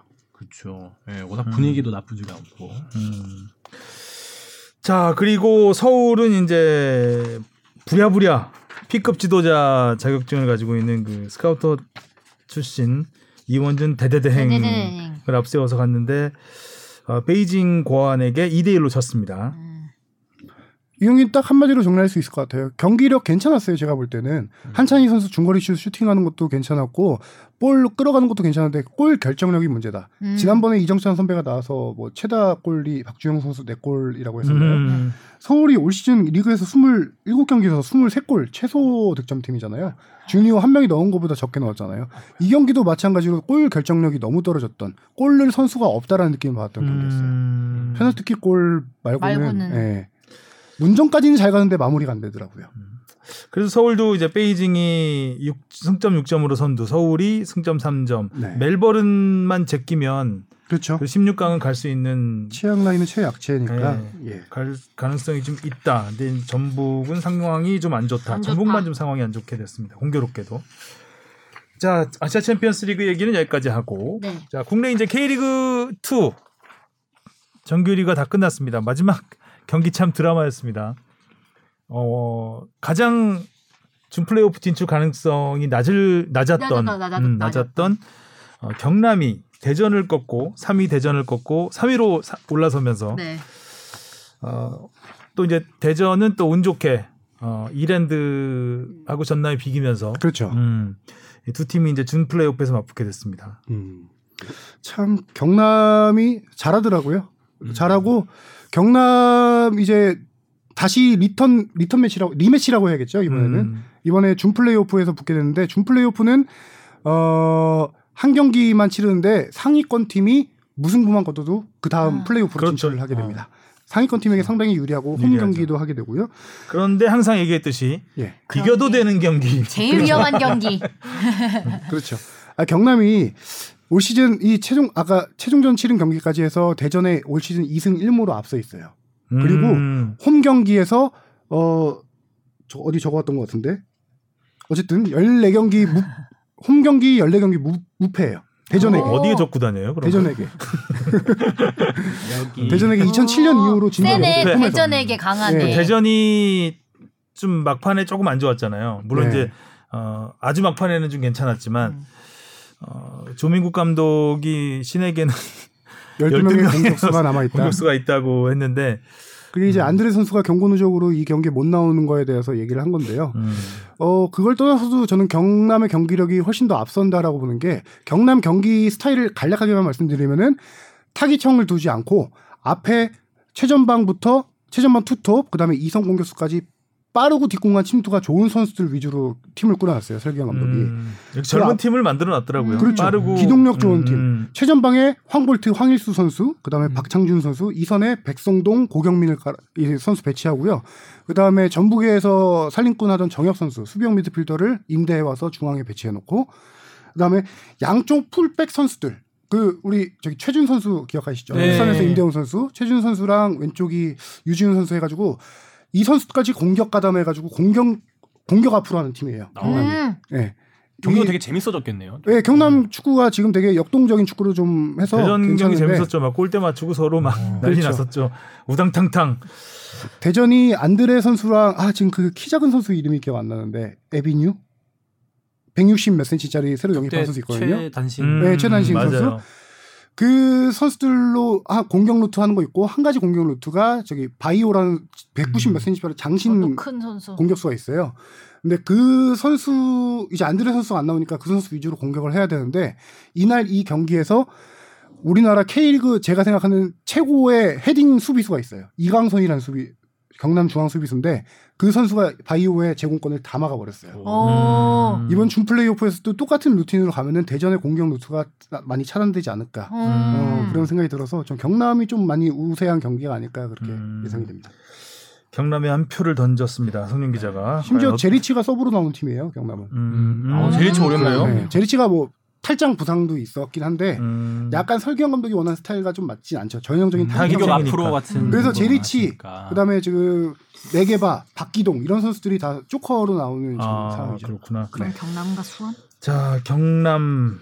[0.50, 0.96] 그렇죠.
[1.10, 2.72] 예, 워낙 분위기도 나쁘지가 않고.
[2.96, 3.48] 음.
[4.82, 7.40] 자, 그리고 서울은 이제
[7.86, 8.52] 부랴부랴
[8.88, 11.78] P급 지도자 자격증을 가지고 있는 그 스카우터
[12.48, 13.06] 출신
[13.48, 15.24] 이원준 대대대행을.
[15.28, 16.32] 앞세워서 갔는데
[17.08, 19.54] 어, 베이징 고안에게 2대 1로 졌습니다.
[19.56, 19.75] 음.
[21.02, 22.72] 이 경기 딱 한마디로 정리할 수 있을 것 같아요.
[22.78, 23.76] 경기력 괜찮았어요.
[23.76, 27.20] 제가 볼 때는 한찬희 선수 중거리 슛 슈팅하는 것도 괜찮았고
[27.60, 30.10] 볼 끌어가는 것도 괜찮은데 골 결정력이 문제다.
[30.22, 30.36] 음.
[30.38, 34.74] 지난번에 이정찬 선배가 나와서 뭐 최다 골이 박주영 선수 4골이라고 했었나요?
[34.74, 35.14] 음.
[35.40, 39.94] 서울이 올 시즌 리그에서 27경기에서 23골 최소 득점팀이잖아요.
[40.28, 42.08] 주니어 한 명이 넣은 것보다 적게 넣었잖아요.
[42.40, 47.22] 이 경기도 마찬가지로 골 결정력이 너무 떨어졌던 골을 선수가 없다라는 느낌을 받았던 경기였어요.
[47.22, 47.94] 음.
[47.98, 49.76] 페널티킥 골 말고는, 말고는.
[49.76, 50.08] 예.
[50.80, 52.66] 문전까지는 잘 가는데 마무리가 안 되더라고요.
[53.50, 58.56] 그래서 서울도 이제 베이징이 6, 승점 6점으로 선두, 서울이 승점 3점, 네.
[58.58, 60.98] 멜버른만 제끼면 그렇죠.
[61.00, 63.96] 그 16강은 갈 수 있는 취약 라인은 최약체니까.
[63.96, 64.12] 네.
[64.26, 64.44] 예.
[64.50, 66.08] 갈 가능성이 좀 있다.
[66.10, 68.36] 근데 전북은 상황이 좀 안 좋다.
[68.36, 68.56] 안 좋다.
[68.56, 69.96] 전북만 좀 상황이 안 좋게 됐습니다.
[69.96, 70.62] 공교롭게도.
[71.80, 74.38] 자, 아시아 챔피언스 리그 얘기는 여기까지 하고 네.
[74.52, 76.32] 자, 국내 이제 K리그 2
[77.66, 78.82] 정규리그가 다 끝났습니다.
[78.82, 79.22] 마지막
[79.68, 80.96] 경기 참 드라마였습니다.
[81.88, 83.44] 어, 가장
[84.10, 87.98] 준 플레이오프 진출 가능성이 낮을 낮았던 낮았다, 낮았다, 음, 낮았던
[88.62, 93.38] 어, 경남이 대전을 꺾고 3위 대전을 꺾고 3위로 사- 올라서면서 네.
[94.42, 94.90] 어,
[95.36, 97.06] 또 이제 대전은 또 운 좋게
[97.42, 100.50] 어, 이랜드하고 전남이 비기면서 그렇죠.
[100.54, 100.96] 음,
[101.48, 103.62] 이두 팀이 이제 준 플레이오프에서 맞붙게 됐습니다.
[103.70, 104.08] 음.
[104.82, 107.28] 참 경남이 잘하더라고요.
[107.64, 107.74] 음.
[107.74, 108.28] 잘하고
[108.72, 109.02] 경남
[109.80, 110.20] 이제
[110.76, 116.46] 다시 리턴 리턴 매치라고 rematch라고 해야겠죠 이번에는 음, 이번에 준 플레이오프에서 붙게 됐는데 준 플레이오프는
[117.04, 122.24] 어한 경기만 치르는데 상위권 팀이 무승부만 거둬도 그 다음 아.
[122.24, 122.76] 플레이오프로 그렇죠.
[122.76, 123.50] 진출을 하게 됩니다.
[123.86, 125.46] 상위권 팀에게 상당히 유리하고 홈 유리하죠.
[125.46, 126.28] 경기도 하게 되고요.
[126.68, 129.64] 그런데 항상 얘기했듯이 예, 이겨도 되는 경기.
[129.64, 130.80] 제일 위험한 경기.
[131.90, 132.18] 그렇죠.
[132.58, 133.34] 아, 경남이
[133.90, 138.58] 올 시즌 이 최종 아까 최종전 치른 경기까지 해서 대전에 올 시즌 2승 1무로 앞서
[138.58, 138.94] 있어요.
[139.30, 141.12] 그리고 음, 홈 경기에서
[141.50, 142.06] 어
[142.68, 143.80] 저 어디 적어왔던 것 같은데
[144.70, 146.02] 어쨌든 14경기 무,
[146.68, 148.42] 홈 경기 14경기 무, 무패예요.
[148.70, 149.12] 대전에게 어.
[149.12, 149.94] 어디에 적고 다녀요?
[149.94, 150.48] 그럼 대전에게
[152.40, 154.58] 여기 대전에게 2007년 어, 이후로 진출을 세네.
[154.60, 155.58] 대전에게 강하네.
[155.58, 155.76] 네.
[155.76, 156.80] 대전이
[157.36, 159.04] 좀 막판에 조금 안 좋았잖아요.
[159.06, 159.30] 물론 네.
[159.30, 159.52] 이제
[159.92, 162.02] 어, 아주 막판에는 좀 괜찮았지만 음.
[162.82, 165.32] 어, 조민국 감독이 신에게는
[166.20, 167.54] 12명의 12명의 공격수가 남아 있다.
[167.54, 169.00] 공격수가 있다고 했는데
[169.52, 173.32] 그게 이제 안드레 선수가 경고 누적으로 이 경기에 못 나오는 거에 대해서 얘기를 한 건데요.
[173.36, 173.54] 음,
[174.00, 179.86] 어, 그걸 떠나서도 저는 경남의 경기력이 훨씬 더 앞선다라고 보는 게 경남 경기 스타일을 간략하게만
[179.86, 180.58] 말씀드리면은
[181.14, 182.32] 타기청을 두지 않고
[182.64, 183.12] 앞에
[183.54, 186.64] 최전방부터 최전방 투톱 그 다음에 이성 공격수까지
[187.16, 190.72] 빠르고 뒷공간 침투가 좋은 선수들 위주로 팀을 꾸려놨어요 설경 감독이.
[190.74, 192.78] 음, 이렇게 젊은 앞- 팀을 만들어 놨더라고요.
[192.78, 193.02] 그렇죠.
[193.02, 194.14] 빠르고 기동력 좋은 음, 팀.
[194.16, 194.50] 음.
[194.52, 199.38] 최전방에 황볼트, 황일수 선수, 그다음에 박창준 선수, 이선에 백성동, 고경민을
[199.78, 200.82] 이 선수 배치하고요.
[201.26, 206.50] 그다음에 전북에서 살림꾼 하던 정혁 선수, 수비형 미드필더를 임대해 와서 중앙에 배치해 놓고
[207.14, 207.44] 그다음에
[207.82, 211.54] 양쪽 풀백 선수들 그 우리 저기 최준 선수 기억하시죠?
[211.56, 211.72] 네.
[211.72, 214.16] 울산에서 임대훈 선수, 최준 선수랑 왼쪽이
[214.48, 215.38] 유지훈 선수 해가지고
[215.96, 217.98] 이 선수까지 공격 가담해가지고 공격
[218.48, 219.50] 공격 앞으로 하는 팀이에요.
[219.60, 219.88] 경남이.
[219.90, 220.16] 음.
[220.34, 220.56] 예.
[221.02, 222.20] 경기가 이- 되게 재밌어졌겠네요.
[222.30, 226.20] 예, 경남 축구가 지금 되게 역동적인 축구를 좀 해서 대전 경기 괜찮은데 재밌었죠.
[226.20, 227.88] 막 골대 맞추고 서로 막 난리 그렇죠.
[227.90, 228.32] 났었죠.
[228.68, 229.40] 우당탕탕.
[230.20, 234.54] 대전이 안드레 선수랑 아 지금 그 키 작은 선수 이름이 기억 안 나는데 에비뉴
[235.76, 237.78] 160 몇 센치짜리 새로 영입한 선수 있거든요.
[237.78, 239.12] 최단신 음, 네, 최단신 맞아요.
[239.12, 239.46] 선수.
[240.16, 245.00] 그 선수들로 아 공격 루트 하는 거 있고 한 가지 공격 루트가 저기 바이오라는
[245.34, 246.62] 190몇 센치짜리 장신.
[247.36, 248.14] 공격수가 있어요.
[248.62, 252.96] 근데 그 선수 이제 안드레 선수가 안 나오니까 그 선수 위주로 공격을 해야 되는데
[253.34, 254.48] 이날 이 경기에서
[255.22, 258.88] 우리나라 K리그 제가 생각하는 최고의 헤딩 수비수가 있어요.
[258.98, 259.92] 이강선이라는 수비
[260.40, 261.46] 경남 중앙 수비수인데
[261.78, 264.24] 그 선수가 바이오의 제공권을 다 막아 버렸어요.
[264.26, 265.20] 어.
[265.20, 265.30] 음.
[265.30, 268.46] 이번 준 플레이오프에서도 똑같은 루틴으로 가면은 대전의 공격 루트가
[268.86, 269.90] 많이 차단되지 않을까.
[269.92, 269.96] 음.
[269.98, 274.22] 어, 그런 생각이 들어서 좀 경남이 좀 많이 우세한 경기가 아닐까 그렇게 음.
[274.26, 274.70] 예상이 됩니다.
[275.52, 277.08] 경남에 한 표를 던졌습니다.
[277.08, 277.82] 성윤 기자가.
[277.82, 279.88] 심지어 과연 제리치가 서브로 나온 팀이에요 경남은.
[279.92, 280.54] 음, 음.
[280.54, 281.46] 어, 제리치 오렸나요?
[281.46, 282.30] 네, 제리치가 뭐
[282.66, 284.72] 탈장 부상도 있었긴 한데 음.
[284.74, 286.82] 약간 설경 감독이 원하는 스타일과 좀 맞진 않죠.
[286.82, 287.70] 전형적인 음, 타격.
[287.70, 289.38] 앞으로 같은 그래서 제리치.
[289.70, 290.56] 그다음에 지금
[290.92, 294.48] 네게바, 박기동 이런 선수들이 다 조커로 나오는 아, 상황이죠.
[294.48, 294.88] 그렇구나.
[294.90, 295.94] 그럼 경남과 수원?
[296.20, 297.60] 자, 경남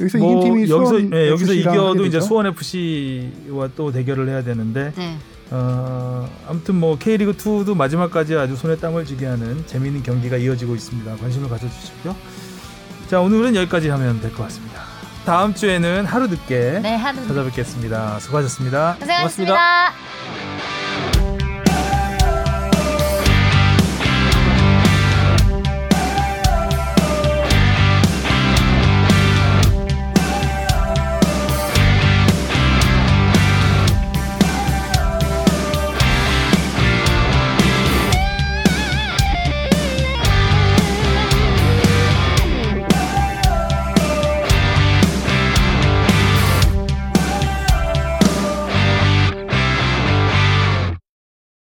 [0.00, 2.20] 여기서 뭐 이긴 팀이 여기서 수원 예, 여기서 이겨도 이제.
[2.20, 5.16] 수원 FC와 또 대결을 해야 되는데 네.
[5.52, 11.16] 어, 아무튼 뭐 K리그 2도 마지막까지 아주 손에 땀을 쥐게 하는 재미있는 경기가 이어지고 있습니다.
[11.18, 12.16] 관심을 가져주십시오.
[13.08, 14.82] 자, 오늘은 여기까지 하면 될 것 같습니다.
[15.24, 17.26] 다음 주에는 하루 늦게 네, 하는.
[17.26, 18.18] 찾아뵙겠습니다.
[18.20, 18.96] 수고하셨습니다.
[18.98, 19.92] 고생하셨습니다.